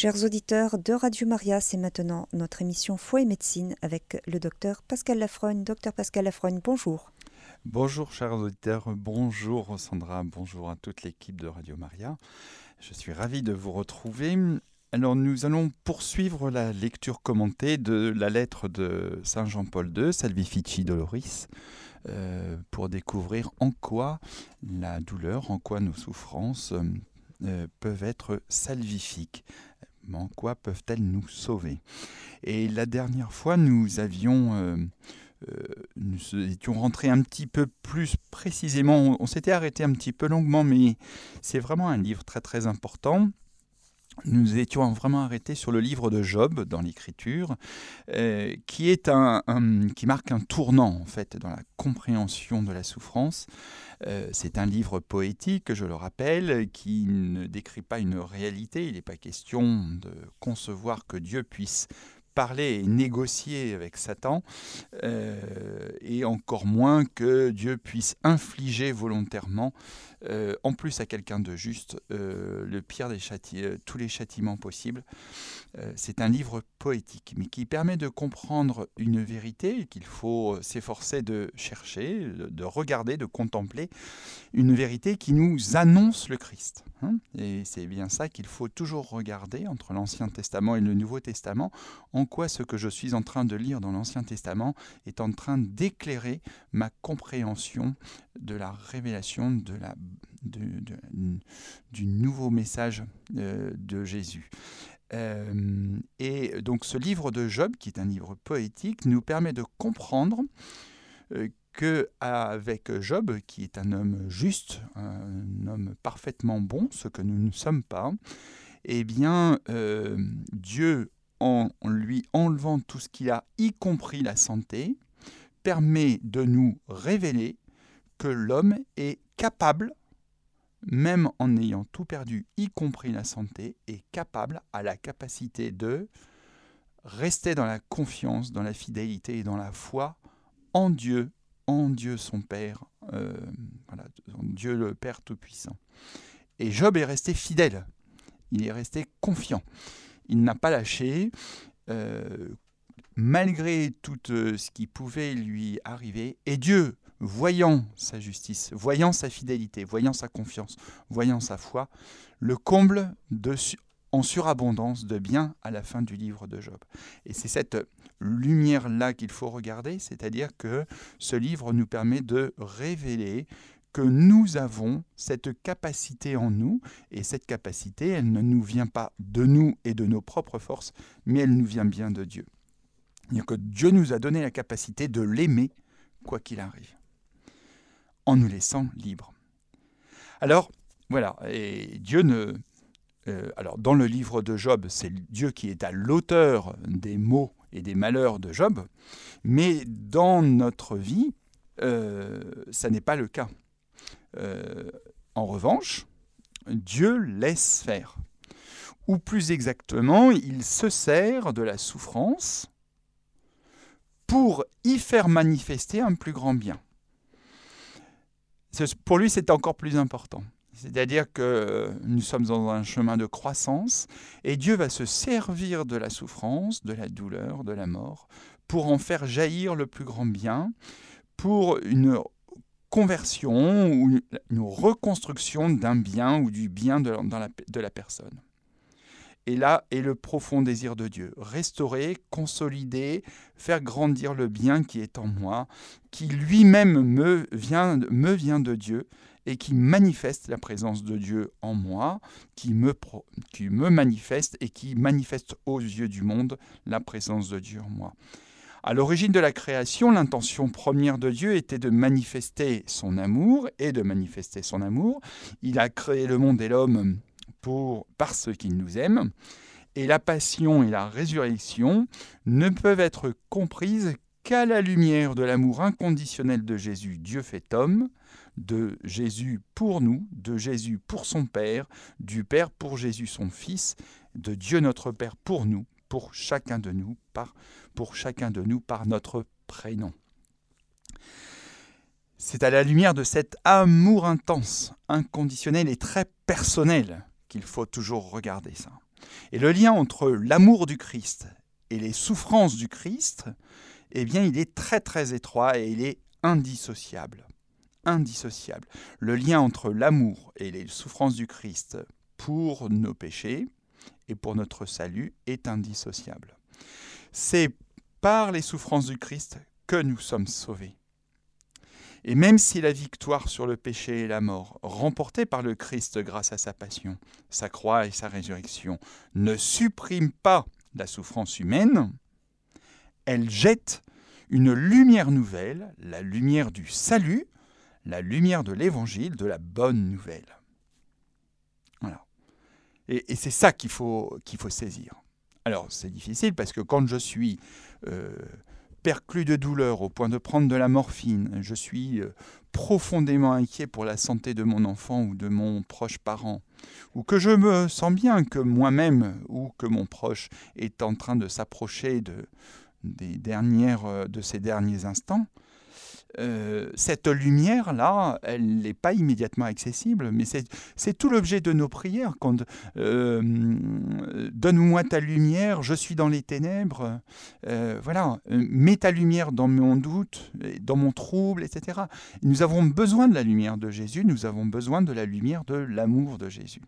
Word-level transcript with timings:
Chers 0.00 0.22
auditeurs 0.22 0.78
de 0.78 0.92
Radio 0.92 1.26
Maria, 1.26 1.60
c'est 1.60 1.76
maintenant 1.76 2.28
notre 2.32 2.62
émission 2.62 2.96
Foi 2.96 3.22
et 3.22 3.24
médecine 3.24 3.74
avec 3.82 4.22
le 4.28 4.38
docteur 4.38 4.80
Pascal 4.84 5.18
Lafrogne. 5.18 5.64
Docteur 5.64 5.92
Pascal 5.92 6.26
Lafrogne, 6.26 6.60
bonjour. 6.62 7.10
Bonjour 7.64 8.12
chers 8.12 8.32
auditeurs, 8.32 8.84
bonjour 8.94 9.74
Sandra, 9.80 10.22
bonjour 10.22 10.70
à 10.70 10.76
toute 10.76 11.02
l'équipe 11.02 11.40
de 11.40 11.48
Radio 11.48 11.76
Maria. 11.76 12.16
Je 12.78 12.94
suis 12.94 13.12
ravi 13.12 13.42
de 13.42 13.52
vous 13.52 13.72
retrouver. 13.72 14.38
Alors 14.92 15.16
nous 15.16 15.46
allons 15.46 15.72
poursuivre 15.82 16.48
la 16.48 16.72
lecture 16.72 17.20
commentée 17.20 17.76
de 17.76 18.14
la 18.16 18.30
lettre 18.30 18.68
de 18.68 19.20
Saint 19.24 19.46
Jean-Paul 19.46 19.92
II, 19.96 20.12
Salvifici 20.12 20.84
Doloris, 20.84 21.48
euh, 22.08 22.56
pour 22.70 22.88
découvrir 22.88 23.50
en 23.58 23.72
quoi 23.72 24.20
la 24.62 25.00
douleur, 25.00 25.50
en 25.50 25.58
quoi 25.58 25.80
nos 25.80 25.92
souffrances 25.92 26.72
euh, 27.44 27.68
peuvent 27.78 28.02
être 28.02 28.42
salvifiques, 28.48 29.44
quoi 30.36 30.54
peuvent-elles 30.54 31.02
nous 31.02 31.26
sauver? 31.28 31.78
Et 32.42 32.68
la 32.68 32.86
dernière 32.86 33.32
fois, 33.32 33.56
nous 33.56 34.00
avions... 34.00 34.54
Euh, 34.54 34.76
nous 35.94 36.18
étions 36.34 36.72
rentrés 36.72 37.08
un 37.08 37.22
petit 37.22 37.46
peu 37.46 37.68
plus 37.84 38.16
précisément, 38.32 39.16
on 39.20 39.26
s'était 39.26 39.52
arrêté 39.52 39.84
un 39.84 39.92
petit 39.92 40.12
peu 40.12 40.26
longuement, 40.26 40.64
mais 40.64 40.96
c'est 41.42 41.60
vraiment 41.60 41.88
un 41.88 41.96
livre 41.96 42.24
très 42.24 42.40
très 42.40 42.66
important 42.66 43.30
nous 44.24 44.58
étions 44.58 44.90
vraiment 44.92 45.22
arrêtés 45.22 45.54
sur 45.54 45.72
le 45.72 45.80
livre 45.80 46.10
de 46.10 46.22
Job 46.22 46.64
dans 46.64 46.80
l'Écriture, 46.80 47.56
euh, 48.12 48.54
qui 48.66 50.06
marque 50.06 50.32
un 50.32 50.40
tournant 50.40 50.98
en 51.00 51.06
fait 51.06 51.36
dans 51.36 51.50
la 51.50 51.62
compréhension 51.76 52.62
de 52.62 52.72
la 52.72 52.82
souffrance. 52.82 53.46
Euh, 54.06 54.28
c'est 54.32 54.58
un 54.58 54.66
livre 54.66 55.00
poétique, 55.00 55.74
je 55.74 55.84
le 55.84 55.94
rappelle, 55.94 56.68
qui 56.70 57.06
ne 57.08 57.46
décrit 57.46 57.82
pas 57.82 57.98
une 57.98 58.18
réalité. 58.18 58.86
Il 58.86 58.94
n'est 58.94 59.02
pas 59.02 59.16
question 59.16 59.62
de 60.00 60.10
concevoir 60.38 61.06
que 61.06 61.16
Dieu 61.16 61.42
puisse 61.42 61.88
parler 62.38 62.74
et 62.74 62.82
négocier 62.84 63.74
avec 63.74 63.96
Satan, 63.96 64.44
euh, 65.02 65.40
et 66.00 66.24
encore 66.24 66.66
moins 66.66 67.04
que 67.04 67.50
Dieu 67.50 67.76
puisse 67.76 68.14
infliger 68.22 68.92
volontairement, 68.92 69.72
euh, 70.24 70.54
en 70.62 70.72
plus 70.72 71.00
à 71.00 71.06
quelqu'un 71.06 71.40
de 71.40 71.54
juste, 71.56 72.00
euh, 72.10 72.64
le 72.66 72.82
pire 72.82 73.08
des 73.08 73.18
tous 73.84 73.98
les 73.98 74.08
châtiments 74.08 74.56
possibles. 74.56 75.04
C'est 75.96 76.20
un 76.20 76.28
livre 76.28 76.62
poétique, 76.78 77.34
mais 77.36 77.46
qui 77.46 77.66
permet 77.66 77.96
de 77.96 78.08
comprendre 78.08 78.88
une 78.96 79.22
vérité 79.22 79.86
qu'il 79.86 80.04
faut 80.04 80.58
s'efforcer 80.62 81.22
de 81.22 81.50
chercher, 81.54 82.26
de 82.26 82.64
regarder, 82.64 83.16
de 83.16 83.26
contempler, 83.26 83.90
une 84.54 84.74
vérité 84.74 85.16
qui 85.16 85.32
nous 85.32 85.76
annonce 85.76 86.28
le 86.28 86.36
Christ. 86.36 86.84
Hein. 87.02 87.18
et 87.36 87.64
c'est 87.64 87.86
bien 87.86 88.08
ça 88.08 88.28
qu'il 88.28 88.46
faut 88.46 88.66
toujours 88.66 89.08
regarder 89.08 89.68
entre 89.68 89.92
l'Ancien 89.92 90.28
Testament 90.28 90.74
et 90.74 90.80
le 90.80 90.94
Nouveau 90.94 91.20
Testament, 91.20 91.70
en 92.12 92.26
quoi 92.26 92.48
ce 92.48 92.64
que 92.64 92.76
je 92.76 92.88
suis 92.88 93.14
en 93.14 93.22
train 93.22 93.44
de 93.44 93.54
lire 93.54 93.80
dans 93.80 93.92
l'Ancien 93.92 94.24
Testament 94.24 94.74
est 95.06 95.20
en 95.20 95.30
train 95.30 95.58
d'éclairer 95.58 96.40
ma 96.72 96.90
compréhension 97.02 97.94
de 98.40 98.54
la 98.54 98.72
révélation 98.72 99.50
de 99.50 99.74
la, 99.74 99.94
du 100.42 102.06
nouveau 102.06 102.50
message 102.50 103.02
euh, 103.36 103.70
de 103.76 104.04
Jésus. 104.04 104.50
Euh, 105.14 105.98
et 106.18 106.60
donc 106.60 106.84
ce 106.84 106.98
livre 106.98 107.30
de 107.30 107.48
Job, 107.48 107.76
qui 107.78 107.88
est 107.88 107.98
un 107.98 108.04
livre 108.04 108.36
poétique, 108.44 109.06
nous 109.06 109.22
permet 109.22 109.52
de 109.52 109.64
comprendre 109.78 110.40
euh, 111.34 111.48
que 111.72 112.08
avec 112.20 112.90
Job, 113.00 113.38
qui 113.46 113.62
est 113.62 113.78
un 113.78 113.92
homme 113.92 114.28
juste, 114.28 114.82
un 114.96 115.66
homme 115.66 115.94
parfaitement 116.02 116.60
bon, 116.60 116.88
ce 116.90 117.08
que 117.08 117.22
nous 117.22 117.38
ne 117.38 117.52
sommes 117.52 117.84
pas, 117.84 118.12
eh 118.84 119.04
bien, 119.04 119.60
Dieu 120.52 121.12
en 121.38 121.70
lui 121.84 122.24
enlevant 122.32 122.80
tout 122.80 122.98
ce 122.98 123.08
qu'il 123.08 123.30
a, 123.30 123.44
y 123.58 123.72
compris 123.72 124.22
la 124.22 124.34
santé, 124.34 124.96
permet 125.62 126.18
de 126.24 126.42
nous 126.42 126.78
révéler 126.88 127.58
que 128.18 128.28
l'homme 128.28 128.76
est 128.96 129.20
capable, 129.38 129.94
même 130.82 131.30
en 131.38 131.56
ayant 131.56 131.84
tout 131.92 132.04
perdu, 132.04 132.46
y 132.58 132.68
compris 132.68 133.10
la 133.10 133.24
santé, 133.24 133.76
est 133.86 134.04
capable, 134.12 134.60
à 134.74 134.82
la 134.82 134.96
capacité 134.96 135.70
de 135.70 136.08
rester 137.04 137.54
dans 137.54 137.64
la 137.64 137.78
confiance, 137.78 138.52
dans 138.52 138.62
la 138.62 138.74
fidélité 138.74 139.38
et 139.38 139.42
dans 139.42 139.56
la 139.56 139.72
foi 139.72 140.18
en 140.74 140.90
Dieu, 140.90 141.30
en 141.66 141.88
Dieu 141.88 142.18
son 142.18 142.42
Père, 142.42 142.84
euh, 143.14 143.32
en 143.88 144.42
Dieu 144.42 144.74
le 144.74 144.94
Père 144.94 145.22
Tout-Puissant. 145.22 145.76
Et 146.58 146.70
Job 146.70 146.98
est 146.98 147.06
resté 147.06 147.32
fidèle, 147.32 147.86
il 148.52 148.66
est 148.66 148.72
resté 148.72 149.06
confiant 149.20 149.62
il 150.28 150.42
n'a 150.42 150.54
pas 150.54 150.70
lâché, 150.70 151.30
euh, 151.88 152.48
malgré 153.16 153.92
tout 154.02 154.18
euh, 154.30 154.56
ce 154.56 154.70
qui 154.70 154.86
pouvait 154.86 155.34
lui 155.34 155.80
arriver. 155.84 156.36
Et 156.46 156.56
Dieu, 156.56 156.96
voyant 157.20 157.84
sa 157.96 158.20
justice, 158.20 158.70
voyant 158.72 159.12
sa 159.12 159.30
fidélité, 159.30 159.84
voyant 159.84 160.12
sa 160.12 160.28
confiance, 160.28 160.76
voyant 161.10 161.40
sa 161.40 161.56
foi, 161.56 161.88
le 162.40 162.56
comble 162.56 163.14
en 164.12 164.22
surabondance 164.22 165.06
de 165.06 165.18
bien 165.18 165.54
à 165.62 165.70
la 165.70 165.82
fin 165.82 166.02
du 166.02 166.16
livre 166.16 166.46
de 166.46 166.60
Job. 166.60 166.78
Et 167.26 167.32
c'est 167.32 167.48
cette 167.48 167.76
lumière-là 168.20 169.12
qu'il 169.14 169.30
faut 169.30 169.50
regarder, 169.50 169.98
c'est-à-dire 169.98 170.56
que 170.56 170.86
ce 171.18 171.36
livre 171.36 171.72
nous 171.72 171.86
permet 171.86 172.20
de 172.20 172.54
révéler 172.58 173.46
que 173.92 174.02
nous 174.02 174.56
avons 174.56 175.02
cette 175.16 175.62
capacité 175.62 176.36
en 176.36 176.50
nous, 176.50 176.80
et 177.10 177.22
cette 177.22 177.46
capacité, 177.46 178.08
elle 178.08 178.30
ne 178.30 178.42
nous 178.42 178.62
vient 178.62 178.86
pas 178.86 179.12
de 179.18 179.44
nous 179.44 179.76
et 179.84 179.94
de 179.94 180.04
nos 180.04 180.20
propres 180.20 180.58
forces, 180.58 180.92
mais 181.26 181.40
elle 181.40 181.56
nous 181.56 181.64
vient 181.64 181.86
bien 181.86 182.10
de 182.10 182.24
Dieu. 182.24 182.46
Que 183.46 183.54
Dieu 183.54 183.90
nous 183.90 184.12
a 184.12 184.18
donné 184.18 184.40
la 184.40 184.50
capacité 184.50 185.08
de 185.08 185.20
l'aimer, 185.20 185.72
quoi 186.24 186.38
qu'il 186.38 186.60
arrive, 186.60 186.97
en 188.28 188.36
nous 188.36 188.46
laissant 188.46 188.86
libres. 188.94 189.32
Alors, 190.42 190.70
voilà, 191.08 191.36
et 191.48 191.98
Dieu 191.98 192.20
ne... 192.20 192.52
Euh, 193.26 193.48
alors, 193.56 193.78
dans 193.78 193.94
le 193.94 194.04
livre 194.04 194.42
de 194.42 194.54
Job, 194.54 194.86
c'est 194.90 195.10
Dieu 195.32 195.50
qui 195.50 195.70
est 195.70 195.82
à 195.82 195.92
l'auteur 195.92 196.76
des 196.86 197.16
maux 197.16 197.54
et 197.72 197.80
des 197.80 197.94
malheurs 197.94 198.38
de 198.38 198.52
Job, 198.52 198.86
mais 199.44 199.82
dans 199.86 200.42
notre 200.42 200.96
vie, 200.96 201.32
euh, 201.80 202.42
ça 202.70 202.90
n'est 202.90 203.00
pas 203.00 203.16
le 203.16 203.28
cas. 203.28 203.48
Euh, 204.36 204.90
en 205.34 205.46
revanche, 205.46 206.06
Dieu 206.66 207.16
laisse 207.16 207.82
faire. 207.82 208.16
Ou 209.06 209.18
plus 209.18 209.52
exactement, 209.52 210.30
il 210.32 210.62
se 210.64 210.90
sert 210.90 211.54
de 211.54 211.62
la 211.62 211.78
souffrance 211.78 212.70
pour 214.26 214.66
y 214.84 214.98
faire 214.98 215.28
manifester 215.28 216.02
un 216.02 216.14
plus 216.14 216.32
grand 216.32 216.52
bien. 216.52 216.78
Pour 219.04 219.18
lui, 219.18 219.30
c'est 219.30 219.50
encore 219.50 219.74
plus 219.74 219.96
important. 219.96 220.42
C'est-à-dire 220.72 221.32
que 221.32 221.90
nous 222.04 222.20
sommes 222.20 222.44
dans 222.44 222.68
un 222.68 222.84
chemin 222.84 223.16
de 223.16 223.26
croissance 223.26 224.06
et 224.44 224.56
Dieu 224.56 224.76
va 224.76 224.88
se 224.88 225.04
servir 225.04 225.84
de 225.84 225.96
la 225.96 226.08
souffrance, 226.08 226.84
de 226.84 226.92
la 226.92 227.08
douleur, 227.08 227.64
de 227.64 227.72
la 227.72 227.86
mort, 227.86 228.28
pour 228.68 228.86
en 228.86 228.98
faire 228.98 229.26
jaillir 229.26 229.74
le 229.74 229.86
plus 229.86 230.04
grand 230.04 230.26
bien, 230.26 230.72
pour 231.36 231.78
une 231.78 232.20
conversion 232.90 233.90
ou 233.90 234.20
une 234.50 234.60
reconstruction 234.60 235.68
d'un 235.68 235.96
bien 235.96 236.40
ou 236.40 236.50
du 236.50 236.68
bien 236.68 237.00
de, 237.00 237.10
la, 237.10 237.48
de 237.68 237.80
la 237.80 237.90
personne. 237.90 238.40
Et 239.48 239.56
là 239.56 239.86
est 239.90 240.02
le 240.02 240.14
profond 240.14 240.60
désir 240.60 240.94
de 240.94 241.08
Dieu. 241.08 241.32
Restaurer, 241.38 242.18
consolider, 242.28 243.24
faire 243.56 243.80
grandir 243.80 244.34
le 244.34 244.46
bien 244.46 244.82
qui 244.84 245.00
est 245.00 245.16
en 245.16 245.26
moi, 245.26 245.68
qui 246.10 246.26
lui-même 246.26 247.00
me 247.00 247.48
vient, 247.50 247.98
me 248.10 248.32
vient 248.32 248.60
de 248.60 248.74
Dieu 248.74 249.08
et 249.46 249.56
qui 249.56 249.72
manifeste 249.72 250.48
la 250.48 250.58
présence 250.58 251.02
de 251.02 251.16
Dieu 251.16 251.54
en 251.62 251.72
moi, 251.72 252.20
qui 252.56 252.74
me, 252.74 252.92
qui 253.50 253.70
me 253.70 253.88
manifeste 253.88 254.58
et 254.60 254.68
qui 254.68 254.94
manifeste 254.96 255.56
aux 255.64 255.80
yeux 255.80 256.08
du 256.08 256.20
monde 256.20 256.58
la 256.84 257.00
présence 257.00 257.48
de 257.48 257.58
Dieu 257.58 257.80
en 257.80 257.88
moi. 257.88 258.12
À 258.82 258.92
l'origine 258.92 259.32
de 259.32 259.40
la 259.40 259.52
création, 259.52 260.10
l'intention 260.10 260.68
première 260.68 261.16
de 261.16 261.30
Dieu 261.30 261.56
était 261.56 261.78
de 261.78 261.88
manifester 261.88 262.84
son 262.86 263.16
amour 263.16 263.70
et 263.78 263.92
de 263.92 264.02
manifester 264.02 264.62
son 264.62 264.82
amour. 264.82 265.22
Il 265.62 265.78
a 265.78 265.88
créé 265.88 266.26
le 266.26 266.36
monde 266.36 266.60
et 266.60 266.68
l'homme 266.68 267.16
pour 267.60 268.06
parce 268.16 268.50
qu'il 268.56 268.76
nous 268.76 268.98
aime. 268.98 269.30
Et 269.94 270.06
la 270.06 270.18
passion 270.18 270.82
et 270.82 270.90
la 270.90 271.08
résurrection 271.08 272.06
ne 272.46 272.68
peuvent 272.68 273.00
être 273.00 273.34
comprises 273.48 274.14
qu'à 274.44 274.64
la 274.64 274.80
lumière 274.80 275.34
de 275.34 275.42
l'amour 275.42 275.82
inconditionnel 275.82 276.64
de 276.64 276.76
Jésus, 276.76 277.18
Dieu 277.18 277.42
fait 277.42 277.74
homme, 277.74 278.08
de 278.56 278.96
Jésus 279.04 279.60
pour 279.74 280.00
nous, 280.00 280.26
de 280.32 280.56
Jésus 280.56 280.98
pour 280.98 281.26
son 281.26 281.46
Père, 281.46 281.86
du 282.20 282.44
Père 282.44 282.70
pour 282.70 282.96
Jésus 282.96 283.26
son 283.26 283.50
Fils, 283.50 283.96
de 284.34 284.54
Dieu 284.54 284.80
notre 284.80 285.12
Père 285.12 285.36
pour 285.36 285.66
nous, 285.66 285.86
pour 286.08 286.34
chacun 286.34 286.78
de 286.78 286.90
nous, 286.90 287.16
par, 287.32 287.54
pour 287.94 288.16
chacun 288.16 288.50
de 288.50 288.62
nous 288.62 288.80
par 288.80 289.06
notre 289.06 289.44
prénom. 289.66 290.12
C'est 292.36 292.62
à 292.62 292.70
la 292.70 292.84
lumière 292.84 293.14
de 293.14 293.24
cet 293.24 293.56
amour 293.64 294.24
intense, 294.24 294.94
inconditionnel 295.08 295.88
et 295.88 295.96
très 295.96 296.24
personnel 296.46 297.27
qu'il 297.48 297.62
faut 297.62 297.86
toujours 297.86 298.30
regarder 298.30 298.74
ça. 298.74 298.92
Et 299.52 299.58
le 299.58 299.72
lien 299.72 299.92
entre 299.92 300.30
l'amour 300.30 300.86
du 300.86 300.96
Christ 300.96 301.48
et 301.90 301.98
les 301.98 302.12
souffrances 302.12 302.76
du 302.76 302.88
Christ, 302.88 303.44
eh 304.12 304.24
bien, 304.24 304.44
il 304.44 304.58
est 304.58 304.74
très 304.74 305.00
très 305.00 305.34
étroit 305.34 305.78
et 305.78 305.90
il 305.90 306.02
est 306.02 306.18
indissociable. 306.42 307.46
Indissociable. 308.04 308.86
Le 309.18 309.36
lien 309.36 309.60
entre 309.60 309.90
l'amour 309.90 310.52
et 310.56 310.70
les 310.70 310.86
souffrances 310.88 311.34
du 311.34 311.46
Christ 311.46 311.98
pour 312.36 312.88
nos 312.90 313.14
péchés 313.14 313.66
et 314.28 314.34
pour 314.34 314.54
notre 314.54 314.86
salut 314.86 315.34
est 315.46 315.68
indissociable. 315.68 316.56
C'est 317.32 317.70
par 318.20 318.52
les 318.52 318.62
souffrances 318.62 319.06
du 319.06 319.18
Christ 319.18 319.58
que 319.86 320.00
nous 320.00 320.18
sommes 320.18 320.46
sauvés. 320.46 320.97
Et 322.28 322.34
même 322.34 322.58
si 322.58 322.82
la 322.82 322.92
victoire 322.92 323.48
sur 323.48 323.66
le 323.66 323.78
péché 323.78 324.20
et 324.20 324.26
la 324.26 324.42
mort, 324.42 324.78
remportée 324.82 325.46
par 325.46 325.62
le 325.62 325.74
Christ 325.74 326.18
grâce 326.18 326.52
à 326.52 326.58
sa 326.58 326.74
passion, 326.74 327.16
sa 327.48 327.70
croix 327.70 328.04
et 328.04 328.10
sa 328.10 328.28
résurrection, 328.28 328.98
ne 329.34 329.56
supprime 329.56 330.30
pas 330.30 330.66
la 330.94 331.06
souffrance 331.06 331.58
humaine, 331.58 332.12
elle 333.24 333.48
jette 333.48 334.04
une 334.50 334.74
lumière 334.74 335.30
nouvelle, 335.30 335.94
la 335.96 336.20
lumière 336.20 336.70
du 336.70 336.86
salut, 336.86 337.46
la 338.04 338.20
lumière 338.20 338.62
de 338.62 338.74
l'évangile, 338.74 339.34
de 339.34 339.46
la 339.46 339.56
bonne 339.56 340.10
nouvelle. 340.10 340.58
Voilà. 342.02 342.26
Et, 343.08 343.36
c'est 343.36 343.50
ça 343.50 343.72
qu'il 343.72 343.88
faut, 343.88 344.38
qu'il 344.44 344.58
faut 344.58 344.68
saisir. 344.68 345.14
Alors 345.64 345.86
c'est 345.88 346.10
difficile 346.10 346.52
parce 346.54 346.74
que 346.74 346.82
quand 346.82 347.06
je 347.06 347.16
suis 347.16 347.58
euh, 348.06 348.36
perclus 349.02 349.44
de 349.44 349.56
douleur 349.56 350.02
au 350.02 350.08
point 350.08 350.28
de 350.28 350.38
prendre 350.38 350.68
de 350.68 350.76
la 350.76 350.88
morphine, 350.88 351.58
je 351.60 351.74
suis 351.74 352.20
euh, 352.20 352.34
profondément 352.72 353.52
inquiet 353.52 353.86
pour 353.86 354.04
la 354.04 354.16
santé 354.16 354.54
de 354.54 354.62
mon 354.62 354.84
enfant 354.84 355.22
ou 355.22 355.34
de 355.34 355.48
mon 355.48 355.82
proche 355.82 356.18
parent, 356.18 356.62
ou 357.14 357.22
que 357.22 357.38
je 357.38 357.50
me 357.50 357.88
sens 357.88 358.12
bien 358.12 358.44
que 358.44 358.58
moi-même 358.58 359.40
ou 359.48 359.70
que 359.78 359.86
mon 359.86 360.06
proche 360.06 360.48
est 360.76 361.02
en 361.02 361.14
train 361.14 361.36
de 361.36 361.48
s'approcher 361.48 362.20
de, 362.20 362.46
des 363.04 363.36
dernières, 363.36 364.04
euh, 364.04 364.26
de 364.26 364.40
ces 364.40 364.60
derniers 364.60 365.04
instants, 365.04 365.46
euh, 366.38 366.90
cette 366.94 367.26
lumière-là, 367.26 368.38
elle 368.42 368.78
n'est 368.78 368.94
pas 368.94 369.12
immédiatement 369.12 369.64
accessible, 369.64 370.30
mais 370.30 370.44
c'est 370.44 371.16
tout 371.16 371.30
l'objet 371.30 371.60
de 371.60 371.72
nos 371.72 371.88
prières. 371.88 372.34
Euh, 372.96 373.42
donne-moi 374.52 375.04
ta 375.04 375.20
lumière, 375.20 375.82
je 375.82 375.94
suis 375.94 376.14
dans 376.14 376.28
les 376.28 376.42
ténèbres, 376.42 377.20
euh, 377.66 377.98
voilà, 378.02 378.38
mets 378.48 378.96
ta 378.96 379.10
lumière 379.10 379.52
dans 379.52 379.68
mon 379.68 379.96
doute, 379.96 380.52
dans 380.80 380.96
mon 380.96 381.12
trouble, 381.12 381.64
etc. 381.64 382.02
Nous 382.42 382.62
avons 382.62 382.84
besoin 382.84 383.28
de 383.28 383.34
la 383.34 383.42
lumière 383.42 383.78
de 383.78 383.90
Jésus, 383.90 384.24
nous 384.24 384.44
avons 384.46 384.66
besoin 384.66 385.02
de 385.02 385.12
la 385.12 385.24
lumière 385.24 385.64
de 385.64 385.74
l'amour 385.74 386.38
de 386.38 386.48
Jésus. 386.48 386.82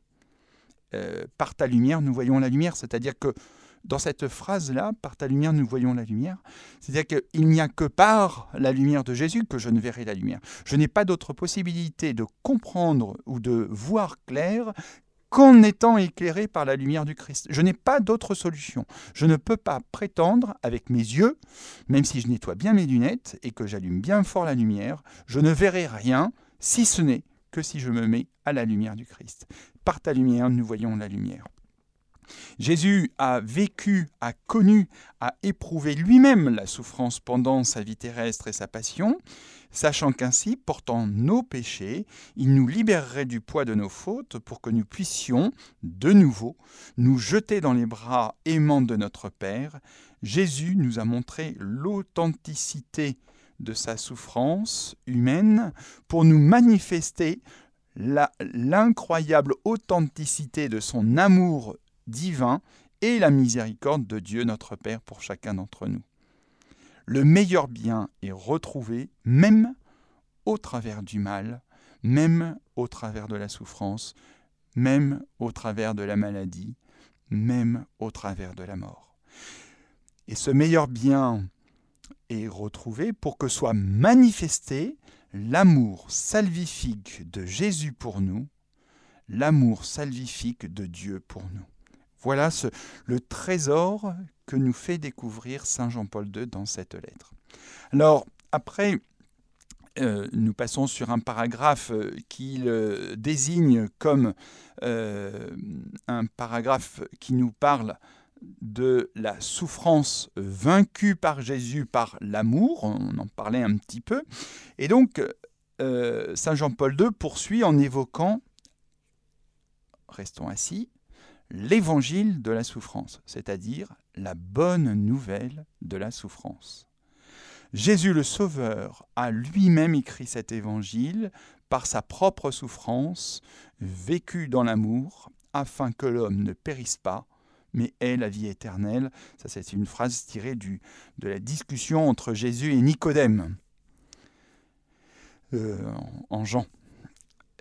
par 1.39 1.55
ta 1.55 1.67
lumière, 1.69 2.03
nous 2.03 2.13
voyons 2.13 2.41
la 2.41 2.49
lumière, 2.49 2.77
c'est-à-dire 2.77 3.15
que 3.19 3.33
dans 3.85 3.99
cette 3.99 4.29
phrase-là, 4.29 4.93
par 5.01 5.17
ta 5.17 5.27
lumière, 5.27 5.53
nous 5.53 5.67
voyons 5.67 5.95
la 5.95 6.05
lumière. 6.05 6.39
C'est-à-dire 6.81 7.21
qu'il 7.21 7.49
n'y 7.49 7.61
a 7.61 7.69
que 7.69 7.85
par 7.85 8.49
la 8.55 8.73
lumière 8.73 9.05
de 9.05 9.15
Jésus 9.15 9.45
que 9.45 9.59
je 9.59 9.71
ne 9.71 9.81
verrai 9.81 10.05
la 10.05 10.15
lumière. 10.15 10.41
Je 10.65 10.77
n'ai 10.77 10.89
pas 10.89 11.05
d'autre 11.05 11.33
possibilité 11.33 12.13
de 12.15 12.25
comprendre 12.43 13.17
ou 13.27 13.41
de 13.41 13.67
voir 13.71 14.17
clair 14.27 14.73
qu'en 15.31 15.63
étant 15.63 15.97
éclairé 15.97 16.49
par 16.49 16.65
la 16.65 16.77
lumière 16.77 17.05
du 17.05 17.15
Christ. 17.15 17.47
Je 17.51 17.63
n'ai 17.63 17.73
pas 17.73 18.01
d'autre 18.01 18.35
solution. 18.35 18.85
Je 19.15 19.27
ne 19.27 19.37
peux 19.37 19.57
pas 19.57 19.81
prétendre 19.93 20.55
avec 20.63 20.91
mes 20.91 20.99
yeux, 20.99 21.39
même 21.89 22.05
si 22.05 22.21
je 22.21 22.29
nettoie 22.29 22.57
bien 22.57 22.73
mes 22.75 22.87
lunettes 22.87 23.39
et 23.43 23.53
que 23.53 23.67
j'allume 23.67 24.01
bien 24.01 24.23
fort 24.25 24.45
la 24.45 24.55
lumière, 24.55 25.03
je 25.27 25.41
ne 25.41 25.51
verrai 25.51 25.87
rien 25.87 26.33
si 26.59 26.85
ce 26.85 27.01
n'est 27.01 27.23
que 27.53 27.63
si 27.63 27.81
je 27.81 27.91
me 27.91 28.07
mets 28.07 28.27
à 28.45 28.53
la 28.53 28.65
lumière 28.65 28.97
du 28.97 29.07
Christ. 29.07 29.47
Par 29.85 30.01
ta 30.01 30.13
lumière, 30.13 30.51
nous 30.51 30.65
voyons 30.65 30.97
la 30.97 31.09
lumière. 31.09 31.47
Jésus 32.59 33.13
a 33.19 33.41
vécu, 33.41 34.09
a 34.21 34.33
connu, 34.33 34.89
a 35.21 35.35
éprouvé 35.43 35.95
lui-même 35.95 36.49
la 36.49 36.67
souffrance 36.67 37.21
pendant 37.21 37.65
sa 37.65 37.83
vie 37.83 37.97
terrestre 37.97 38.49
et 38.49 38.53
sa 38.53 38.69
passion, 38.69 39.19
sachant 39.71 40.13
qu'ainsi, 40.13 40.57
portant 40.57 41.07
nos 41.07 41.43
péchés, 41.43 42.07
il 42.37 42.55
nous 42.55 42.67
libérerait 42.67 43.25
du 43.25 43.41
poids 43.41 43.65
de 43.65 43.75
nos 43.75 43.89
fautes 43.89 44.39
pour 44.39 44.61
que 44.61 44.71
nous 44.71 44.85
puissions, 44.85 45.53
de 45.83 46.13
nouveau, 46.13 46.57
nous 46.97 47.19
jeter 47.19 47.61
dans 47.61 47.73
les 47.73 47.87
bras 47.87 48.37
aimants 48.45 48.83
de 48.83 48.97
notre 48.97 49.29
Père. 49.29 49.81
Jésus 50.23 50.75
nous 50.77 50.99
a 50.99 51.05
montré 51.05 51.57
l'authenticité 51.59 53.19
de 53.61 53.75
sa 53.75 53.97
souffrance 53.97 54.97
humaine 55.07 55.73
pour 56.09 56.25
nous 56.25 56.39
manifester 56.39 57.43
l'incroyable 57.97 59.55
authenticité 59.65 60.69
de 60.69 60.81
son 60.81 61.17
amour 61.17 61.77
divin 62.07 62.61
et 63.01 63.19
la 63.19 63.31
miséricorde 63.31 64.07
de 64.07 64.19
Dieu 64.19 64.45
notre 64.45 64.77
Père 64.77 65.01
pour 65.01 65.23
chacun 65.23 65.55
d'entre 65.55 65.87
nous. 65.87 66.03
Le 67.07 67.25
meilleur 67.25 67.69
bien 67.69 68.09
est 68.23 68.33
retrouvé 68.33 69.11
même 69.25 69.75
au 70.45 70.59
travers 70.59 71.03
du 71.03 71.19
mal, 71.19 71.63
même 72.03 72.59
au 72.77 72.89
travers 72.89 73.29
de 73.29 73.37
la 73.37 73.49
souffrance, 73.49 74.15
même 74.77 75.23
au 75.39 75.53
travers 75.53 75.95
de 75.95 76.03
la 76.03 76.17
maladie, 76.17 76.75
même 77.31 77.85
au 77.99 78.11
travers 78.11 78.55
de 78.55 78.65
la 78.65 78.77
mort. 78.77 79.17
Et 80.29 80.35
ce 80.35 80.51
meilleur 80.51 80.87
bien 80.87 81.49
est 82.29 82.49
retrouvé 82.49 83.13
pour 83.13 83.39
que 83.39 83.49
soit 83.49 83.75
manifesté 83.75 84.97
l'amour 85.33 86.11
salvifique 86.11 87.29
de 87.31 87.45
Jésus 87.45 87.93
pour 87.93 88.21
nous, 88.21 88.49
l'amour 89.29 89.85
salvifique 89.85 90.73
de 90.73 90.87
Dieu 90.87 91.21
pour 91.21 91.43
nous. 91.55 91.67
Voilà 92.23 92.51
le 93.07 93.21
trésor 93.21 94.13
que 94.47 94.57
nous 94.57 94.73
fait 94.73 94.99
découvrir 94.99 95.67
Saint 95.67 95.89
Jean-Paul 95.89 96.27
II 96.35 96.47
dans 96.47 96.67
cette 96.67 96.95
lettre. 96.95 97.33
Alors, 97.93 98.27
après, 98.53 99.01
euh, 99.99 100.29
nous 100.33 100.55
passons 100.55 100.87
sur 100.87 101.11
un 101.11 101.19
paragraphe 101.19 101.91
euh, 101.91 102.15
qu'il 102.29 102.69
euh, 102.69 103.17
désigne 103.17 103.89
comme 103.99 104.35
un 104.83 106.25
paragraphe 106.39 107.03
qui 107.19 107.35
nous 107.35 107.53
parle 107.53 107.99
de 108.63 109.11
la 109.15 109.39
souffrance 109.39 110.31
vaincue 110.37 111.17
par 111.17 111.43
Jésus 111.43 111.85
par 111.85 112.17
l'amour, 112.23 112.85
on 112.85 113.19
en 113.19 113.27
parlait 113.27 113.63
un 113.63 113.77
petit 113.77 114.01
peu, 114.01 114.23
et 114.79 114.89
donc 114.89 115.23
Saint 115.79 116.55
Jean-Paul 116.55 116.97
II 116.99 117.11
poursuit 117.11 117.63
en 117.63 117.79
évoquant, 117.79 118.41
restons 120.09 120.49
assis, 120.49 120.89
l'évangile 121.51 122.43
de 122.43 122.51
la 122.51 122.65
souffrance, 122.65 123.21
c'est-à-dire 123.27 123.95
la 124.15 124.35
bonne 124.35 124.93
nouvelle 124.95 125.67
de 125.83 125.97
la 125.97 126.11
souffrance. 126.11 126.87
Jésus 127.73 128.13
le 128.13 128.23
Sauveur 128.23 129.07
a 129.17 129.31
lui-même 129.31 129.95
écrit 129.95 130.27
cet 130.27 130.53
évangile 130.53 131.31
par 131.69 131.87
sa 131.87 132.03
propre 132.03 132.51
souffrance, 132.51 133.43
vécue 133.81 134.49
dans 134.49 134.65
l'amour, 134.65 135.31
afin 135.53 135.93
que 135.93 136.07
l'homme 136.07 136.43
ne 136.43 136.53
périsse 136.53 136.97
pas, 136.97 137.27
mais 137.73 137.95
ait 138.01 138.17
la 138.17 138.29
vie 138.29 138.49
éternelle. 138.49 139.11
Ça, 139.37 139.49
c'est 139.49 139.73
une 139.73 139.87
phrase 139.87 140.25
tirée 140.27 140.57
du, 140.57 140.81
de 141.19 141.29
la 141.29 141.39
discussion 141.39 142.09
entre 142.09 142.35
Jésus 142.35 142.73
et 142.73 142.81
Nicodème 142.81 143.57
euh, 145.53 145.79
en 146.31 146.45
Jean. 146.45 146.67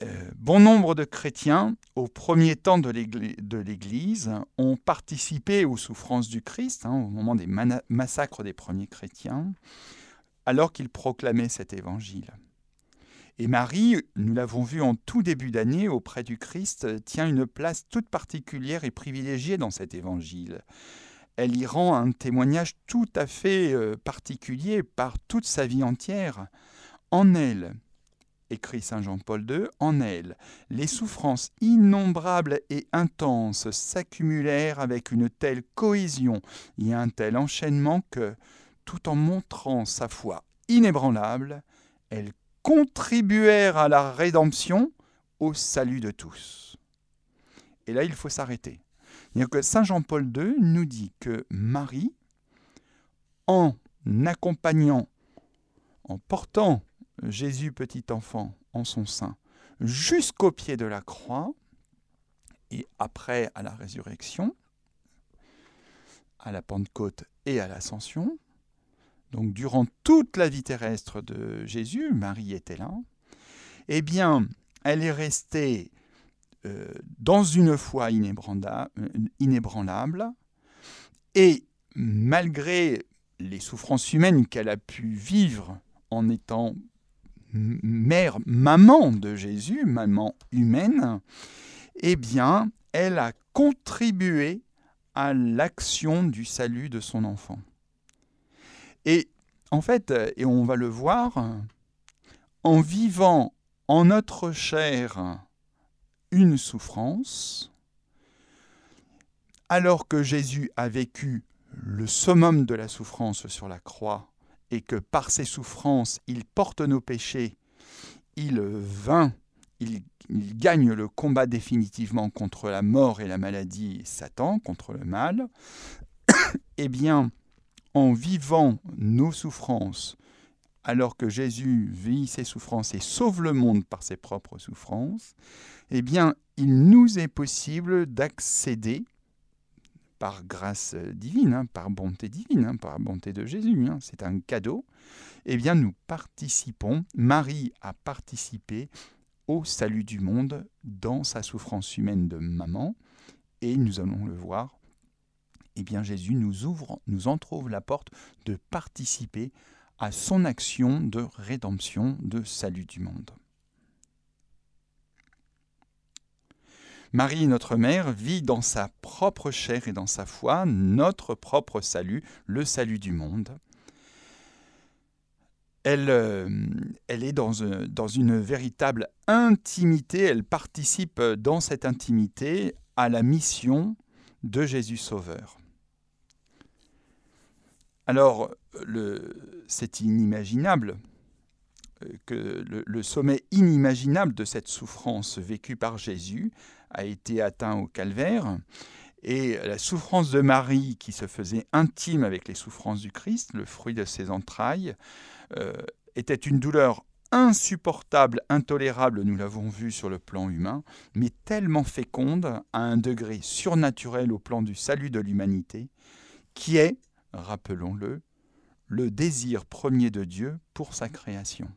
Euh, 0.02 0.30
bon 0.38 0.60
nombre 0.62 0.96
de 0.96 1.04
chrétiens, 1.04 1.76
au 1.96 2.08
premier 2.08 2.56
temps 2.56 2.80
de 2.80 2.90
l'Église, 2.90 4.32
ont 4.58 4.78
participé 4.78 5.66
aux 5.66 5.78
souffrances 5.78 6.30
du 6.30 6.42
Christ, 6.42 6.86
hein, 6.86 6.94
au 6.94 7.10
moment 7.10 7.36
des 7.36 7.48
massacres 7.90 8.44
des 8.44 8.54
premiers 8.54 8.88
chrétiens, 8.88 9.54
alors 10.46 10.72
qu'ils 10.72 10.90
proclamaient 10.90 11.50
cet 11.50 11.74
évangile. 11.74 12.32
Et 13.40 13.48
Marie, 13.48 13.98
nous 14.16 14.34
l'avons 14.34 14.64
vu 14.64 14.82
en 14.82 14.96
tout 14.96 15.24
début 15.24 15.52
d'année 15.52 15.88
auprès 15.88 16.24
du 16.24 16.38
Christ, 16.38 17.04
tient 17.06 17.28
une 17.28 17.46
place 17.46 17.88
toute 17.90 18.10
particulière 18.10 18.84
et 18.84 18.92
privilégiée 18.92 19.58
dans 19.58 19.72
cet 19.72 19.94
évangile. 19.94 20.62
Elle 21.36 21.56
y 21.56 21.66
rend 21.66 21.96
un 21.96 22.12
témoignage 22.12 22.76
tout 22.86 23.08
à 23.16 23.28
fait 23.28 23.74
euh, 23.74 23.96
particulier 23.96 24.84
par 24.84 25.18
toute 25.20 25.46
sa 25.46 25.68
vie 25.68 25.84
entière. 25.84 26.48
En 27.12 27.34
elle, 27.34 27.76
écrit 28.50 28.82
Saint 28.82 29.02
Jean-Paul 29.02 29.46
II, 29.50 29.68
en 29.80 30.02
elle, 30.02 30.38
les 30.70 30.88
souffrances 30.88 31.52
innombrables 31.62 32.62
et 32.70 32.88
intenses 32.94 33.70
s'accumulèrent 33.72 34.80
avec 34.80 35.12
une 35.12 35.30
telle 35.30 35.64
cohésion 35.76 36.42
et 36.78 36.94
un 36.94 37.10
tel 37.10 37.38
enchaînement 37.38 38.02
que, 38.10 38.36
tout 38.86 39.10
en 39.10 39.16
montrant 39.16 39.86
sa 39.86 40.08
foi 40.08 40.44
inébranlable, 40.68 41.64
elles 42.10 42.34
contribuèrent 42.64 43.78
à 43.78 43.90
la 43.90 44.12
rédemption, 44.12 44.92
au 45.40 45.54
salut 45.54 46.02
de 46.02 46.12
tous. 46.12 46.76
Et 47.88 47.94
là, 47.94 48.04
il 48.04 48.14
faut 48.14 48.30
s'arrêter. 48.30 48.82
Saint 49.62 49.84
Jean-Paul 49.84 50.32
II 50.36 50.56
nous 50.60 50.86
dit 50.86 51.14
que 51.20 51.46
Marie, 51.50 52.14
en 53.48 53.76
accompagnant, 54.26 55.08
en 56.04 56.18
portant 56.18 56.82
Jésus 57.24 57.72
petit 57.72 58.06
enfant 58.10 58.56
en 58.74 58.84
son 58.84 59.06
sein 59.06 59.38
jusqu'au 59.80 60.52
pied 60.52 60.78
de 60.78 60.86
la 60.86 61.02
croix 61.02 61.54
et 62.72 62.88
après 63.00 63.50
à 63.56 63.64
la 63.64 63.72
résurrection, 63.72 64.56
à 66.40 66.52
la 66.52 66.62
Pentecôte 66.62 67.24
et 67.46 67.60
à 67.60 67.68
l'Ascension. 67.68 68.38
Donc 69.32 69.54
durant 69.54 69.86
toute 70.04 70.38
la 70.38 70.50
vie 70.50 70.64
terrestre 70.64 71.22
de 71.22 71.66
Jésus, 71.66 72.14
Marie 72.14 72.54
était 72.54 72.78
là. 72.78 72.92
Eh 73.88 74.02
bien, 74.02 74.48
elle 74.84 75.04
est 75.04 75.12
restée 75.12 75.92
euh, 76.66 76.92
dans 77.20 77.44
une 77.44 77.78
foi 77.78 78.12
inébranlable 78.12 80.32
et 81.36 81.64
malgré 81.96 83.06
les 83.40 83.60
souffrances 83.60 84.14
humaines 84.14 84.46
qu'elle 84.46 84.70
a 84.70 84.78
pu 84.78 85.14
vivre 85.14 85.80
en 86.12 86.30
étant 86.30 86.76
mère, 87.54 88.38
maman 88.46 89.12
de 89.12 89.36
Jésus, 89.36 89.86
maman 89.86 90.36
humaine, 90.52 91.20
eh 91.96 92.16
bien, 92.16 92.72
elle 92.92 93.20
a 93.20 93.34
contribué 93.54 94.62
à 95.16 95.34
l'action 95.34 96.24
du 96.24 96.46
salut 96.46 96.90
de 96.90 97.00
son 97.00 97.24
enfant. 97.24 97.60
Et 99.06 99.30
en 99.72 99.82
fait, 99.82 100.14
et 100.38 100.46
on 100.46 100.64
va 100.64 100.76
le 100.76 100.88
voir, 100.88 101.34
en 102.64 102.82
vivant 102.82 103.54
en 103.88 104.06
notre 104.06 104.52
chair 104.52 105.40
une 106.32 106.58
souffrance, 106.58 107.72
alors 109.68 110.08
que 110.08 110.24
Jésus 110.24 110.72
a 110.76 110.90
vécu 110.90 111.44
le 111.72 112.08
summum 112.08 112.66
de 112.66 112.76
la 112.76 112.88
souffrance 112.88 113.48
sur 113.48 113.68
la 113.68 113.80
croix, 113.80 114.29
et 114.72 114.82
que 114.82 114.96
par 114.96 115.32
ses 115.32 115.46
souffrances, 115.46 116.20
il 116.28 116.46
porte 116.46 116.82
nos 116.82 117.02
péchés, 117.02 117.58
il 118.36 118.60
vint, 118.60 119.34
il, 119.80 120.02
gagne 120.30 120.92
le 120.92 121.08
combat 121.08 121.48
définitivement 121.48 122.30
contre 122.30 122.70
la 122.70 122.84
mort 122.84 123.20
et 123.20 123.28
la 123.28 123.40
maladie, 123.40 124.02
Satan, 124.06 124.60
contre 124.60 124.94
le 124.94 125.04
mal, 125.04 125.48
eh 126.78 126.88
bien, 126.88 127.32
en 127.96 128.14
vivant 128.14 128.78
nos 128.96 129.32
souffrances, 129.32 130.18
alors 130.84 131.18
que 131.18 131.30
Jésus 131.30 131.90
vit 131.92 132.28
ses 132.28 132.44
souffrances 132.44 132.94
et 132.94 133.00
sauve 133.00 133.42
le 133.42 133.54
monde 133.54 133.86
par 133.86 134.04
ses 134.04 134.18
propres 134.18 134.60
souffrances, 134.60 135.34
eh 135.90 136.04
bien, 136.04 136.36
il 136.58 136.84
nous 136.84 137.18
est 137.18 137.28
possible 137.28 138.06
d'accéder 138.06 139.04
par 140.20 140.44
grâce 140.44 140.96
divine, 141.14 141.54
hein, 141.54 141.66
par 141.66 141.90
bonté 141.90 142.30
divine, 142.30 142.66
hein, 142.66 142.76
par 142.76 143.00
bonté 143.00 143.34
de 143.34 143.46
Jésus, 143.46 143.88
hein, 143.88 143.98
c'est 144.02 144.22
un 144.22 144.40
cadeau, 144.42 144.86
eh 145.46 145.58
bien 145.58 145.76
nous 145.76 145.94
participons, 146.06 147.06
Marie 147.16 147.72
a 147.82 147.94
participé 147.94 148.90
au 149.48 149.64
salut 149.64 150.04
du 150.04 150.20
monde 150.20 150.68
dans 150.84 151.24
sa 151.24 151.42
souffrance 151.42 151.98
humaine 151.98 152.28
de 152.28 152.38
maman, 152.38 152.96
et 153.62 153.78
nous 153.78 154.00
allons 154.00 154.26
le 154.26 154.36
voir, 154.36 154.78
eh 155.76 155.84
bien 155.84 156.04
Jésus 156.04 156.36
nous 156.36 156.66
ouvre, 156.66 157.00
nous 157.08 157.36
trouve 157.38 157.70
la 157.70 157.82
porte 157.82 158.10
de 158.46 158.58
participer 158.70 159.52
à 159.98 160.12
son 160.12 160.46
action 160.46 161.02
de 161.02 161.26
rédemption, 161.36 162.18
de 162.22 162.44
salut 162.44 162.86
du 162.86 163.00
monde. 163.00 163.32
Marie, 167.12 167.48
notre 167.48 167.76
mère, 167.76 168.12
vit 168.12 168.42
dans 168.42 168.62
sa 168.62 168.90
propre 169.02 169.52
chair 169.52 169.88
et 169.88 169.94
dans 169.94 170.08
sa 170.08 170.26
foi 170.26 170.66
notre 170.66 171.34
propre 171.34 171.82
salut, 171.82 172.24
le 172.46 172.66
salut 172.66 173.00
du 173.00 173.12
monde. 173.12 173.58
Elle, 175.84 176.10
euh, 176.10 176.50
est 177.08 177.34
dans, 177.34 177.62
euh, 177.62 177.88
dans 177.88 178.08
une 178.08 178.38
véritable 178.38 179.08
intimité, 179.28 180.20
elle 180.24 180.44
participe 180.44 181.22
dans 181.22 181.62
cette 181.62 181.86
intimité 181.86 182.76
à 182.96 183.10
la 183.10 183.24
mission 183.24 183.96
de 184.44 184.66
Jésus 184.66 184.98
Sauveur. 184.98 185.58
Alors, 188.06 188.52
c'est 189.68 190.02
inimaginable 190.02 190.98
euh, 192.04 192.08
que 192.26 192.66
le, 192.86 193.04
sommet 193.04 193.44
inimaginable 193.52 194.34
de 194.34 194.46
cette 194.46 194.68
souffrance 194.68 195.38
vécue 195.38 195.76
par 195.76 195.98
Jésus 195.98 196.52
a 196.92 197.06
été 197.06 197.42
atteint 197.42 197.78
au 197.78 197.88
calvaire. 197.88 198.58
Et 199.22 199.58
la 199.58 199.78
souffrance 199.78 200.32
de 200.32 200.42
Marie, 200.42 200.96
qui 200.98 201.12
se 201.12 201.28
faisait 201.28 201.68
intime 201.74 202.24
avec 202.24 202.48
les 202.48 202.56
souffrances 202.56 203.02
du 203.02 203.12
Christ, 203.12 203.54
le 203.54 203.66
fruit 203.66 203.94
de 203.94 204.06
ses 204.06 204.30
entrailles, 204.30 204.96
euh, 205.58 205.74
était 206.16 206.36
une 206.36 206.60
douleur 206.60 207.04
insupportable, 207.32 208.42
intolérable, 208.50 209.22
nous 209.24 209.36
l'avons 209.36 209.70
vu 209.70 209.92
sur 209.92 210.10
le 210.10 210.20
plan 210.20 210.50
humain, 210.50 210.84
mais 211.14 211.30
tellement 211.46 211.84
féconde 211.84 212.46
à 212.74 212.80
un 212.80 212.98
degré 212.98 213.40
surnaturel 213.42 214.32
au 214.32 214.40
plan 214.40 214.62
du 214.62 214.74
salut 214.74 215.10
de 215.10 215.20
l'humanité, 215.20 215.90
qui 216.54 216.78
est, 216.78 216.98
rappelons-le, 217.34 218.22
le 218.88 219.12
désir 219.12 219.66
premier 219.66 220.10
de 220.10 220.24
Dieu 220.24 220.58
pour 220.74 220.96
sa 220.96 221.10
création. 221.10 221.70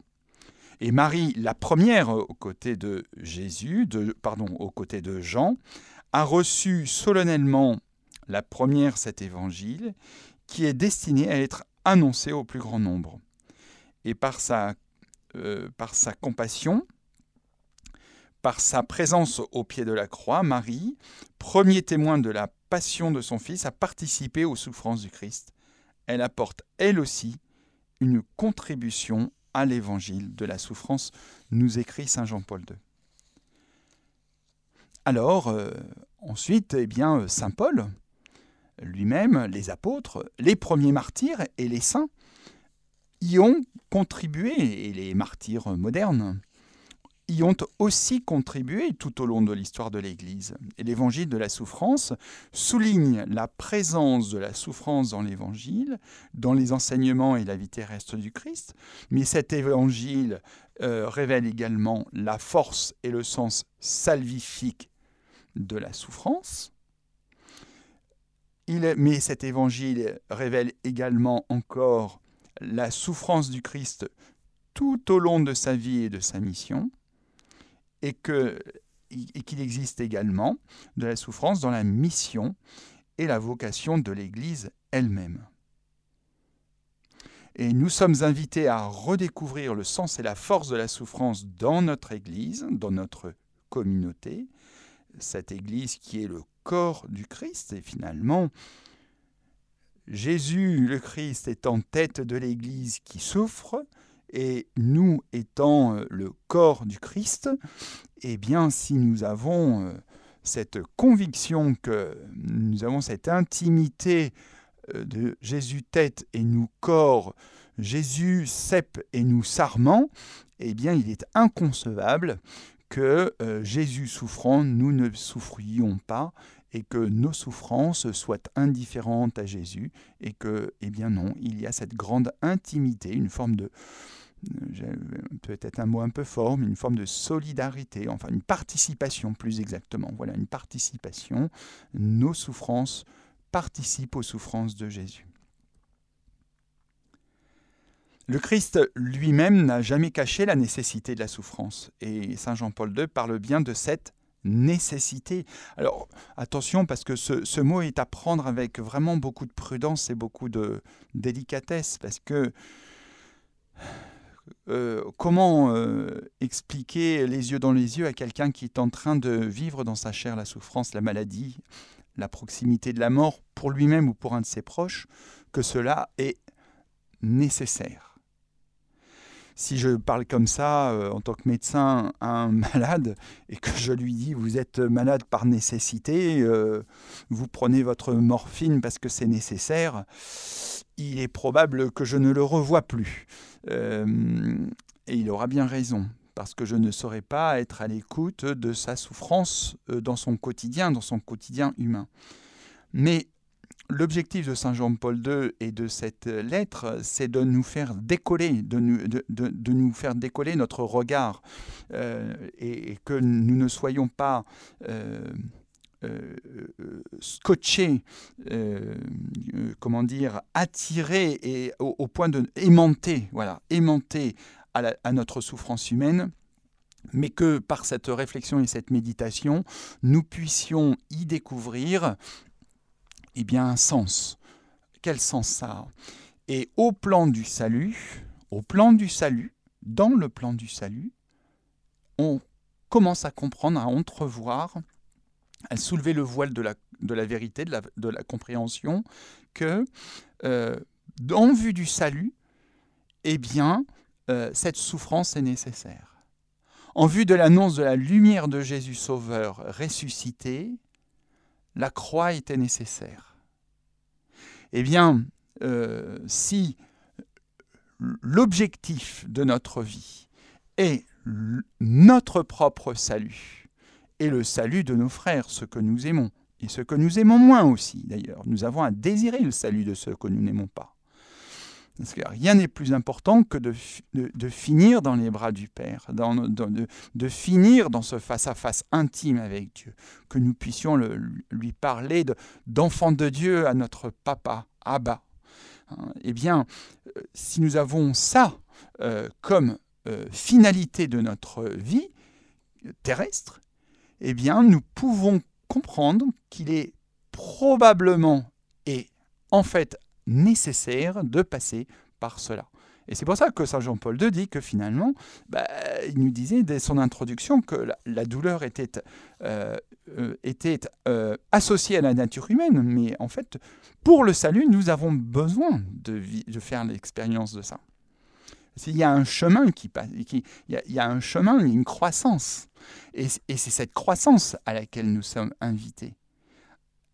Et 0.85 0.91
Marie, 0.91 1.33
la 1.37 1.55
première 1.55 2.09
aux 2.09 2.35
côtés 2.35 2.75
de 2.75 3.05
Jésus, 3.17 3.87
de, 3.87 4.17
pardon, 4.21 4.47
aux 4.59 4.73
côtés 4.73 5.01
de 5.01 5.21
Jean, 5.21 5.57
a 6.13 6.25
reçu 6.25 6.89
solennellement 6.89 7.79
la 8.27 8.43
première 8.43 8.99
cet 8.99 9.23
évangile 9.23 9.95
qui 10.49 10.65
est 10.65 10.73
destiné 10.73 11.31
à 11.31 11.41
être 11.41 11.63
annoncé 11.85 12.33
au 12.33 12.43
plus 12.43 12.59
grand 12.59 12.81
nombre. 12.81 13.21
Et 14.05 14.15
par 14.15 14.41
sa, 14.41 14.75
euh, 15.37 15.69
par 15.77 15.95
sa 15.95 16.15
compassion, 16.15 16.85
par 18.43 18.59
sa 18.59 18.83
présence 18.83 19.41
au 19.53 19.63
pied 19.63 19.85
de 19.85 19.93
la 19.93 20.09
croix, 20.09 20.43
Marie, 20.43 20.99
premier 21.39 21.83
témoin 21.83 22.19
de 22.19 22.31
la 22.31 22.49
passion 22.71 23.13
de 23.13 23.21
son 23.21 23.39
Fils, 23.39 23.67
a 23.67 23.71
participé 23.71 24.45
aux 24.45 24.57
souffrances 24.57 25.03
du 25.03 25.11
Christ. 25.11 25.53
Elle 26.07 26.23
apporte, 26.23 26.63
elle 26.77 26.99
aussi, 26.99 27.37
une 28.01 28.25
contribution 28.37 29.31
à 29.55 29.65
l'évangile 29.65 30.35
de 30.35 30.45
la 30.45 30.59
souffrance, 30.59 31.13
nous 31.51 31.79
écrit 31.79 32.07
Saint 32.07 32.25
Jean-Paul 32.25 32.63
II. 32.69 32.77
Alors, 35.05 35.49
euh, 35.49 35.71
ensuite, 36.21 36.75
eh 36.75 36.87
bien, 36.87 37.21
euh, 37.21 37.29
Saint 37.29 37.51
Paul, 37.51 37.87
lui-même, 38.81 39.47
les 39.47 39.71
apôtres, 39.71 40.25
les 40.39 40.57
premiers 40.57 40.93
martyrs 40.93 41.43
et 41.59 41.69
les 41.69 41.81
saints 41.81 42.09
y 43.21 43.39
ont 43.39 43.65
contribué, 43.91 44.89
et 44.89 44.93
les 44.93 45.15
martyrs 45.15 45.77
modernes 45.77 46.41
y 47.29 47.43
ont 47.43 47.57
aussi 47.79 48.23
contribué 48.23 48.93
tout 48.95 49.23
au 49.23 49.27
long 49.27 49.43
de 49.43 49.53
l'histoire 49.53 49.91
de 49.91 49.99
l'Église. 49.99 50.55
L'évangile 50.79 51.29
de 51.29 51.37
la 51.37 51.49
souffrance 51.49 52.13
souligne 52.53 53.25
la 53.29 53.49
présence 53.49 54.31
de 54.31 54.39
la 54.39 54.53
souffrance 54.55 55.11
dans 55.11 55.23
l'évangile, 55.23 55.99
dans 56.35 56.53
les 56.53 56.73
enseignements 56.73 57.37
et 57.37 57.45
la 57.45 57.57
vie 57.57 57.69
terrestre 57.69 58.17
du 58.17 58.33
Christ, 58.33 58.75
mais 59.11 59.25
cet 59.25 59.53
évangile 59.53 60.43
euh, 60.81 61.09
révèle 61.09 61.47
également 61.47 62.07
la 62.13 62.39
force 62.39 62.95
et 63.03 63.11
le 63.11 63.23
sens 63.23 63.65
salvifique 63.81 64.91
de 65.57 65.77
la 65.77 65.93
souffrance. 65.93 66.73
Mais 68.69 69.21
cet 69.21 69.45
évangile 69.45 70.21
révèle 70.31 70.73
également 70.85 71.45
encore 71.49 72.21
la 72.61 72.91
souffrance 72.91 73.51
du 73.51 73.61
Christ 73.61 74.09
tout 74.73 75.13
au 75.13 75.19
long 75.19 75.41
de 75.41 75.53
sa 75.53 75.77
vie 75.77 76.05
et 76.05 76.11
de 76.11 76.21
sa 76.21 76.41
mission 76.41 76.91
et 78.03 78.13
qu'il 78.13 79.61
existe 79.61 80.01
également 80.01 80.59
de 80.97 81.07
la 81.07 81.17
souffrance 81.17 81.61
dans 81.61 81.71
la 81.71 81.85
mission 81.85 82.55
et 83.19 83.27
la 83.27 83.39
vocation 83.39 83.99
de 83.99 84.13
l'Église 84.13 84.71
elle-même. 84.91 85.47
Et 87.55 87.73
nous 87.73 87.91
sommes 87.91 88.23
invités 88.23 88.67
à 88.69 88.87
redécouvrir 88.87 89.75
le 89.75 89.85
sens 89.85 90.19
et 90.19 90.23
la 90.23 90.35
force 90.35 90.69
de 90.69 90.77
la 90.77 90.89
souffrance 90.89 91.47
dans 91.47 91.83
notre 91.83 92.13
Église, 92.13 92.67
dans 92.71 92.91
notre 92.91 93.35
communauté, 93.69 94.49
cette 95.19 95.53
Église 95.53 95.97
qui 95.97 96.23
est 96.23 96.29
le 96.29 96.43
corps 96.63 97.07
du 97.09 97.27
Christ, 97.27 97.75
et 97.75 97.83
finalement, 97.83 98.49
Jésus 100.07 100.87
le 100.87 100.99
Christ 100.99 101.49
est 101.49 101.67
en 101.67 101.81
tête 101.81 102.21
de 102.21 102.37
l'Église 102.37 103.01
qui 103.01 103.19
souffre, 103.19 103.85
et 104.33 104.69
nous 104.77 105.23
étant 105.33 105.97
euh, 105.97 106.05
le 106.11 106.33
corps 106.49 106.87
du 106.87 106.99
Christ, 106.99 107.51
eh 108.23 108.37
bien 108.37 108.71
si 108.71 108.95
nous 108.95 109.25
avons 109.25 109.87
euh, 109.87 109.93
cette 110.43 110.81
conviction 110.97 111.75
que 111.81 112.17
nous 112.35 112.85
avons 112.85 113.01
cette 113.01 113.29
intimité 113.29 114.33
euh, 114.95 115.05
de 115.05 115.37
Jésus 115.41 115.83
tête 115.83 116.27
et 116.33 116.43
nous 116.43 116.69
corps, 116.81 117.35
Jésus 117.79 118.47
cep 118.47 119.01
et 119.13 119.25
nous 119.25 119.45
sarment, 119.45 120.09
eh 120.59 120.75
bien 120.75 120.93
il 120.93 121.11
est 121.11 121.25
inconcevable 121.35 122.41
que 122.89 123.35
Jésus 123.63 124.07
souffrant, 124.07 124.63
nous 124.63 124.93
ne 124.93 125.11
souffrions 125.15 125.97
pas 126.07 126.35
et 126.75 126.83
que 126.83 126.99
nos 126.99 127.33
souffrances 127.33 128.13
soient 128.13 128.43
indifférentes 128.55 129.39
à 129.39 129.47
Jésus 129.47 129.91
et 130.21 130.35
que, 130.35 130.75
eh 130.83 130.91
bien 130.91 131.09
non, 131.09 131.33
il 131.41 131.59
y 131.59 131.67
a 131.67 131.73
cette 131.73 131.95
grande 131.95 132.33
intimité, 132.43 133.15
une 133.15 133.31
forme 133.31 133.57
de, 133.57 133.71
peut-être 135.43 135.81
un 135.81 135.87
mot 135.87 136.01
un 136.01 136.11
peu 136.11 136.25
fort, 136.25 136.59
mais 136.59 136.67
une 136.67 136.77
forme 136.77 136.97
de 136.97 137.05
solidarité, 137.05 138.09
enfin 138.09 138.29
une 138.29 138.43
participation 138.43 139.35
plus 139.35 139.61
exactement. 139.61 140.11
Voilà, 140.17 140.35
une 140.35 140.47
participation. 140.47 141.51
Nos 141.95 142.35
souffrances 142.35 143.05
participe 143.51 144.17
aux 144.17 144.23
souffrances 144.23 144.77
de 144.77 144.89
Jésus. 144.89 145.27
Le 148.29 148.39
Christ 148.39 148.79
lui-même 148.95 149.67
n'a 149.67 149.83
jamais 149.83 150.11
caché 150.11 150.47
la 150.47 150.55
nécessité 150.55 151.15
de 151.15 151.21
la 151.21 151.29
souffrance, 151.29 151.91
et 152.01 152.37
Saint 152.37 152.55
Jean-Paul 152.55 152.97
II 152.97 153.07
parle 153.07 153.39
bien 153.39 153.61
de 153.61 153.75
cette 153.75 154.15
nécessité. 154.45 155.45
Alors 155.77 156.09
attention 156.37 156.87
parce 156.87 157.05
que 157.05 157.17
ce, 157.17 157.61
mot 157.61 157.83
est 157.83 157.99
à 157.99 158.07
prendre 158.07 158.47
avec 158.47 158.79
vraiment 158.79 159.17
beaucoup 159.17 159.47
de 159.47 159.53
prudence 159.53 160.11
et 160.11 160.15
beaucoup 160.15 160.49
de 160.49 160.81
délicatesse, 161.15 161.99
parce 161.99 162.19
que 162.21 162.53
euh, 164.69 165.03
comment 165.17 165.75
euh, 165.75 166.31
expliquer 166.41 167.27
les 167.27 167.53
yeux 167.53 167.59
dans 167.59 167.73
les 167.73 167.99
yeux 167.99 168.07
à 168.07 168.13
quelqu'un 168.13 168.51
qui 168.51 168.65
est 168.65 168.79
en 168.79 168.91
train 168.91 169.17
de 169.17 169.31
vivre 169.31 169.85
dans 169.85 169.95
sa 169.95 170.13
chair 170.13 170.37
la 170.37 170.45
souffrance, 170.45 170.95
la 170.95 171.01
maladie, 171.01 171.59
la 172.17 172.29
proximité 172.29 172.93
de 172.93 173.01
la 173.01 173.11
mort 173.11 173.41
pour 173.55 173.71
lui-même 173.71 174.09
ou 174.09 174.15
pour 174.15 174.35
un 174.35 174.41
de 174.41 174.47
ses 174.47 174.63
proches, 174.63 175.07
que 175.53 175.63
cela 175.63 176.11
est 176.19 176.39
nécessaire? 177.23 178.12
Si 179.63 179.79
je 179.79 179.91
parle 179.91 180.27
comme 180.27 180.49
ça 180.49 180.91
euh, 180.91 181.11
en 181.11 181.21
tant 181.21 181.35
que 181.35 181.49
médecin 181.49 182.13
à 182.21 182.43
un 182.43 182.51
malade 182.75 183.15
et 183.49 183.57
que 183.57 183.71
je 183.77 183.93
lui 183.93 184.13
dis 184.13 184.35
vous 184.35 184.59
êtes 184.59 184.81
malade 184.81 185.23
par 185.23 185.47
nécessité, 185.47 186.41
euh, 186.41 186.83
vous 187.31 187.47
prenez 187.47 187.85
votre 187.85 188.13
morphine 188.13 188.81
parce 188.81 188.99
que 188.99 189.09
c'est 189.09 189.27
nécessaire, 189.27 190.05
il 190.97 191.21
est 191.21 191.29
probable 191.29 191.93
que 191.93 192.05
je 192.05 192.17
ne 192.17 192.31
le 192.31 192.43
revoie 192.43 192.83
plus. 192.83 193.27
Euh, 193.71 194.57
et 195.07 195.15
il 195.15 195.31
aura 195.31 195.47
bien 195.47 195.67
raison 195.67 196.09
parce 196.35 196.55
que 196.55 196.65
je 196.65 196.75
ne 196.75 196.91
saurais 196.91 197.23
pas 197.23 197.61
être 197.61 197.83
à 197.83 197.87
l'écoute 197.87 198.45
de 198.45 198.73
sa 198.73 198.97
souffrance 198.97 199.77
dans 199.87 200.17
son 200.17 200.37
quotidien, 200.37 200.91
dans 200.91 201.01
son 201.01 201.21
quotidien 201.21 201.73
humain. 201.79 202.09
Mais 202.93 203.29
l'objectif 203.89 204.47
de 204.49 204.55
Saint 204.55 204.75
Jean-Paul 204.75 205.23
II 205.27 205.53
et 205.61 205.73
de 205.73 205.89
cette 205.89 206.27
lettre, 206.27 206.99
c'est 207.03 207.29
de 207.29 207.41
nous 207.43 207.63
faire 207.63 207.95
décoller, 207.95 208.63
de 208.63 208.79
nous, 208.79 209.93
faire 209.93 210.15
décoller 210.15 210.57
notre 210.57 210.83
regard 210.83 211.43
euh, 211.93 212.33
et, 212.59 212.99
que 213.05 213.15
nous 213.15 213.57
ne 213.57 213.69
soyons 213.69 214.09
pas 214.09 214.45
euh, 214.89 215.31
euh, 216.05 216.37
scotchés, 217.21 218.03
comment 219.79 220.03
dire, 220.03 220.41
attirés 220.55 221.39
et 221.43 221.73
au, 221.79 222.09
point 222.09 222.29
de 222.29 222.51
aimantés, 222.57 223.29
voilà, 223.33 223.61
à 224.75 225.13
notre 225.13 225.41
souffrance 225.41 225.91
humaine 225.91 226.31
mais 227.13 227.31
que 227.31 227.59
par 227.59 227.85
cette 227.85 228.07
réflexion 228.07 228.61
et 228.61 228.67
cette 228.67 228.91
méditation, 228.91 229.65
nous 230.03 230.23
puissions 230.23 230.97
y 231.11 231.27
découvrir 231.27 232.17
eh 233.35 233.45
bien, 233.45 233.67
un 233.67 233.77
sens. 233.77 234.39
Quel 235.01 235.21
sens 235.21 235.49
ça 235.49 235.71
a? 235.71 235.89
Et 236.49 236.71
au 236.77 236.93
plan 236.93 237.27
du 237.27 237.45
salut, 237.45 238.25
au 238.51 238.63
plan 238.63 238.93
du 238.93 239.09
salut, 239.09 239.55
dans 239.83 240.11
le 240.11 240.29
plan 240.29 240.53
du 240.53 240.69
salut, 240.69 241.13
on 242.19 242.41
commence 242.89 243.25
à 243.25 243.31
comprendre, 243.31 243.81
à 243.81 243.87
entrevoir, 243.87 244.77
à 245.71 245.77
soulever 245.77 246.13
le 246.13 246.23
voile 246.23 246.53
de 246.53 246.63
la, 246.63 247.25
vérité, 247.25 247.65
de 247.65 247.71
la, 247.71 247.81
de 247.97 248.09
la 248.09 248.23
compréhension, 248.23 249.03
que 249.55 249.85
euh, 250.45 250.79
en 251.33 251.53
vue 251.53 251.73
du 251.73 251.87
salut, 251.87 252.35
eh 253.25 253.39
bien, 253.39 253.85
euh, 254.31 254.51
cette 254.53 254.77
souffrance 254.77 255.37
est 255.37 255.43
nécessaire. 255.43 256.17
En 256.95 257.07
vue 257.07 257.25
de 257.25 257.35
l'annonce 257.35 257.77
de 257.77 257.83
la 257.83 257.97
lumière 257.97 258.49
de 258.49 258.61
Jésus 258.61 258.95
Sauveur 258.95 259.57
ressuscité, 259.79 260.73
la 261.75 261.91
croix 261.91 262.33
était 262.33 262.57
nécessaire. 262.57 263.37
Eh 264.73 264.83
bien, 264.83 265.25
euh, 265.63 266.19
si 266.27 266.77
l'objectif 267.99 269.25
de 269.29 269.45
notre 269.45 269.83
vie 269.83 270.29
est 270.77 271.05
notre 271.81 272.43
propre 272.43 272.95
salut 272.95 273.69
et 274.19 274.29
le 274.29 274.43
salut 274.43 274.83
de 274.85 274.95
nos 274.95 275.09
frères, 275.09 275.51
ceux 275.51 275.67
que 275.67 275.79
nous 275.79 276.07
aimons, 276.07 276.31
et 276.61 276.69
ceux 276.69 276.85
que 276.85 276.95
nous 276.95 277.19
aimons 277.19 277.39
moins 277.39 277.65
aussi 277.65 278.03
d'ailleurs, 278.05 278.43
nous 278.47 278.65
avons 278.65 278.83
à 278.83 278.91
désirer 278.91 279.41
le 279.41 279.51
salut 279.51 279.85
de 279.85 279.95
ceux 279.95 280.15
que 280.15 280.29
nous 280.29 280.41
n'aimons 280.41 280.69
pas. 280.69 280.97
Parce 281.99 282.15
que 282.15 282.27
rien 282.27 282.55
n'est 282.55 282.69
plus 282.69 282.95
important 282.95 283.43
que 283.43 283.59
de, 283.59 283.75
de, 284.15 284.49
finir 284.49 285.03
dans 285.03 285.15
les 285.15 285.31
bras 285.31 285.53
du 285.53 285.69
Père, 285.69 286.07
dans, 286.13 286.35
de, 286.35 286.87
de, 287.15 287.29
finir 287.29 287.91
dans 287.91 288.03
ce 288.03 288.19
face-à-face 288.19 288.85
intime 288.93 289.39
avec 289.39 289.75
Dieu, 289.75 289.95
que 290.29 290.39
nous 290.39 290.55
puissions 290.55 290.97
lui 291.51 291.73
parler 291.73 292.25
d'enfant 292.67 293.13
de, 293.13 293.29
Dieu 293.29 293.67
à 293.67 293.75
notre 293.75 294.11
papa, 294.25 294.67
Abba. 294.85 295.23
Hein, 295.91 296.13
eh 296.23 296.33
bien, 296.33 296.67
euh, 297.17 297.23
si 297.35 297.61
nous 297.61 297.77
avons 297.77 298.15
ça 298.15 298.57
euh, 299.01 299.29
comme 299.41 299.79
euh, 300.09 300.27
finalité 300.31 301.09
de 301.09 301.21
notre 301.21 301.65
vie 301.65 302.09
terrestre, 303.03 303.61
eh 304.21 304.35
bien, 304.35 304.63
nous 304.63 304.81
pouvons 304.95 305.41
comprendre 305.69 306.27
qu'il 306.51 306.71
est 306.71 306.95
probablement 307.33 308.45
et 308.87 309.09
en 309.51 309.63
fait 309.63 309.97
nécessaire 310.27 311.25
de 311.25 311.43
passer 311.43 311.87
par 312.21 312.39
cela. 312.39 312.67
Et 313.09 313.15
c'est 313.15 313.25
pour 313.25 313.37
ça 313.37 313.51
que 313.51 313.65
Saint 313.65 313.81
Jean-Paul 313.81 314.21
II 314.21 314.31
dit 314.31 314.49
que 314.49 314.61
finalement, 314.61 315.15
bah, 315.49 315.67
il 316.09 316.19
nous 316.19 316.31
disait 316.31 316.63
dès 316.63 316.79
son 316.79 316.99
introduction 316.99 317.61
que 317.61 317.89
la, 318.07 318.25
douleur 318.25 318.63
était, 318.63 319.03
euh, 319.43 319.77
euh, 320.19 320.37
euh, 321.09 321.37
associée 321.51 321.99
à 321.99 322.01
la 322.01 322.15
nature 322.15 322.51
humaine, 322.51 322.81
mais 322.83 323.17
en 323.19 323.29
fait, 323.29 323.59
pour 324.05 324.25
le 324.25 324.33
salut, 324.33 324.67
nous 324.71 324.89
avons 324.89 325.13
besoin 325.13 325.83
de, 325.91 326.23
de 326.47 326.61
faire 326.61 326.85
l'expérience 326.85 327.53
de 327.53 327.63
ça. 327.63 327.81
Il 328.87 328.97
y 328.97 329.03
a 329.03 329.13
un 329.13 329.25
chemin 329.25 329.71
qui 329.71 329.89
passe, 329.89 330.09
il, 330.15 330.43
y 330.69 330.99
a, 330.99 331.11
un 331.11 331.21
chemin, 331.21 331.59
une 331.59 331.85
croissance. 331.85 332.69
et 333.13 333.29
c'est 333.29 333.71
cette 333.71 333.93
croissance 333.93 334.57
à 334.65 334.73
laquelle 334.73 335.13
nous 335.13 335.23
sommes 335.23 335.53
invités. 335.61 336.15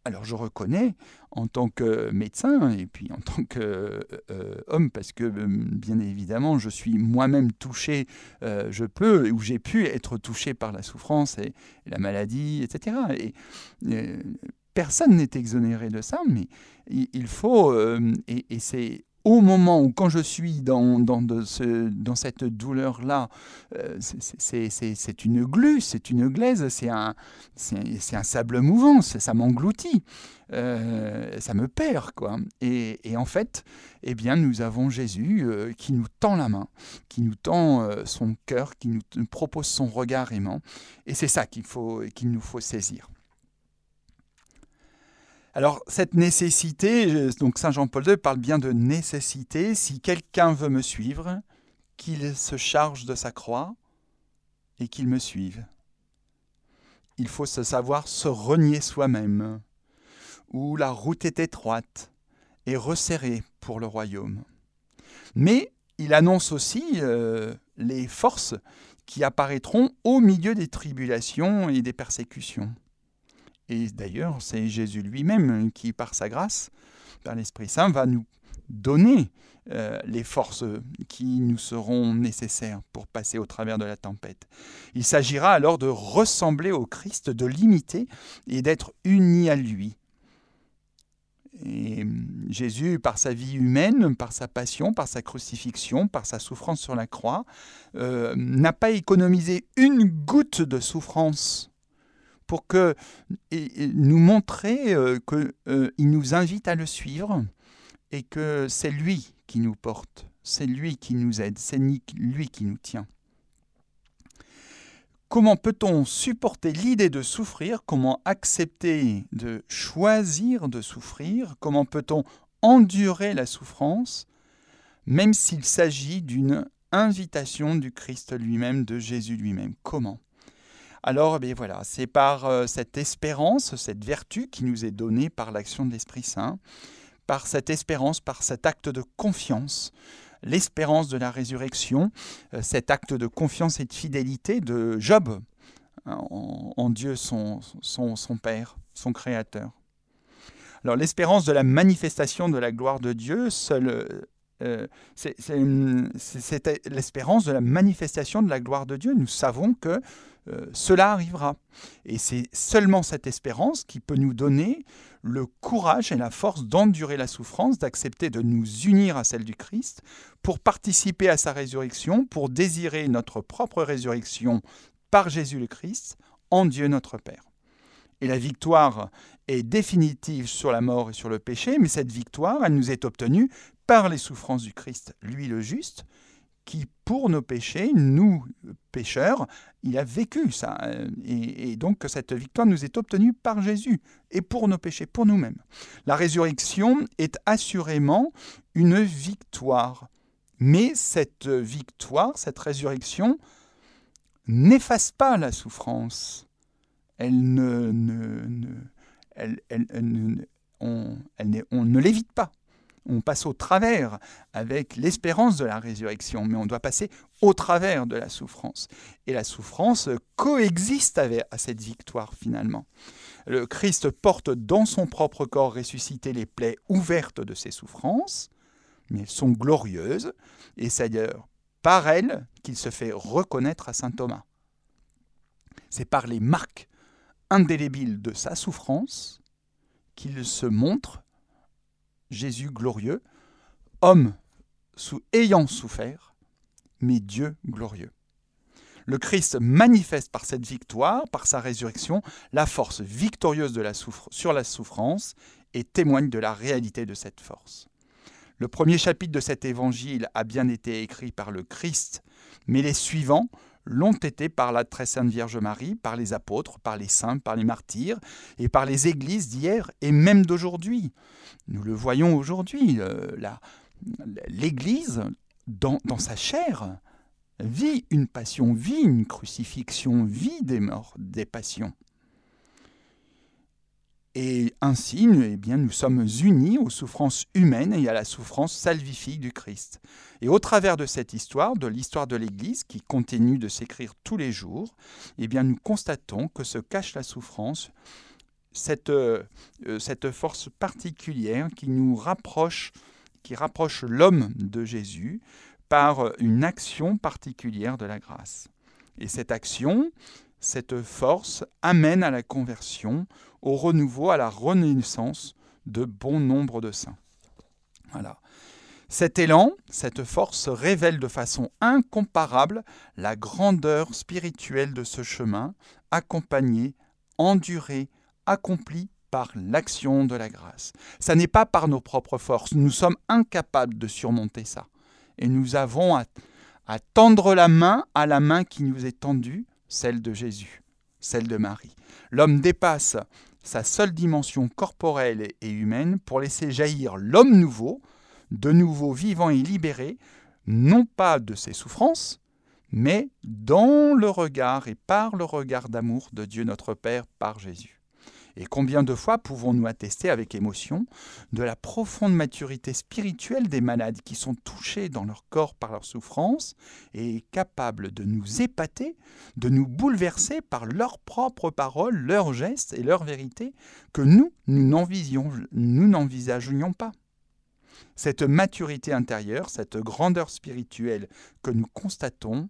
Alors 0.09 0.25
je 0.25 0.35
reconnais 0.35 0.95
en 1.33 1.49
tant 1.49 1.69
que 1.69 2.11
médecin 2.13 2.71
et 2.71 2.87
puis 2.87 3.11
en 3.13 3.21
tant 3.21 3.45
qu'homme, 3.45 4.01
euh, 4.31 4.89
parce 4.91 5.13
que 5.13 5.25
euh, 5.25 5.47
bien 5.47 6.01
évidemment 6.01 6.59
je 6.59 6.71
suis 6.71 6.97
moi-même 6.97 7.53
touché, 7.53 8.07
euh, 8.43 8.69
je 8.71 8.87
peux 8.87 9.31
ou 9.31 9.39
j'ai 9.41 9.59
pu 9.59 9.85
être 9.85 10.17
touché 10.17 10.55
par 10.55 10.73
la 10.73 10.81
souffrance 10.81 11.37
et, 11.37 11.53
la 11.85 11.99
maladie, 11.99 12.63
etc. 12.63 12.97
Et, 13.19 13.35
personne 14.73 15.17
n'est 15.17 15.29
exonéré 15.35 15.91
de 15.91 16.01
ça, 16.01 16.21
mais 16.27 16.49
il, 16.89 17.27
faut, 17.27 17.79
et 18.29 18.59
c'est 18.61 19.05
au 19.29 19.43
moment 19.43 19.83
où, 19.83 19.93
quand 19.93 20.09
je 20.09 20.21
suis 20.21 20.63
dans, 20.63 20.99
dans, 20.99 21.45
ce, 21.45 21.89
dans 21.91 22.15
cette 22.15 22.45
douleur-là, 22.45 23.29
euh, 23.77 23.99
c'est 24.01 25.25
une 25.25 25.45
glu, 25.45 25.83
c'est 25.83 26.09
une 26.09 26.29
glaise, 26.29 26.67
c'est 26.69 26.89
un, 26.89 27.15
un 28.13 28.23
sable 28.23 28.61
mouvant, 28.63 29.03
ça 29.03 29.35
m'engloutit, 29.35 30.03
euh, 30.55 31.39
ça 31.41 31.53
me 31.53 31.69
perd. 31.69 32.13
quoi. 32.13 32.39
Et, 32.63 33.01
et, 33.05 33.19
en 33.19 33.27
fait, 33.27 33.65
eh 34.03 34.15
bien, 34.15 34.35
nous 34.37 34.63
avons 34.63 34.89
Jésus 34.89 35.43
euh, 35.43 35.73
qui 35.77 35.93
nous 35.93 36.07
tend 36.21 36.37
la 36.37 36.49
main, 36.49 36.69
qui 37.11 37.21
nous 37.21 37.35
tend 37.35 37.87
son 38.07 38.35
cœur, 38.47 38.77
qui 38.79 38.89
nous 38.89 39.27
propose 39.27 39.67
son 39.67 39.87
regard 39.87 40.33
aimant. 40.33 40.61
Et 41.07 41.13
c'est 41.13 41.29
ça 41.29 41.45
qu'il 41.45 41.65
qu'il 42.15 42.31
nous 42.31 42.41
faut 42.41 42.61
saisir. 42.61 43.09
Alors 45.59 45.83
cette 45.89 46.15
nécessité, 46.15 47.31
donc 47.41 47.59
Saint 47.59 47.73
Jean-Paul 47.73 48.07
II 48.07 48.17
parle 48.17 48.39
bien 48.39 48.61
de 48.61 48.71
nécessité. 48.71 49.75
Si 49.75 49.99
quelqu'un 49.99 50.53
veut 50.53 50.69
me 50.69 50.83
suivre, 50.83 51.41
qu'il 51.97 52.37
se 52.37 52.57
charge 52.57 53.07
de 53.07 53.17
sa 53.17 53.33
croix 53.33 53.75
et 54.79 54.87
qu'il 54.87 55.09
me 55.09 55.19
suive. 55.19 55.67
Il 57.17 57.27
faut 57.27 57.45
se 57.45 57.65
savoir 57.65 58.07
se 58.07 58.29
renier 58.29 58.81
soi-même, 58.81 59.61
où 60.53 60.77
la 60.77 60.93
route 60.93 61.25
est 61.25 61.41
étroite 61.41 62.13
et 62.67 62.77
resserrée 62.77 63.43
pour 63.59 63.81
le 63.81 63.87
royaume. 63.89 64.45
Mais 65.35 65.73
il 65.99 66.15
annonce 66.15 66.53
aussi 66.53 66.85
euh, 67.01 67.53
les 67.77 68.07
forces 68.07 68.55
qui 69.07 69.25
apparaîtront 69.25 69.91
au 70.05 70.21
milieu 70.21 70.55
des 70.55 70.69
tribulations 70.69 71.69
et 71.69 71.83
des 71.83 71.93
persécutions. 71.93 72.73
Et 73.69 73.89
d'ailleurs, 73.89 74.41
c'est 74.41 74.69
Jésus 74.69 75.03
lui-même 75.03 75.71
qui, 75.73 75.93
par 75.93 76.15
sa 76.15 76.29
grâce, 76.29 76.71
par 77.25 77.35
l'Esprit 77.35 77.69
Saint, 77.69 77.91
va 77.91 78.07
nous 78.07 78.25
donner 78.69 79.31
euh, 79.71 79.99
les 80.07 80.25
forces 80.25 80.65
qui 81.09 81.41
nous 81.41 81.59
seront 81.59 82.15
nécessaires 82.15 82.81
pour 82.93 83.07
passer 83.07 83.39
au 83.39 83.45
travers 83.45 83.77
de 83.77 83.85
la 83.85 83.97
tempête. 83.97 84.49
Il 84.95 85.05
s'agira 85.05 85.53
alors 85.53 85.77
de 85.77 85.87
ressembler 85.87 86.73
au 86.73 86.87
Christ, 86.87 87.29
de 87.29 87.45
l'imiter 87.45 88.09
et 88.47 88.63
d'être 88.63 88.95
unis 89.05 89.51
à 89.51 89.57
lui. 89.57 89.97
Et 91.65 92.03
hum, 92.03 92.47
Jésus, 92.49 92.99
par 92.99 93.19
sa 93.19 93.35
vie 93.35 93.57
humaine, 93.57 94.17
par 94.17 94.33
sa 94.33 94.49
passion, 94.49 94.95
par 94.95 95.07
sa 95.07 95.21
crucifixion, 95.21 96.09
par 96.09 96.25
sa 96.25 96.39
souffrance 96.39 96.81
sur 96.81 96.95
la 96.95 97.07
croix, 97.07 97.45
euh, 97.95 98.35
n'a 98.37 98.73
pas 98.73 98.91
économisé 98.91 99.67
une 99.77 100.05
goutte 100.05 100.63
de 100.63 100.81
souffrance 100.81 101.68
pour 102.49 102.67
que 102.67 102.97
nous 103.95 104.19
montrer 104.19 104.97
qu'il 105.29 106.11
nous 106.11 106.35
invite 106.35 106.67
à 106.67 106.75
le 106.75 106.87
suivre 106.87 107.45
et 108.11 108.25
que 108.25 108.67
c'est 108.69 108.91
lui 108.91 109.35
qui 109.47 109.61
nous 109.61 109.77
porte, 109.77 110.27
c'est 110.43 110.67
lui 110.67 110.97
qui 110.97 111.15
nous 111.15 111.41
aide, 111.41 111.59
c'est 111.59 111.79
lui 111.79 112.49
qui 112.49 112.65
nous 112.65 112.79
tient. 112.79 113.07
Comment 115.29 115.57
peut-on 115.57 116.07
supporter 116.07 116.73
l'idée 116.73 117.11
de 117.11 117.21
souffrir? 117.21 117.85
Comment 117.85 118.23
accepter 118.25 119.27
de 119.33 119.63
choisir 119.69 120.71
de 120.71 120.81
souffrir? 120.81 121.57
Comment 121.61 121.85
peut-on 121.85 122.25
endurer 122.63 123.35
la 123.35 123.45
souffrance, 123.45 124.27
même 125.05 125.35
s'il 125.35 125.65
s'agit 125.65 126.23
d'une 126.23 126.67
invitation 126.93 127.77
du 127.77 127.93
Christ 127.93 128.33
lui-même, 128.39 128.87
de 128.87 128.99
Jésus 128.99 129.37
lui-même? 129.37 129.75
Comment? 129.83 130.19
Alors, 131.03 131.39
eh 131.43 131.55
voilà, 131.55 131.81
c'est 131.85 132.07
par 132.07 132.45
euh, 132.47 132.67
cette 132.67 132.99
espérance, 132.99 133.77
cette 133.77 134.05
vertu 134.05 134.49
qui 134.49 134.65
nous 134.65 134.85
est 134.85 134.91
donnée 134.91 135.31
par 135.31 135.53
l'action 135.53 135.87
de 135.87 135.93
l'Esprit 135.93 136.23
Saint, 136.23 136.59
par 137.27 137.47
cette 137.47 137.71
espérance, 137.71 138.21
par 138.21 138.43
cet 138.43 138.67
acte 138.67 138.89
de 138.89 139.03
confiance, 139.17 139.93
l'espérance 140.43 141.09
de 141.09 141.19
la 141.19 141.31
résurrection, 141.31 142.11
euh, 142.55 142.63
cet 142.63 142.91
acte 142.91 143.15
de 143.15 143.27
confiance 143.27 143.81
et 143.81 143.85
de 143.85 143.93
fidélité 143.93 144.61
de 144.61 144.99
Job 144.99 145.41
hein, 146.07 146.19
en, 146.31 146.91
Dieu, 146.91 147.15
son, 147.17 147.61
Père, 148.43 148.77
son 148.95 149.13
Créateur. 149.13 149.71
Alors 150.85 150.97
l'espérance 150.97 151.45
de 151.45 151.53
la 151.53 151.65
manifestation 151.65 152.49
de 152.49 152.59
la 152.59 152.73
gloire 152.73 153.01
de 153.01 153.13
Dieu, 153.13 153.51
seul, 153.51 154.29
euh, 154.63 154.87
c'est 155.15 156.89
l'espérance 156.89 157.45
de 157.45 157.53
la 157.53 157.61
manifestation 157.61 158.43
de 158.43 158.49
la 158.49 158.61
gloire 158.61 158.87
de 158.87 158.97
Dieu. 158.97 159.13
Nous 159.15 159.27
savons 159.27 159.75
que 159.75 160.01
euh, 160.49 160.67
cela 160.73 161.13
arrivera. 161.13 161.57
Et 162.05 162.19
c'est 162.19 162.45
seulement 162.53 163.03
cette 163.03 163.27
espérance 163.27 163.85
qui 163.85 164.01
peut 164.01 164.17
nous 164.17 164.35
donner 164.35 164.85
le 165.23 165.47
courage 165.47 166.13
et 166.13 166.17
la 166.17 166.31
force 166.31 166.65
d'endurer 166.65 167.17
la 167.17 167.27
souffrance, 167.27 167.79
d'accepter 167.79 168.31
de 168.31 168.41
nous 168.41 168.67
unir 168.83 169.17
à 169.17 169.25
celle 169.25 169.45
du 169.45 169.55
Christ, 169.55 170.03
pour 170.43 170.59
participer 170.61 171.29
à 171.29 171.37
sa 171.37 171.53
résurrection, 171.53 172.25
pour 172.25 172.49
désirer 172.49 173.09
notre 173.09 173.41
propre 173.41 173.83
résurrection 173.83 174.63
par 175.11 175.29
Jésus 175.29 175.59
le 175.59 175.67
Christ, 175.67 176.17
en 176.51 176.67
Dieu 176.67 176.89
notre 176.89 177.19
Père. 177.19 177.45
Et 178.21 178.27
la 178.27 178.39
victoire 178.39 179.11
est 179.47 179.63
définitive 179.63 180.47
sur 180.47 180.73
la 180.73 180.81
mort 180.81 181.11
et 181.11 181.15
sur 181.15 181.29
le 181.29 181.39
péché, 181.39 181.79
mais 181.79 181.89
cette 181.89 182.13
victoire, 182.13 182.65
elle 182.65 182.75
nous 182.75 182.91
est 182.91 183.05
obtenue 183.05 183.51
par 183.87 184.09
les 184.09 184.19
souffrances 184.19 184.63
du 184.63 184.75
Christ, 184.75 185.15
lui 185.23 185.47
le 185.47 185.61
juste, 185.61 186.05
qui, 186.65 186.87
pour 187.05 187.31
nos 187.31 187.41
péchés, 187.41 187.93
nous, 187.95 188.45
pécheurs, 188.99 189.47
il 189.85 189.97
a 189.97 190.03
vécu 190.03 190.51
ça. 190.51 190.77
Et, 191.25 191.77
donc 191.77 192.05
cette 192.09 192.33
victoire 192.33 192.67
nous 192.67 192.85
est 192.85 192.97
obtenue 192.97 193.33
par 193.33 193.63
Jésus, 193.63 194.01
et 194.33 194.43
pour 194.43 194.67
nos 194.67 194.77
péchés, 194.77 195.07
pour 195.07 195.25
nous-mêmes. 195.25 195.63
La 196.05 196.17
résurrection 196.17 197.05
est 197.19 197.39
assurément 197.47 198.33
une 198.75 199.01
victoire. 199.01 200.09
Mais 200.59 200.97
cette 200.97 201.47
victoire, 201.47 202.37
cette 202.37 202.59
résurrection, 202.59 203.39
n'efface 204.49 205.13
pas 205.13 205.37
la 205.37 205.53
souffrance. 205.53 206.49
Elle 207.19 207.55
ne, 207.55 208.67
elle, 209.37 209.61
on 210.81 211.85
ne 211.85 212.01
l'évite 212.01 212.33
pas 212.33 212.51
on 213.09 213.21
passe 213.21 213.47
au 213.47 213.53
travers 213.53 214.19
avec 214.53 214.97
l'espérance 214.97 215.57
de 215.57 215.65
la 215.65 215.81
résurrection, 215.81 216.45
mais 216.45 216.57
on 216.57 216.67
doit 216.67 216.81
passer 216.81 217.11
au 217.41 217.55
travers 217.55 218.07
de 218.07 218.17
la 218.17 218.29
souffrance. 218.29 218.89
Et 219.27 219.33
la 219.33 219.45
souffrance 219.45 220.09
coexiste 220.37 221.19
avec 221.19 221.43
à 221.51 221.59
cette 221.59 221.81
victoire 221.81 222.35
finalement. 222.35 222.87
Le 223.47 223.67
Christ 223.67 224.11
porte 224.11 224.51
dans 224.51 224.85
son 224.85 225.07
propre 225.07 225.47
corps 225.47 225.75
ressuscité 225.75 226.33
les 226.33 226.47
plaies 226.47 226.77
ouvertes 226.89 227.41
de 227.41 227.55
ses 227.55 227.71
souffrances, 227.71 228.51
mais 229.11 229.21
elles 229.21 229.31
sont 229.31 229.51
glorieuses, 229.51 230.33
et 230.77 230.91
c'est 230.91 231.09
d'ailleurs 231.09 231.49
par 231.83 232.09
elles 232.09 232.47
qu'il 232.63 232.77
se 232.77 232.91
fait 232.91 233.13
reconnaître 233.13 233.89
à 233.89 233.95
Saint 233.95 234.11
Thomas. 234.11 234.45
C'est 235.89 236.05
par 236.05 236.27
les 236.27 236.41
marques 236.41 236.89
indélébiles 237.51 238.21
de 238.21 238.35
sa 238.35 238.55
souffrance 238.55 239.41
qu'il 240.15 240.45
se 240.45 240.67
montre 240.67 241.23
Jésus 242.31 242.71
glorieux, 242.71 243.23
homme 244.01 244.35
ayant 245.33 245.67
souffert, 245.67 246.35
mais 247.01 247.21
Dieu 247.21 247.57
glorieux. 247.67 248.11
Le 249.07 249.17
Christ 249.17 249.57
manifeste 249.61 250.31
par 250.31 250.45
cette 250.45 250.67
victoire, 250.67 251.23
par 251.31 251.47
sa 251.47 251.61
résurrection, 251.61 252.23
la 252.53 252.67
force 252.67 253.01
victorieuse 253.01 253.73
de 253.73 253.81
la 253.81 253.93
sur 253.95 254.53
la 254.53 254.65
souffrance 254.65 255.35
et 255.73 255.85
témoigne 255.85 256.29
de 256.29 256.39
la 256.39 256.53
réalité 256.53 257.07
de 257.07 257.15
cette 257.15 257.41
force. 257.41 257.89
Le 258.59 258.69
premier 258.69 258.99
chapitre 258.99 259.33
de 259.33 259.41
cet 259.41 259.65
évangile 259.65 260.29
a 260.35 260.45
bien 260.45 260.69
été 260.69 261.03
écrit 261.03 261.33
par 261.33 261.53
le 261.53 261.63
Christ, 261.63 262.23
mais 262.67 262.83
les 262.83 262.93
suivants 262.93 263.49
l'ont 263.89 264.13
été 264.13 264.49
par 264.49 264.71
la 264.73 264.85
très 264.85 265.07
sainte 265.07 265.31
Vierge 265.31 265.57
Marie, 265.57 265.95
par 265.95 266.15
les 266.15 266.33
apôtres, 266.33 266.79
par 266.79 266.97
les 266.97 267.09
saints, 267.09 267.39
par 267.39 267.57
les 267.57 267.65
martyrs 267.65 268.19
et 268.59 268.69
par 268.69 268.85
les 268.85 269.09
églises 269.09 269.49
d'hier 269.49 269.91
et 270.01 270.13
même 270.13 270.45
d'aujourd'hui. 270.45 271.13
Nous 271.67 271.83
le 271.83 271.95
voyons 271.95 272.37
aujourd'hui, 272.37 273.01
euh, 273.01 273.37
l'Église, 274.47 275.23
dans, 275.67 275.99
dans 276.05 276.19
sa 276.19 276.37
chair, 276.37 276.99
vit 277.61 278.05
une 278.11 278.29
passion, 278.29 278.75
vit 278.75 279.03
une 279.03 279.27
crucifixion, 279.27 280.25
vit 280.25 280.63
des 280.63 280.81
morts, 280.81 281.15
des 281.19 281.47
passions. 281.47 281.93
Et 284.35 284.75
ainsi, 284.81 285.27
eh 285.27 285.77
nous 285.77 285.91
sommes 285.91 286.27
unis 286.43 286.79
aux 286.79 286.91
souffrances 286.91 287.47
humaines 287.55 287.95
et 287.95 288.09
à 288.09 288.13
la 288.13 288.25
souffrance 288.25 288.73
salvifique 288.77 289.41
du 289.41 289.53
Christ. 289.53 290.01
Et 290.43 290.49
au 290.49 290.59
travers 290.59 290.97
de 290.97 291.07
cette 291.07 291.33
histoire, 291.33 291.75
de 291.77 291.87
l'histoire 291.87 292.27
de 292.27 292.37
l'Église 292.37 292.85
qui 292.85 293.01
continue 293.01 293.59
de 293.59 293.69
s'écrire 293.69 294.15
tous 294.25 294.37
les 294.37 294.53
jours, 294.53 294.95
eh 295.39 295.49
bien, 295.49 295.65
nous 295.65 295.77
constatons 295.83 296.49
que 296.49 296.63
se 296.63 296.79
cache 296.79 297.15
la 297.15 297.23
souffrance, 297.23 297.91
cette, 298.73 299.11
euh, 299.11 299.43
cette 299.99 300.31
force 300.31 300.69
particulière 300.79 301.69
qui 301.75 301.89
nous 301.89 302.15
rapproche, 302.15 302.93
qui 303.43 303.55
rapproche 303.55 304.05
l'homme 304.05 304.53
de 304.57 304.85
Jésus 304.85 305.41
par 305.89 306.33
une 306.39 306.65
action 306.65 307.17
particulière 307.17 307.97
de 307.97 308.05
la 308.05 308.19
grâce. 308.19 308.69
Et 309.19 309.27
cette 309.27 309.51
action, 309.51 310.13
cette 310.61 311.03
force 311.03 311.65
amène 311.83 312.23
à 312.23 312.31
la 312.31 312.43
conversion, 312.43 313.27
au 313.63 313.77
renouveau, 313.77 314.31
à 314.31 314.37
la 314.37 314.49
renaissance 314.49 315.55
de 315.87 316.05
bon 316.05 316.41
nombre 316.41 316.81
de 316.81 316.93
saints. 316.93 317.17
Voilà. 318.13 318.39
Cet 319.09 319.39
élan, 319.39 319.73
cette 319.89 320.23
force 320.23 320.69
révèle 320.69 321.19
de 321.19 321.29
façon 321.29 321.71
incomparable 321.81 322.85
la 323.17 323.37
grandeur 323.37 324.15
spirituelle 324.15 324.93
de 324.93 325.03
ce 325.03 325.23
chemin, 325.23 325.75
accompagné, 326.11 326.95
enduré, 327.39 328.11
accompli 328.45 329.09
par 329.31 329.51
l'action 329.55 330.25
de 330.25 330.35
la 330.35 330.49
grâce. 330.49 330.93
Ça 331.21 331.35
n'est 331.35 331.47
pas 331.47 331.65
par 331.65 331.89
nos 331.89 332.01
propres 332.01 332.39
forces, 332.39 332.75
nous 332.75 332.91
sommes 332.91 333.17
incapables 333.29 333.97
de 333.97 334.07
surmonter 334.07 334.65
ça. 334.65 334.87
Et 335.39 335.49
nous 335.49 335.77
avons 335.77 336.17
à, 336.17 336.25
à 336.87 336.99
tendre 336.99 337.55
la 337.55 337.69
main 337.69 338.05
à 338.15 338.27
la 338.27 338.41
main 338.41 338.65
qui 338.65 338.83
nous 338.83 339.07
est 339.07 339.21
tendue 339.21 339.67
celle 339.89 340.23
de 340.23 340.33
Jésus, 340.33 340.83
celle 341.21 341.49
de 341.49 341.57
Marie. 341.57 341.95
L'homme 342.31 342.61
dépasse 342.61 343.17
sa 343.63 343.85
seule 343.85 344.13
dimension 344.13 344.69
corporelle 344.69 345.49
et 345.61 345.71
humaine 345.71 346.19
pour 346.21 346.41
laisser 346.41 346.71
jaillir 346.71 347.17
l'homme 347.17 347.59
nouveau, 347.59 348.01
de 348.51 348.73
nouveau 348.73 349.13
vivant 349.13 349.51
et 349.51 349.63
libéré, 349.63 350.17
non 350.67 351.05
pas 351.05 351.39
de 351.39 351.55
ses 351.55 351.73
souffrances, 351.73 352.41
mais 352.91 353.31
dans 353.45 354.15
le 354.15 354.31
regard 354.31 354.89
et 354.89 354.95
par 354.95 355.37
le 355.37 355.45
regard 355.45 355.89
d'amour 355.89 356.29
de 356.33 356.45
Dieu 356.45 356.65
notre 356.65 356.95
Père 356.95 357.27
par 357.39 357.59
Jésus. 357.59 357.98
Et 358.61 358.67
combien 358.67 359.05
de 359.05 359.15
fois 359.15 359.39
pouvons-nous 359.39 359.87
attester 359.87 360.31
avec 360.31 360.57
émotion 360.57 361.07
de 361.53 361.63
la 361.63 361.77
profonde 361.77 362.35
maturité 362.35 362.93
spirituelle 362.93 363.69
des 363.69 363.81
malades 363.81 364.21
qui 364.23 364.35
sont 364.35 364.57
touchés 364.57 365.09
dans 365.09 365.25
leur 365.25 365.45
corps 365.49 365.75
par 365.75 365.93
leur 365.93 366.05
souffrance 366.05 366.75
et 367.15 367.45
capables 367.53 368.13
de 368.13 368.25
nous 368.25 368.61
épater, 368.61 369.17
de 369.57 369.69
nous 369.69 369.87
bouleverser 369.87 370.61
par 370.61 370.87
leurs 370.87 371.21
propres 371.21 371.71
paroles, 371.71 372.17
leurs 372.17 372.53
gestes 372.53 372.95
et 372.95 373.05
leurs 373.05 373.23
vérités 373.23 373.75
que 374.13 374.23
nous, 374.23 374.53
nous 374.67 374.83
n'envisagions 375.73 376.93
pas? 376.93 377.13
Cette 378.17 378.43
maturité 378.43 379.13
intérieure, 379.13 379.71
cette 379.71 379.99
grandeur 379.99 380.51
spirituelle 380.51 381.29
que 381.63 381.71
nous 381.71 381.87
constatons 381.95 382.69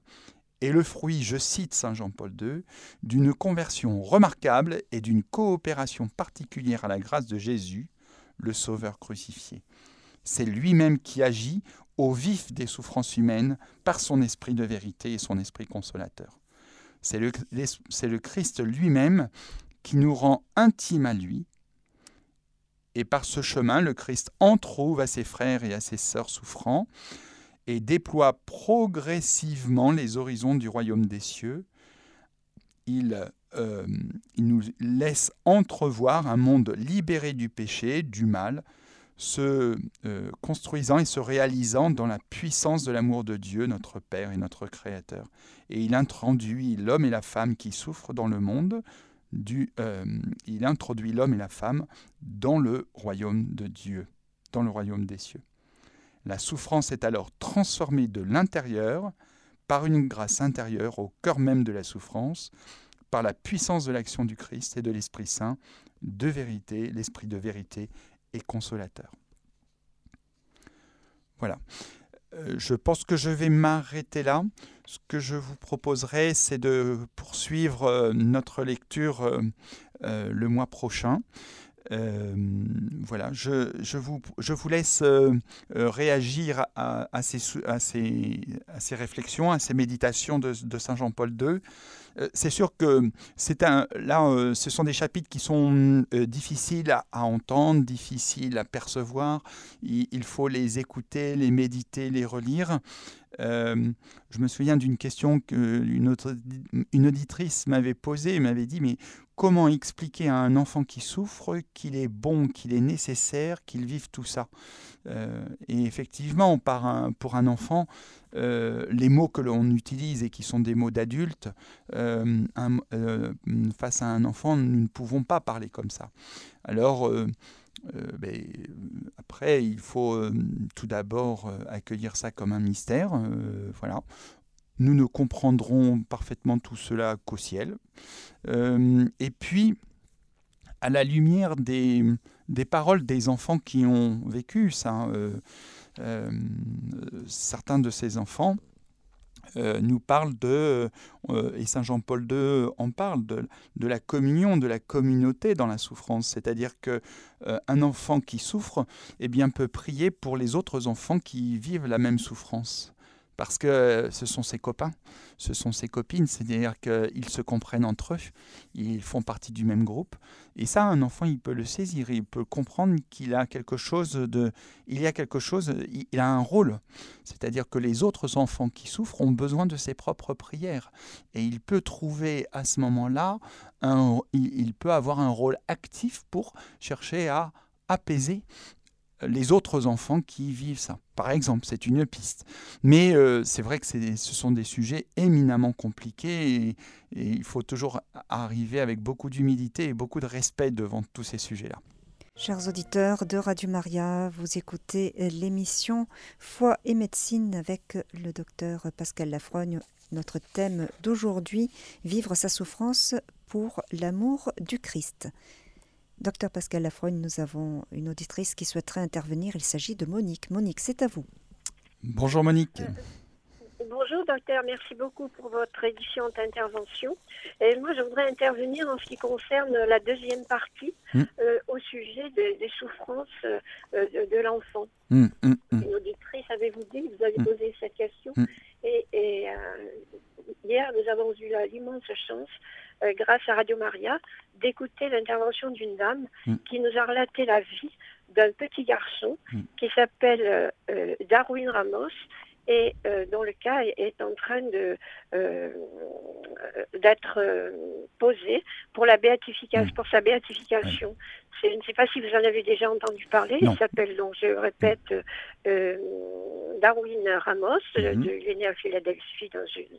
est 0.60 0.70
le 0.70 0.82
fruit, 0.82 1.22
je 1.22 1.36
cite 1.36 1.74
Saint 1.74 1.94
Jean-Paul 1.94 2.32
II, 2.40 2.64
d'une 3.02 3.32
conversion 3.32 4.02
remarquable 4.02 4.82
et 4.92 5.00
d'une 5.00 5.22
coopération 5.22 6.08
particulière 6.08 6.84
à 6.84 6.88
la 6.88 6.98
grâce 6.98 7.26
de 7.26 7.38
Jésus, 7.38 7.88
le 8.38 8.52
Sauveur 8.52 8.98
crucifié. 8.98 9.62
C'est 10.24 10.44
lui-même 10.44 10.98
qui 10.98 11.22
agit 11.22 11.62
au 11.96 12.12
vif 12.12 12.52
des 12.52 12.66
souffrances 12.66 13.16
humaines 13.16 13.58
par 13.84 14.00
son 14.00 14.22
esprit 14.22 14.54
de 14.54 14.64
vérité 14.64 15.12
et 15.12 15.18
son 15.18 15.38
esprit 15.38 15.66
consolateur. 15.66 16.38
C'est 17.02 17.18
le, 17.18 18.18
Christ 18.18 18.62
lui-même 18.62 19.28
qui 19.82 19.96
nous 19.96 20.14
rend 20.14 20.44
intimes 20.56 21.06
à 21.06 21.14
lui. 21.14 21.46
Et 22.94 23.04
par 23.04 23.24
ce 23.24 23.42
chemin, 23.42 23.80
le 23.80 23.94
Christ 23.94 24.30
entrouve 24.40 25.00
à 25.00 25.06
ses 25.06 25.24
frères 25.24 25.64
et 25.64 25.74
à 25.74 25.80
ses 25.80 25.96
sœurs 25.96 26.30
souffrants 26.30 26.88
et 27.68 27.80
déploie 27.80 28.40
progressivement 28.46 29.92
les 29.92 30.16
horizons 30.16 30.54
du 30.54 30.68
royaume 30.68 31.04
des 31.04 31.20
cieux. 31.20 31.66
Il, 32.86 33.30
euh, 33.54 33.86
il 34.36 34.46
nous 34.46 34.62
laisse 34.80 35.30
entrevoir 35.44 36.26
un 36.26 36.38
monde 36.38 36.74
libéré 36.76 37.34
du 37.34 37.50
péché, 37.50 38.02
du 38.02 38.24
mal, 38.24 38.64
se 39.18 39.76
euh, 40.06 40.30
construisant 40.40 40.98
et 40.98 41.04
se 41.04 41.20
réalisant 41.20 41.90
dans 41.90 42.06
la 42.06 42.18
puissance 42.30 42.84
de 42.84 42.92
l'amour 42.92 43.22
de 43.22 43.36
Dieu, 43.36 43.66
notre 43.66 44.00
Père 44.00 44.32
et 44.32 44.38
notre 44.38 44.66
Créateur. 44.66 45.26
Et 45.68 45.82
il 45.82 45.94
introduit 45.94 46.74
l'homme 46.74 47.04
et 47.04 47.10
la 47.10 47.20
femme 47.20 47.54
qui 47.54 47.72
souffrent 47.72 48.14
dans 48.14 48.28
le 48.28 48.40
monde, 48.40 48.82
du, 49.32 49.74
euh, 49.78 50.06
il 50.46 50.64
introduit 50.64 51.12
l'homme 51.12 51.34
et 51.34 51.38
la 51.38 51.48
femme 51.48 51.84
dans 52.22 52.58
le 52.58 52.88
royaume 52.94 53.44
de 53.54 53.66
Dieu, 53.66 54.06
dans 54.52 54.62
le 54.62 54.70
royaume 54.70 55.04
des 55.04 55.18
cieux. 55.18 55.42
La 56.28 56.38
souffrance 56.38 56.92
est 56.92 57.04
alors 57.04 57.30
transformée 57.38 58.06
de 58.06 58.20
l'intérieur 58.20 59.12
par 59.66 59.86
une 59.86 60.08
grâce 60.08 60.42
intérieure 60.42 60.98
au 60.98 61.14
cœur 61.22 61.38
même 61.38 61.64
de 61.64 61.72
la 61.72 61.82
souffrance, 61.82 62.50
par 63.10 63.22
la 63.22 63.32
puissance 63.32 63.86
de 63.86 63.92
l'action 63.92 64.26
du 64.26 64.36
Christ 64.36 64.76
et 64.76 64.82
de 64.82 64.90
l'Esprit 64.90 65.26
Saint, 65.26 65.56
de 66.02 66.28
vérité, 66.28 66.90
l'Esprit 66.90 67.28
de 67.28 67.38
vérité 67.38 67.88
et 68.34 68.40
consolateur. 68.40 69.10
Voilà. 71.38 71.58
Euh, 72.34 72.56
je 72.58 72.74
pense 72.74 73.04
que 73.04 73.16
je 73.16 73.30
vais 73.30 73.48
m'arrêter 73.48 74.22
là. 74.22 74.44
Ce 74.84 74.98
que 75.08 75.18
je 75.18 75.36
vous 75.36 75.56
proposerai, 75.56 76.34
c'est 76.34 76.58
de 76.58 76.98
poursuivre 77.16 77.84
euh, 77.84 78.12
notre 78.12 78.64
lecture 78.64 79.22
euh, 79.22 80.30
le 80.30 80.48
mois 80.48 80.66
prochain. 80.66 81.22
Voilà, 81.90 83.32
je, 83.32 83.72
je, 83.80 83.98
vous, 83.98 84.20
je, 84.38 84.52
vous, 84.52 84.68
laisse 84.68 85.02
réagir 85.70 86.66
à, 86.76 87.22
ces, 87.22 87.38
à, 87.66 87.78
ces, 87.78 88.40
à, 88.68 88.80
ces, 88.80 88.94
réflexions, 88.94 89.50
à 89.52 89.58
ces 89.58 89.74
méditations 89.74 90.38
de, 90.38 90.78
Saint 90.78 90.96
Jean-Paul 90.96 91.30
II. 91.30 91.60
Euh, 92.18 92.28
c'est 92.34 92.50
sûr 92.50 92.76
que 92.76 93.10
c'est 93.36 93.62
un, 93.62 93.86
là, 93.94 94.24
euh, 94.24 94.54
ce 94.54 94.70
sont 94.70 94.84
des 94.84 94.92
chapitres 94.92 95.28
qui 95.28 95.38
sont 95.38 96.04
euh, 96.14 96.26
difficiles 96.26 96.90
à, 96.90 97.24
entendre, 97.24 97.84
difficiles 97.84 98.58
à 98.58 98.64
percevoir. 98.64 99.42
Il, 99.82 100.24
faut 100.24 100.48
les 100.48 100.78
écouter, 100.78 101.36
les 101.36 101.50
méditer, 101.50 102.10
les 102.10 102.24
relire. 102.24 102.80
Je 103.38 104.38
me 104.38 104.48
souviens 104.48 104.76
d'une 104.76 104.96
question 104.96 105.40
qu'une 105.40 106.14
une 106.92 107.06
auditrice 107.06 107.66
m'avait 107.66 107.94
posée. 107.94 108.40
M'avait 108.40 108.66
dit, 108.66 108.80
mais 108.80 108.96
comment 109.36 109.68
expliquer 109.68 110.28
à 110.28 110.36
un 110.36 110.56
enfant 110.56 110.84
qui 110.84 111.00
souffre 111.00 111.60
qu'il 111.74 111.96
est 111.96 112.08
bon, 112.08 112.48
qu'il 112.48 112.72
est 112.72 112.80
nécessaire, 112.80 113.64
qu'il 113.64 113.84
vive 113.86 114.08
tout 114.10 114.24
ça? 114.24 114.48
Et 115.68 115.84
effectivement, 115.84 116.58
pour 116.58 117.36
un 117.36 117.46
enfant, 117.46 117.86
euh, 118.34 118.84
les 118.90 119.08
mots 119.08 119.28
que 119.28 119.40
l'on 119.40 119.70
utilise 119.70 120.22
et 120.22 120.28
qui 120.28 120.42
sont 120.42 120.60
des 120.60 120.74
mots 120.74 120.90
d'adultes, 120.90 121.48
euh, 121.94 122.44
euh, 122.92 123.32
face 123.76 124.02
à 124.02 124.06
un 124.06 124.24
enfant, 124.24 124.56
nous 124.56 124.82
ne 124.82 124.86
pouvons 124.86 125.22
pas 125.22 125.40
parler 125.40 125.68
comme 125.68 125.90
ça. 125.90 126.10
Alors, 126.64 127.10
ben, 128.18 128.42
après, 129.16 129.64
il 129.64 129.78
faut 129.78 130.20
tout 130.74 130.86
d'abord 130.86 131.52
accueillir 131.68 132.16
ça 132.16 132.30
comme 132.30 132.52
un 132.52 132.60
mystère. 132.60 133.10
voilà. 133.80 134.02
Nous 134.78 134.94
ne 134.94 135.04
comprendrons 135.04 136.02
parfaitement 136.02 136.58
tout 136.58 136.76
cela 136.76 137.16
qu'au 137.24 137.36
ciel. 137.36 137.76
et 138.46 139.30
puis, 139.38 139.76
à 140.80 140.90
la 140.90 141.04
lumière 141.04 141.56
des, 141.56 142.04
paroles 142.70 143.04
des 143.04 143.28
enfants 143.28 143.58
qui 143.58 143.84
ont 143.84 144.20
vécu 144.26 144.70
ça, 144.70 145.08
euh, 146.00 146.30
certains 147.26 147.78
de 147.78 147.90
ces 147.90 148.18
enfants 148.18 148.56
euh, 149.56 149.80
nous 149.80 150.00
parlent 150.00 150.36
de, 150.38 150.90
euh, 151.30 151.52
et 151.56 151.66
Saint 151.66 151.82
Jean-Paul 151.82 152.26
II 152.30 152.68
en 152.78 152.90
parle, 152.90 153.24
de, 153.26 153.46
la 153.80 154.00
communion, 154.00 154.56
de 154.56 154.66
la 154.66 154.78
communauté 154.78 155.54
dans 155.54 155.66
la 155.66 155.78
souffrance. 155.78 156.28
C'est-à-dire 156.28 156.80
que 156.80 157.00
un 157.68 157.82
enfant 157.82 158.20
qui 158.20 158.38
souffre 158.38 158.84
eh 159.20 159.28
bien, 159.28 159.48
peut 159.48 159.68
prier 159.68 160.10
pour 160.10 160.36
les 160.36 160.56
autres 160.56 160.88
enfants 160.88 161.20
qui 161.20 161.56
vivent 161.56 161.86
la 161.86 161.98
même 161.98 162.18
souffrance 162.18 162.92
parce 163.38 163.56
que 163.56 164.08
ce 164.10 164.26
sont 164.26 164.42
ses 164.42 164.58
copains, 164.58 164.90
ce 165.36 165.54
sont 165.54 165.70
ses 165.70 165.86
copines, 165.86 166.26
c'est-à-dire 166.26 166.74
qu'ils 166.80 167.28
se 167.28 167.40
comprennent 167.40 167.84
entre 167.84 168.14
eux, 168.14 168.18
ils 168.74 169.00
font 169.00 169.22
partie 169.22 169.52
du 169.52 169.64
même 169.64 169.84
groupe. 169.84 170.16
Et 170.56 170.66
ça, 170.66 170.82
un 170.82 171.02
enfant, 171.02 171.24
il 171.24 171.38
peut 171.38 171.52
le 171.52 171.64
saisir, 171.64 172.10
il 172.10 172.24
peut 172.24 172.44
comprendre 172.44 172.96
qu'il 173.10 173.36
a 173.36 173.46
quelque 173.46 173.76
chose 173.76 174.14
de, 174.14 174.50
il 174.88 175.00
y 175.00 175.06
a 175.06 175.12
quelque 175.12 175.38
chose, 175.38 175.72
il 176.10 176.18
a 176.18 176.28
un 176.28 176.40
rôle. 176.40 176.80
C'est-à-dire 177.22 177.68
que 177.68 177.78
les 177.78 178.02
autres 178.02 178.38
enfants 178.38 178.70
qui 178.70 178.88
souffrent 178.88 179.20
ont 179.20 179.30
besoin 179.30 179.66
de 179.66 179.76
ses 179.76 179.94
propres 179.94 180.34
prières, 180.34 180.90
et 181.32 181.44
il 181.44 181.60
peut 181.60 181.80
trouver 181.80 182.48
à 182.50 182.64
ce 182.64 182.80
moment-là, 182.80 183.38
il 184.32 184.74
peut 184.76 184.92
avoir 184.92 185.20
un 185.20 185.30
rôle 185.30 185.58
actif 185.68 186.24
pour 186.32 186.54
chercher 186.80 187.28
à 187.28 187.52
apaiser 187.86 188.42
les 189.22 189.52
autres 189.52 189.86
enfants 189.86 190.20
qui 190.20 190.52
vivent 190.52 190.78
ça. 190.78 190.98
Par 191.16 191.30
exemple, 191.30 191.66
c'est 191.66 191.86
une 191.86 192.06
piste. 192.06 192.44
Mais 192.82 193.14
euh, 193.14 193.42
c'est 193.44 193.62
vrai 193.62 193.78
que 193.78 193.86
ce 193.86 194.16
sont 194.16 194.50
des 194.50 194.64
sujets 194.64 195.06
éminemment 195.16 195.72
compliqués 195.72 196.54
et, 196.54 196.76
il 197.10 197.42
faut 197.42 197.62
toujours 197.62 198.00
arriver 198.28 198.80
avec 198.80 199.00
beaucoup 199.00 199.30
d'humilité 199.30 199.84
et 199.84 199.94
beaucoup 199.94 200.20
de 200.20 200.26
respect 200.26 200.70
devant 200.70 201.02
tous 201.14 201.22
ces 201.22 201.38
sujets-là. 201.38 201.78
Chers 202.36 202.68
auditeurs 202.68 203.24
de 203.24 203.38
Radio 203.38 203.68
Maria, 203.70 204.28
vous 204.28 204.58
écoutez 204.58 205.14
l'émission 205.16 206.06
Foi 206.38 206.78
et 206.84 206.92
médecine 206.92 207.54
avec 207.54 207.96
le 208.12 208.32
docteur 208.34 208.88
Pascal 208.94 209.30
Lafrogne. 209.30 209.80
Notre 210.12 210.38
thème 210.38 210.88
d'aujourd'hui, 211.02 211.70
Vivre 212.04 212.34
sa 212.34 212.50
souffrance 212.50 213.14
pour 213.46 213.82
l'amour 213.90 214.52
du 214.60 214.78
Christ. 214.78 215.30
Docteur 216.20 216.50
Pascal 216.50 216.82
Lafroigne, 216.82 217.20
nous 217.20 217.40
avons 217.40 217.84
une 217.92 218.08
auditrice 218.08 218.56
qui 218.56 218.64
souhaiterait 218.64 219.00
intervenir. 219.00 219.54
Il 219.54 219.62
s'agit 219.62 219.94
de 219.94 220.04
Monique. 220.04 220.50
Monique, 220.50 220.80
c'est 220.80 221.02
à 221.02 221.06
vous. 221.06 221.24
Bonjour 222.02 222.42
Monique. 222.42 222.82
Euh, 223.88 223.94
bonjour 223.94 224.24
docteur, 224.24 224.62
merci 224.64 224.94
beaucoup 224.94 225.28
pour 225.28 225.50
votre 225.50 225.84
édition 225.84 226.28
d'intervention. 226.30 227.16
Et 227.60 227.76
moi, 227.76 227.92
je 227.94 228.02
voudrais 228.02 228.28
intervenir 228.28 228.88
en 228.88 228.98
ce 228.98 229.04
qui 229.04 229.16
concerne 229.16 229.72
la 229.72 229.98
deuxième 230.00 230.44
partie 230.46 230.94
hmm. 231.14 231.22
euh, 231.40 231.58
au 231.68 231.78
sujet 231.78 232.30
des 232.30 232.70
souffrances 232.78 233.28
euh, 233.44 233.58
de, 233.92 234.42
l'enfant. 234.42 234.86
Une 235.10 235.94
auditrice, 235.94 236.44
avez-vous 236.50 236.84
dit, 236.92 237.10
vous 237.16 237.24
avez 237.24 237.36
posé 237.44 237.74
cette 237.80 237.94
question. 237.94 238.32
Et, 238.84 239.06
et 239.12 239.46
hier, 240.64 240.90
nous 240.92 241.10
avons 241.10 241.32
eu 241.34 241.52
l'immense 241.72 242.04
chance 242.26 242.48
euh, 243.04 243.12
grâce 243.16 243.42
à 243.46 243.54
Radio 243.54 243.76
Maria, 243.76 244.18
d'écouter 244.60 245.08
l'intervention 245.08 245.70
d'une 245.70 245.96
dame 245.96 246.26
qui 246.68 246.80
nous 246.80 246.98
a 246.98 247.04
relaté 247.04 247.44
la 247.44 247.60
vie 247.60 247.90
d'un 248.30 248.50
petit 248.50 248.82
garçon 248.82 249.38
qui 249.78 249.88
s'appelle 249.94 250.42
euh, 250.42 250.70
euh, 250.90 251.14
Darwin 251.28 251.70
Ramos 251.70 252.08
et 252.68 252.94
dont 253.32 253.42
le 253.42 253.52
cas 253.52 253.82
est, 253.96 254.20
en 254.20 254.34
train 254.34 254.62
de 254.62 254.96
d'être 256.94 257.40
posé 258.18 258.62
pour 258.92 259.06
la 259.06 259.16
béatification, 259.16 259.86
mm. 259.86 259.94
pour 259.94 260.06
sa 260.08 260.20
béatification. 260.20 261.16
Je 261.62 261.68
ne 261.68 261.82
sais 261.82 261.92
pas 261.92 262.06
si 262.08 262.20
vous 262.20 262.30
en 262.34 262.44
avez 262.44 262.62
déjà 262.62 262.90
entendu 262.90 263.26
parler. 263.26 263.58
Il 263.60 263.76
s'appelle 263.76 264.16
donc, 264.16 264.34
je 264.40 264.46
répète, 264.46 265.14
Darwin 266.80 267.28
Ramos. 267.44 267.78
Mm-hmm. 267.96 268.38
il 268.40 268.48
est 268.48 268.54
né 268.54 268.66
à 268.66 268.74
Philadelphie 268.74 269.50
dans 269.52 269.66
une 269.66 269.98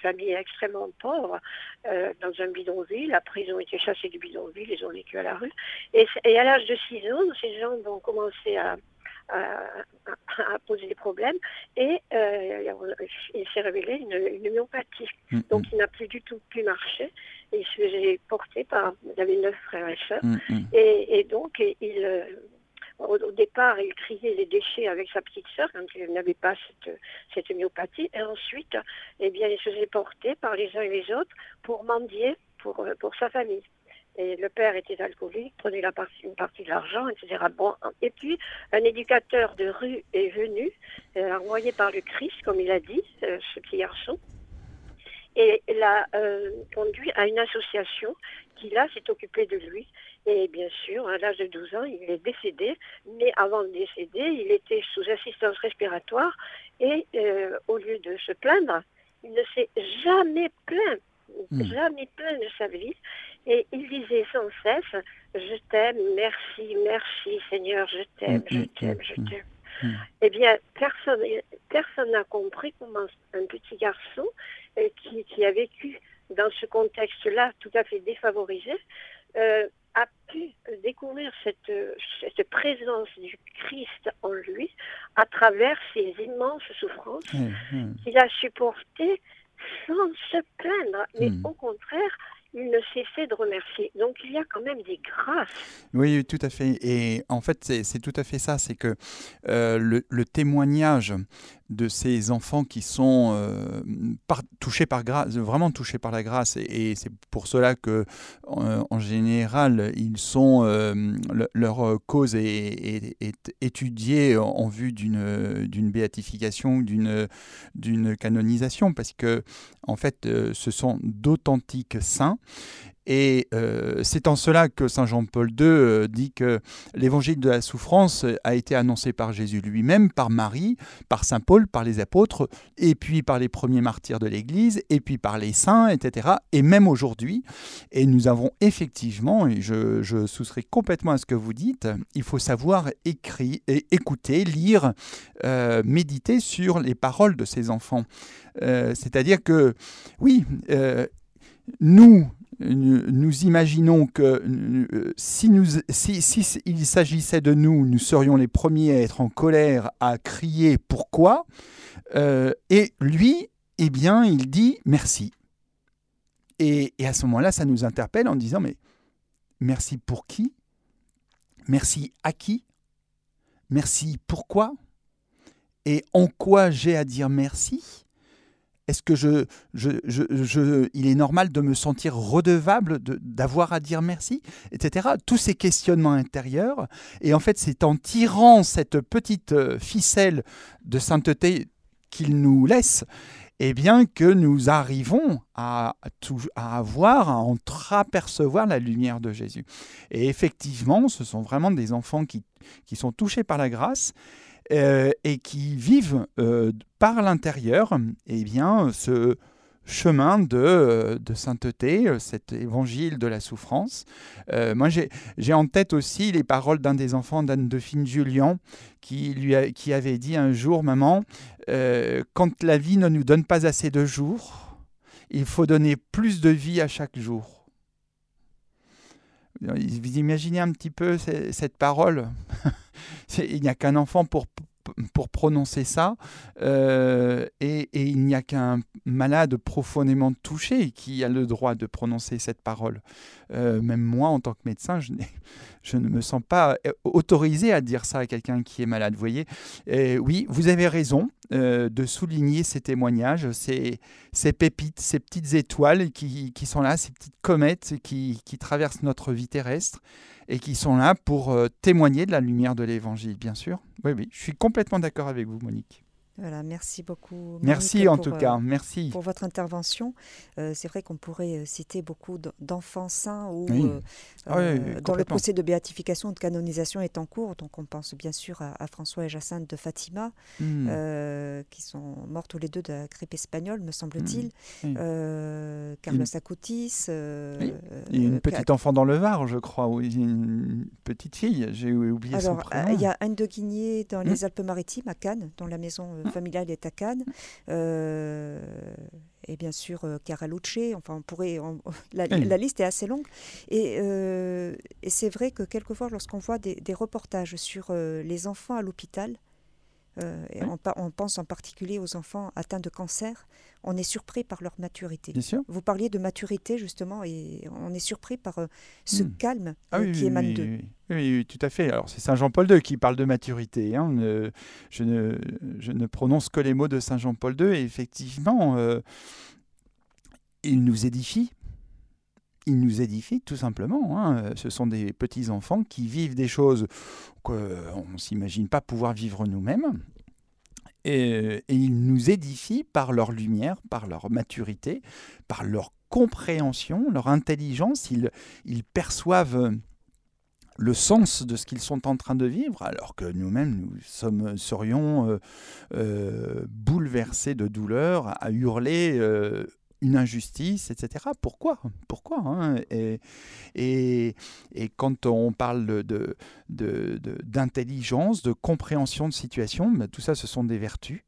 famille 0.00 0.32
extrêmement 0.32 0.90
pauvre, 1.00 1.38
euh, 1.86 2.12
dans 2.20 2.32
un 2.42 2.48
bidonville. 2.48 3.14
Après, 3.14 3.42
ils 3.42 3.52
ont 3.52 3.60
été 3.60 3.78
chassés 3.78 4.08
du 4.08 4.18
bidonville, 4.18 4.70
ils 4.70 4.84
ont 4.84 4.90
vécu 4.90 5.18
à 5.18 5.22
la 5.22 5.34
rue. 5.34 5.52
Et, 5.92 6.06
à 6.38 6.44
l'âge 6.44 6.66
de 6.66 6.76
6 6.88 7.12
ans, 7.12 7.22
ces 7.40 7.58
gens 7.60 7.74
ont 7.86 8.00
commencé 8.00 8.56
à, 8.56 8.76
poser 10.66 10.86
des 10.86 10.94
problèmes 10.94 11.36
et 11.76 12.00
euh, 12.12 12.72
il 13.34 13.46
s'est 13.52 13.60
révélé 13.60 13.94
une, 13.94 14.52
myopathie. 14.52 15.08
Mm, 15.30 15.40
Donc 15.50 15.62
mm. 15.62 15.68
il 15.72 15.78
n'a 15.78 15.86
plus 15.86 16.08
du 16.08 16.22
tout 16.22 16.40
pu 16.50 16.62
marcher 16.62 17.12
et 17.52 17.60
il 17.60 17.66
se 17.66 17.82
faisait 17.82 18.20
porter 18.28 18.64
par, 18.64 18.92
il 19.04 19.20
avait 19.20 19.36
neuf 19.36 19.56
frères 19.66 19.88
et 19.88 19.98
sœurs 20.08 20.24
mm, 20.24 20.36
et, 20.72 21.18
et, 21.18 21.24
donc 21.24 21.62
il, 21.80 22.04
euh, 22.04 22.24
au, 22.98 23.32
départ, 23.32 23.78
il 23.80 23.94
triait 23.94 24.34
les 24.34 24.46
déchets 24.46 24.88
avec 24.88 25.08
sa 25.10 25.22
petite 25.22 25.46
sœur 25.54 25.68
quand 25.72 25.84
il 25.94 26.12
n'avait 26.12 26.34
pas 26.34 26.54
cette, 26.54 26.98
cette 27.32 27.50
myopathie. 27.56 28.10
Et 28.12 28.22
ensuite, 28.22 28.76
eh 29.20 29.30
bien, 29.30 29.48
il 29.48 29.58
se 29.58 29.70
faisait 29.70 29.86
porter 29.86 30.34
par 30.36 30.56
les 30.56 30.70
uns 30.76 30.82
et 30.82 30.88
les 30.88 31.14
autres 31.14 31.34
pour 31.62 31.84
mendier 31.84 32.36
pour, 32.58 32.80
euh, 32.80 32.94
pour 32.98 33.14
sa 33.14 33.30
famille. 33.30 33.62
Et 34.18 34.34
le 34.34 34.48
père 34.48 34.74
était 34.74 35.00
alcoolique, 35.00 35.54
prenait 35.58 35.80
une 36.24 36.34
partie 36.34 36.64
de 36.64 36.68
l'argent, 36.68 37.06
etc. 37.08 37.36
Bon, 37.56 37.74
et 38.02 38.10
puis, 38.10 38.36
un 38.72 38.78
éducateur 38.78 39.54
de 39.54 39.68
rue 39.68 40.04
est 40.12 40.30
venu, 40.30 40.72
euh, 41.16 41.38
envoyé 41.38 41.70
par 41.70 41.92
le 41.92 42.00
Christ, 42.00 42.34
comme 42.44 42.60
il 42.60 42.70
a 42.70 42.80
dit, 42.80 43.02
euh, 43.22 43.38
ce 43.54 43.60
petit 43.60 43.78
garçon. 43.78 44.18
et 45.36 45.62
l'a 45.68 46.04
conduit 46.74 47.12
à 47.14 47.28
une 47.28 47.38
association 47.38 48.12
qui 48.56 48.70
là 48.70 48.88
s'est 48.92 49.08
occupée 49.08 49.46
de 49.46 49.56
lui. 49.56 49.86
Et 50.26 50.48
bien 50.48 50.68
sûr, 50.84 51.06
à 51.06 51.16
l'âge 51.18 51.36
de 51.36 51.46
12 51.46 51.74
ans, 51.76 51.84
il 51.84 52.10
est 52.10 52.18
décédé, 52.24 52.76
mais 53.06 53.30
avant 53.36 53.62
de 53.62 53.68
décéder, 53.68 54.26
il 54.42 54.50
était 54.50 54.82
sous 54.94 55.08
assistance 55.08 55.56
respiratoire 55.58 56.36
et 56.80 57.06
au 57.68 57.76
lieu 57.76 58.00
de 58.00 58.16
se 58.26 58.32
plaindre, 58.32 58.82
il 59.22 59.32
ne 59.32 59.42
s'est 59.54 59.68
jamais 60.02 60.50
plaint, 60.66 61.00
hmm. 61.50 61.64
jamais 61.64 62.08
plaint 62.16 62.40
de 62.40 62.48
sa 62.56 62.68
vie. 62.68 62.94
Et 63.46 63.66
il 63.72 63.88
disait 63.88 64.26
sans 64.32 64.48
cesse, 64.62 65.02
je 65.34 65.56
t'aime, 65.70 65.96
merci, 66.14 66.76
merci 66.84 67.40
Seigneur, 67.48 67.88
je 67.88 68.02
t'aime, 68.18 68.38
hmm, 68.38 68.44
je 68.50 68.58
hmm, 68.58 68.66
t'aime, 68.78 68.98
je 69.02 69.14
t'aime. 69.14 69.44
Eh 70.22 70.30
bien, 70.30 70.56
personne 70.74 71.22
personne 71.68 72.10
n'a 72.10 72.24
compris 72.24 72.74
comment 72.78 73.06
un 73.32 73.46
petit 73.46 73.76
garçon 73.76 74.26
euh, 74.78 74.88
qui, 74.96 75.24
qui, 75.24 75.44
a 75.44 75.52
vécu 75.52 76.00
dans 76.36 76.50
ce 76.60 76.66
contexte-là 76.66 77.52
tout 77.60 77.70
à 77.74 77.84
fait 77.84 78.00
défavorisé 78.00 78.72
euh, 79.36 79.68
a 79.94 80.06
pu 80.28 80.50
découvrir 80.82 81.32
cette, 81.44 81.72
cette 82.20 82.48
présence 82.50 83.08
du 83.18 83.38
Christ 83.54 84.10
en 84.22 84.32
lui 84.32 84.70
à 85.16 85.26
travers 85.26 85.78
ses 85.94 86.14
immenses 86.20 86.62
souffrances 86.78 87.24
qu'il 88.04 88.18
a 88.18 88.28
supportées 88.40 89.20
sans 89.86 90.12
se 90.30 90.38
plaindre, 90.58 91.06
mais 91.18 91.30
au 91.44 91.52
contraire, 91.52 92.18
il 92.54 92.70
ne 92.70 92.78
cessait 92.94 93.26
de 93.26 93.34
remercier. 93.34 93.92
Donc 93.98 94.16
il 94.24 94.32
y 94.32 94.38
a 94.38 94.44
quand 94.52 94.62
même 94.62 94.82
des 94.82 94.98
grâces. 94.98 95.48
Oui, 95.94 96.24
tout 96.24 96.38
à 96.42 96.50
fait. 96.50 96.78
Et 96.82 97.24
en 97.28 97.40
fait, 97.40 97.64
c'est 97.82 98.00
tout 98.00 98.12
à 98.16 98.24
fait 98.24 98.38
ça. 98.38 98.58
C'est 98.58 98.74
que 98.74 98.94
euh, 99.48 99.78
le, 99.78 100.24
témoignage 100.24 101.14
de 101.70 101.88
ces 101.88 102.30
enfants 102.30 102.64
qui 102.64 102.80
sont 102.80 103.32
euh, 103.34 103.80
touchés 104.58 104.86
par 104.86 105.04
grâce, 105.04 105.36
vraiment 105.36 105.70
touchés 105.70 105.98
par 105.98 106.10
la 106.10 106.22
grâce. 106.22 106.56
Et, 106.56 106.94
c'est 106.94 107.10
pour 107.30 107.46
cela 107.46 107.74
que, 107.74 108.04
euh, 108.48 108.82
en, 108.90 108.98
général, 108.98 109.92
ils 109.96 110.16
sont, 110.18 110.62
euh, 110.64 110.94
leur 111.54 111.98
cause 112.06 112.34
est, 112.34 113.16
étudiée 113.60 114.36
en, 114.36 114.68
vue 114.68 114.92
d'une 114.92 115.90
béatification, 115.90 116.80
d'une 116.80 118.16
canonisation, 118.16 118.92
parce 118.94 119.12
que, 119.12 119.42
en 119.86 119.96
fait, 119.96 120.26
ce 120.52 120.70
sont 120.70 120.98
d'authentiques 121.02 121.98
saints 122.00 122.37
et 123.08 123.48
euh, 123.54 124.02
c'est 124.04 124.28
en 124.28 124.36
cela 124.36 124.68
que 124.68 124.86
Saint 124.86 125.06
Jean-Paul 125.06 125.48
II 125.50 125.56
euh, 125.60 126.08
dit 126.08 126.30
que 126.30 126.60
l'évangile 126.94 127.40
de 127.40 127.48
la 127.48 127.62
souffrance 127.62 128.26
a 128.44 128.54
été 128.54 128.74
annoncé 128.74 129.14
par 129.14 129.32
Jésus 129.32 129.62
lui-même, 129.62 130.12
par 130.12 130.28
Marie, 130.28 130.76
par 131.08 131.24
Saint 131.24 131.40
Paul, 131.40 131.66
par 131.66 131.84
les 131.84 132.00
apôtres, 132.00 132.50
et 132.76 132.94
puis 132.94 133.22
par 133.22 133.38
les 133.38 133.48
premiers 133.48 133.80
martyrs 133.80 134.18
de 134.18 134.26
l'Église, 134.26 134.82
et 134.90 135.00
puis 135.00 135.16
par 135.16 135.38
les 135.38 135.54
saints, 135.54 135.88
etc. 135.88 136.28
Et 136.52 136.60
même 136.60 136.86
aujourd'hui. 136.86 137.44
Et 137.92 138.04
nous 138.04 138.28
avons 138.28 138.50
effectivement, 138.60 139.48
et 139.48 139.62
je, 139.62 140.26
souscris 140.26 140.66
complètement 140.68 141.12
à 141.12 141.18
ce 141.18 141.24
que 141.24 141.34
vous 141.34 141.54
dites, 141.54 141.88
il 142.14 142.22
faut 142.22 142.38
savoir 142.38 142.90
écrire, 143.06 143.56
écouter, 143.90 144.44
lire, 144.44 144.92
euh, 145.44 145.82
méditer 145.82 146.40
sur 146.40 146.78
les 146.78 146.94
paroles 146.94 147.36
de 147.36 147.46
ces 147.46 147.70
enfants. 147.70 148.04
C'est-à-dire 148.60 149.40
que, 149.40 149.74
oui, 150.18 150.44
nous, 151.80 152.30
nous 152.60 153.44
imaginons 153.44 154.06
que 154.06 154.42
euh, 154.44 155.14
si, 155.16 155.50
il 156.66 156.86
s'agissait 156.86 157.40
de 157.40 157.54
nous, 157.54 157.86
nous 157.86 157.98
serions 157.98 158.36
les 158.36 158.48
premiers 158.48 158.92
à 158.92 159.00
être 159.00 159.20
en 159.20 159.28
colère, 159.28 159.90
à 160.00 160.18
crier 160.18 160.78
pourquoi. 160.78 161.46
Euh, 162.14 162.52
et 162.70 162.92
lui, 163.00 163.48
eh 163.78 163.90
bien, 163.90 164.24
il 164.24 164.50
dit 164.50 164.78
merci. 164.84 165.32
Et 166.58 166.92
à 167.04 167.12
ce 167.12 167.26
moment-là, 167.26 167.52
ça 167.52 167.64
nous 167.64 167.84
interpelle 167.84 168.26
en 168.26 168.34
disant 168.34 168.60
mais 168.60 168.76
merci 169.60 169.96
pour 169.96 170.26
qui? 170.26 170.52
Merci 171.68 172.12
à 172.24 172.32
qui? 172.32 172.64
Merci 173.70 174.18
pourquoi? 174.26 174.72
Et 175.84 176.04
en 176.12 176.26
quoi 176.26 176.70
j'ai 176.70 176.96
à 176.96 177.04
dire 177.04 177.28
merci? 177.28 178.06
Est-ce 178.88 179.02
que 179.02 179.14
je, 179.14 179.44
je, 179.74 180.88
il 180.94 181.06
est 181.06 181.14
normal 181.14 181.52
de 181.52 181.60
me 181.60 181.74
sentir 181.74 182.16
redevable 182.16 182.98
d'avoir 182.98 183.72
à 183.72 183.80
dire 183.80 184.02
merci, 184.02 184.42
etc. 184.72 185.10
Tous 185.26 185.36
ces 185.36 185.54
questionnements 185.54 186.12
intérieurs. 186.12 186.88
Et 187.20 187.34
en 187.34 187.38
fait, 187.38 187.58
c'est 187.58 187.84
en 187.84 187.96
tirant 187.96 188.62
cette 188.62 189.00
petite 189.00 189.52
euh, 189.52 189.78
ficelle 189.78 190.42
de 190.84 190.98
sainteté 190.98 191.68
qu'il 192.10 192.40
nous 192.40 192.64
laisse, 192.64 193.04
eh 193.60 193.74
bien 193.74 194.06
que 194.06 194.24
nous 194.24 194.70
arrivons 194.70 195.40
à, 195.54 195.94
à 196.56 196.78
avoir, 196.78 197.28
à 197.28 197.36
entreapercevoir 197.36 198.66
la 198.66 198.78
lumière 198.78 199.20
de 199.20 199.32
Jésus. 199.32 199.64
Et 200.10 200.28
effectivement, 200.28 201.08
ce 201.08 201.24
sont 201.24 201.42
vraiment 201.42 201.70
des 201.70 201.92
enfants 201.92 202.24
qui, 202.24 202.42
qui 202.86 202.96
sont 202.96 203.12
touchés 203.12 203.44
par 203.44 203.58
la 203.58 203.68
grâce 203.68 204.14
euh, 204.70 205.10
et 205.24 205.38
qui 205.38 205.74
vivent 205.74 206.26
euh, 206.38 206.72
par 206.98 207.22
l'intérieur 207.22 207.96
eh 208.26 208.44
bien, 208.44 208.90
ce 208.92 209.36
chemin 209.86 210.38
de, 210.38 210.58
euh, 210.58 211.18
sainteté, 211.34 212.06
cet 212.18 212.52
évangile 212.52 213.16
de 213.16 213.26
la 213.26 213.40
souffrance. 213.40 214.04
moi, 214.74 214.88
j'ai 214.90 215.52
en 215.54 215.66
tête 215.66 215.94
aussi 215.94 216.32
les 216.32 216.44
paroles 216.44 216.80
d'un 216.80 216.94
des 216.94 217.14
enfants 217.14 217.42
d'Anne-Dauphine 217.42 218.06
Julien 218.06 218.58
qui, 219.00 219.32
lui 219.32 219.72
qui 219.72 219.94
avait 219.94 220.18
dit 220.18 220.36
un 220.36 220.52
jour, 220.52 220.84
Maman, 220.84 221.24
quand 222.34 222.62
la 222.62 222.76
vie 222.76 222.98
ne 222.98 223.08
nous 223.08 223.24
donne 223.24 223.44
pas 223.44 223.64
assez 223.64 223.90
de 223.90 224.04
jours, 224.04 224.76
il 225.30 225.46
faut 225.46 225.66
donner 225.66 225.96
plus 225.96 226.40
de 226.42 226.50
vie 226.50 226.82
à 226.82 226.88
chaque 226.88 227.18
jour. 227.18 227.57
Vous 229.60 230.18
imaginez 230.18 230.60
un 230.60 230.70
petit 230.72 230.90
peu 230.90 231.18
cette 231.18 231.76
parole. 231.76 232.28
Il 233.38 233.60
n'y 233.60 233.68
a 233.68 233.74
qu'un 233.74 233.96
enfant 233.96 234.24
pour, 234.24 234.46
pour 235.12 235.28
prononcer 235.28 235.84
ça, 235.84 236.16
euh, 236.62 237.46
et, 237.60 237.88
il 237.92 238.24
n'y 238.24 238.34
a 238.34 238.42
qu'un 238.42 238.80
malade 239.04 239.56
profondément 239.56 240.32
touché 240.42 240.90
qui 240.90 241.24
a 241.24 241.28
le 241.28 241.46
droit 241.46 241.74
de 241.74 241.86
prononcer 241.86 242.38
cette 242.38 242.60
parole. 242.62 243.02
Euh, 243.52 243.80
même 243.80 244.02
moi, 244.02 244.28
en 244.28 244.40
tant 244.40 244.52
que 244.52 244.60
médecin, 244.64 245.00
je, 245.00 245.96
ne 245.96 246.08
me 246.08 246.20
sens 246.20 246.42
pas 246.46 246.76
euh, 246.86 246.92
autorisé 247.04 247.72
à 247.72 247.80
dire 247.80 248.04
ça 248.04 248.20
à 248.20 248.26
quelqu'un 248.26 248.62
qui 248.62 248.82
est 248.82 248.86
malade. 248.86 249.14
Vous 249.14 249.20
voyez 249.20 249.46
Oui, 250.18 250.46
vous 250.48 250.68
avez 250.68 250.88
raison 250.88 251.30
de 251.50 252.04
souligner 252.04 252.62
ces 252.62 252.80
témoignages, 252.80 253.50
ces, 253.52 253.98
pépites, 254.52 255.00
ces 255.00 255.18
petites 255.18 255.54
étoiles 255.54 256.10
qui, 256.10 256.52
sont 256.66 256.82
là, 256.82 256.96
ces 256.96 257.10
petites 257.10 257.40
comètes 257.40 257.94
qui 258.02 258.58
traversent 258.58 259.02
notre 259.02 259.32
vie 259.32 259.48
terrestre 259.48 260.00
et 260.48 260.58
qui 260.58 260.74
sont 260.74 260.96
là 260.96 261.14
pour 261.14 261.52
euh, 261.52 261.68
témoigner 261.82 262.26
de 262.26 262.32
la 262.32 262.40
lumière 262.40 262.74
de 262.74 262.82
l'Évangile, 262.82 263.36
bien 263.36 263.54
sûr. 263.54 263.78
Oui, 264.04 264.12
oui, 264.12 264.28
je 264.32 264.42
suis 264.42 264.54
complètement 264.54 264.98
d'accord 264.98 265.28
avec 265.28 265.46
vous, 265.46 265.58
Monique. 265.62 266.04
Voilà, 266.38 266.62
merci 266.62 267.02
beaucoup. 267.02 267.58
merci 267.62 268.06
en 268.06 268.16
tout 268.16 268.30
cas, 268.30 268.54
euh, 268.54 268.60
merci. 268.60 269.08
Pour 269.10 269.22
votre 269.22 269.42
intervention. 269.42 270.14
Euh, 270.58 270.72
c'est 270.72 270.86
vrai 270.86 271.02
qu'on 271.02 271.16
pourrait 271.16 271.64
citer 271.66 272.00
beaucoup 272.00 272.38
d'enfants 272.60 273.08
saints 273.08 273.48
ou 273.50 273.66
ah 274.46 274.74
dont 275.04 275.14
le 275.16 275.24
procès 275.24 275.52
de 275.52 275.62
béatification 275.62 276.28
ou 276.28 276.32
de 276.32 276.38
canonisation 276.38 277.00
est 277.00 277.18
en 277.18 277.26
cours. 277.26 277.56
Donc 277.56 277.76
on 277.78 277.84
pense 277.84 278.14
bien 278.14 278.30
sûr 278.30 278.62
à, 278.62 278.86
François 278.86 279.24
et 279.24 279.28
Jacinthe 279.28 279.68
de 279.68 279.76
Fatima, 279.76 280.30
hmm. 280.60 280.88
qui 281.70 281.82
sont 281.82 282.14
morts 282.28 282.46
tous 282.46 282.58
les 282.58 282.68
deux 282.68 282.82
de 282.82 282.92
la 282.92 283.06
grippe 283.08 283.34
espagnole, 283.34 283.80
me 283.80 283.92
semble-t-il. 283.92 284.52
Hmm. 284.84 285.96
Carlos 286.02 286.36
Acutis. 286.36 287.06
une 288.12 288.40
petite 288.40 288.70
enfant 288.70 288.92
dans 288.92 289.04
le 289.04 289.16
Var, 289.16 289.48
je 289.48 289.58
crois, 289.58 289.88
ou 289.88 290.00
une 290.00 290.86
petite 291.02 291.34
fille, 291.34 291.68
j'ai 291.72 291.92
oublié 291.92 292.38
son 292.40 292.54
prénom. 292.54 292.94
Il 292.94 293.00
y 293.00 293.06
a 293.06 293.16
Anne 293.18 293.34
de 293.34 293.46
Guigné 293.46 294.04
dans 294.08 294.22
les 294.22 294.42
hmm. 294.42 294.44
Alpes-Maritimes, 294.44 295.08
à 295.08 295.14
Cannes, 295.14 295.50
dans 295.56 295.66
la 295.66 295.78
maison 295.78 296.06
familiale 296.30 296.70
est 296.70 296.86
à 296.86 296.90
Cannes. 296.90 297.24
Euh, 297.68 298.60
et 299.46 299.56
bien 299.56 299.72
sûr 299.72 300.04
euh, 300.04 300.18
Caralucci, 300.24 300.94
enfin 300.94 301.14
on 301.16 301.22
pourrait, 301.22 301.58
la, 302.12 302.56
liste 302.56 302.80
est 302.80 302.84
assez 302.84 303.06
longue. 303.06 303.26
Et, 303.68 303.98
euh, 304.00 304.74
et 305.02 305.10
c'est 305.10 305.30
vrai 305.30 305.50
que 305.50 305.62
quelquefois 305.62 306.08
lorsqu'on 306.10 306.38
voit 306.38 306.58
des, 306.58 306.74
des, 306.76 306.94
reportages 306.94 307.56
sur 307.56 307.92
les 307.92 308.46
enfants 308.46 308.76
à 308.76 308.82
l'hôpital, 308.82 309.36
et 310.18 310.62
on, 310.64 310.78
on, 310.96 311.10
pense 311.10 311.38
en 311.38 311.44
particulier 311.44 311.98
aux 311.98 312.16
enfants 312.16 312.50
atteints 312.56 312.80
de 312.80 312.88
cancer, 312.88 313.46
on 313.84 313.96
est 313.96 314.02
surpris 314.02 314.44
par 314.44 314.62
leur 314.62 314.72
maturité. 314.78 315.32
Vous 315.68 315.82
parliez 315.82 316.08
de 316.08 316.18
maturité 316.18 316.78
justement 316.78 317.22
et 317.24 317.68
on 317.70 317.92
est 317.94 318.00
surpris 318.00 318.36
par 318.36 318.58
euh, 318.58 318.66
ce 319.04 319.22
hmm. 319.22 319.34
calme 319.38 319.74
ah 319.92 320.00
euh, 320.00 320.12
qui 320.12 320.26
émane 320.26 320.54
d'eux. 320.54 320.78
Oui, 321.10 321.46
tout 321.46 321.58
à 321.62 321.70
fait. 321.70 321.90
Alors 321.90 322.08
c'est 322.08 322.20
Saint 322.20 322.34
Jean-Paul 322.34 322.70
II 322.70 322.82
qui 322.82 322.96
parle 322.96 323.16
de 323.16 323.24
maturité. 323.24 323.96
Hein. 323.96 324.14
je, 324.90 325.04
ne, 325.04 325.38
je, 325.78 325.92
ne, 325.92 326.06
prononce 326.06 326.48
que 326.48 326.60
les 326.60 326.74
mots 326.74 326.88
de 326.88 327.00
Saint 327.00 327.18
Jean-Paul 327.18 327.56
II 327.58 327.68
et 327.68 327.82
effectivement, 327.82 328.76
euh, 328.76 329.00
il 330.62 330.84
nous 330.84 331.06
édifie. 331.06 331.52
Il 332.68 332.78
nous 332.80 333.00
édifie 333.00 333.40
tout 333.40 333.56
simplement. 333.56 334.18
Hein. 334.18 334.52
Ce 334.54 334.70
sont 334.70 334.86
des 334.86 335.12
petits 335.12 335.50
enfants 335.50 335.82
qui 335.82 336.06
vivent 336.06 336.34
des 336.34 336.48
choses 336.48 336.86
qu'on 337.42 337.54
ne 338.12 338.18
s'imagine 338.18 338.68
pas 338.68 338.80
pouvoir 338.80 339.14
vivre 339.14 339.46
nous-mêmes 339.46 340.00
et, 341.04 341.64
ils 341.68 342.06
nous 342.06 342.30
édifient 342.30 342.84
par 342.84 343.12
leur 343.12 343.32
lumière, 343.32 343.76
par 343.88 344.06
leur 344.06 344.30
maturité, 344.30 345.02
par 345.46 345.64
leur 345.64 345.92
compréhension, 346.08 347.10
leur 347.10 347.28
intelligence. 347.28 348.10
Ils, 348.10 348.30
ils 348.64 348.84
perçoivent 348.84 349.74
le 350.80 350.94
sens 350.94 351.44
de 351.44 351.56
ce 351.56 351.66
qu'ils 351.66 351.80
sont 351.80 352.06
en 352.06 352.16
train 352.16 352.36
de 352.36 352.46
vivre, 352.46 352.82
alors 352.82 353.16
que 353.16 353.24
nous-mêmes, 353.24 353.88
nous 353.88 354.56
serions 354.56 355.28
euh, 355.28 355.38
euh, 355.94 356.64
bouleversés 356.68 357.56
de 357.56 357.66
douleur, 357.66 358.40
à 358.42 358.50
hurler 358.52 359.18
euh, 359.18 359.66
une 360.00 360.16
injustice, 360.16 360.90
etc. 360.90 361.26
Pourquoi? 361.40 361.80
Pourquoi 362.06 362.40
hein? 362.44 362.76
Et, 363.74 364.34
quand 364.96 365.26
on 365.26 365.52
parle 365.52 366.04
d'intelligence, 366.68 368.42
de, 368.42 368.48
de, 368.48 368.54
de, 368.54 368.60
compréhension 368.60 369.28
de 369.28 369.34
situation, 369.34 369.90
ben, 369.90 370.08
tout 370.08 370.20
ça, 370.20 370.34
ce 370.34 370.46
sont 370.46 370.64
des 370.64 370.78
vertus. 370.78 371.22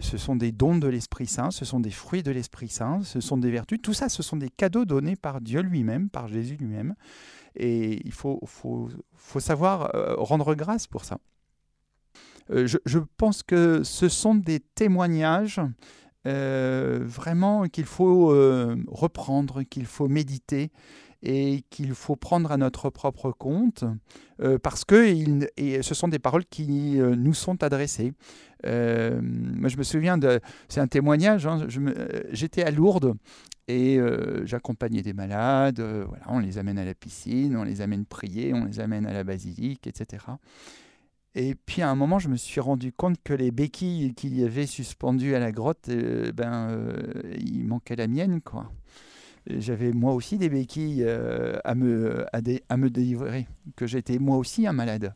ce 0.00 0.18
sont 0.18 0.36
des 0.36 0.52
dons 0.52 0.78
de 0.78 0.88
l'Esprit 0.88 1.26
Saint, 1.26 1.50
ce 1.50 1.64
sont 1.64 1.80
des 1.80 1.90
fruits 1.90 2.22
de 2.22 2.30
l'Esprit 2.30 2.68
Saint, 2.68 3.02
ce 3.02 3.20
sont 3.20 3.36
des 3.38 3.50
vertus. 3.50 3.80
Tout 3.82 3.94
ça, 3.94 4.08
ce 4.08 4.22
sont 4.22 4.36
des 4.36 4.50
cadeaux 4.50 4.84
donnés 4.84 5.16
par 5.16 5.40
Dieu 5.40 5.60
lui-même, 5.60 6.10
par 6.10 6.28
Jésus 6.28 6.56
lui-même. 6.56 6.94
Et 7.56 8.00
il 8.04 8.12
faut, 8.12 8.40
savoir 9.38 9.94
euh, 9.94 10.14
rendre 10.16 10.54
grâce 10.54 10.86
pour 10.86 11.04
ça. 11.04 11.18
Euh, 12.50 12.66
je, 12.66 12.98
pense 13.16 13.42
que 13.42 13.82
ce 13.84 14.08
sont 14.08 14.34
des 14.34 14.60
témoignages 14.60 15.60
euh, 16.26 17.00
vraiment 17.02 17.66
qu'il 17.68 17.86
faut 17.86 18.28
reprendre, 18.88 19.62
qu'il 19.62 19.86
faut 19.86 20.08
méditer 20.08 20.70
et 21.22 21.64
qu'il 21.68 21.94
faut 21.94 22.16
prendre 22.16 22.50
à 22.50 22.56
notre 22.56 22.88
propre 22.88 23.30
compte 23.30 23.84
parce 24.62 24.86
que 24.86 25.14
ce 25.82 25.94
sont 25.94 26.08
des 26.08 26.18
paroles 26.18 26.46
qui 26.46 26.98
nous 26.98 27.34
sont 27.34 27.62
adressées. 27.62 28.12
moi, 28.64 29.68
je 29.68 29.76
me 29.76 29.82
souviens 29.82 30.16
de. 30.16 30.40
C'est 30.68 30.80
un 30.80 30.86
témoignage. 30.86 31.46
Hein, 31.46 31.66
J'étais 32.32 32.62
à 32.62 32.70
Lourdes 32.70 33.14
et 33.70 33.98
euh, 33.98 34.44
j'accompagnais 34.46 35.02
des 35.02 35.12
malades, 35.12 35.80
euh, 35.80 36.04
voilà, 36.08 36.24
on 36.28 36.40
les 36.40 36.58
amène 36.58 36.78
à 36.78 36.84
la 36.84 36.94
piscine, 36.94 37.56
on 37.56 37.62
les 37.62 37.80
amène 37.80 38.04
prier, 38.04 38.52
on 38.52 38.64
les 38.64 38.80
amène 38.80 39.06
à 39.06 39.12
la 39.12 39.22
basilique, 39.22 39.86
etc. 39.86 40.24
Et 41.34 41.54
puis 41.54 41.82
à 41.82 41.90
un 41.90 41.94
moment, 41.94 42.18
je 42.18 42.28
me 42.28 42.36
suis 42.36 42.60
rendu 42.60 42.92
compte 42.92 43.16
que 43.22 43.32
les 43.32 43.50
béquilles 43.50 44.14
qu'il 44.14 44.38
y 44.38 44.44
avait 44.44 44.66
suspendues 44.66 45.34
à 45.34 45.38
la 45.38 45.52
grotte, 45.52 45.88
euh, 45.88 46.32
ben, 46.32 46.92
il 47.38 47.64
manquait 47.64 47.96
la 47.96 48.08
mienne, 48.08 48.40
quoi. 48.40 48.70
J'avais 49.46 49.92
moi 49.92 50.12
aussi 50.12 50.36
des 50.36 50.48
béquilles 50.50 51.06
à, 51.64 51.74
me, 51.74 52.26
à, 52.34 52.40
à 52.68 52.76
me 52.76 52.90
délivrer, 52.90 53.46
que 53.74 53.86
j'étais 53.86 54.18
moi 54.18 54.36
aussi 54.36 54.66
un 54.66 54.72
malade. 54.72 55.14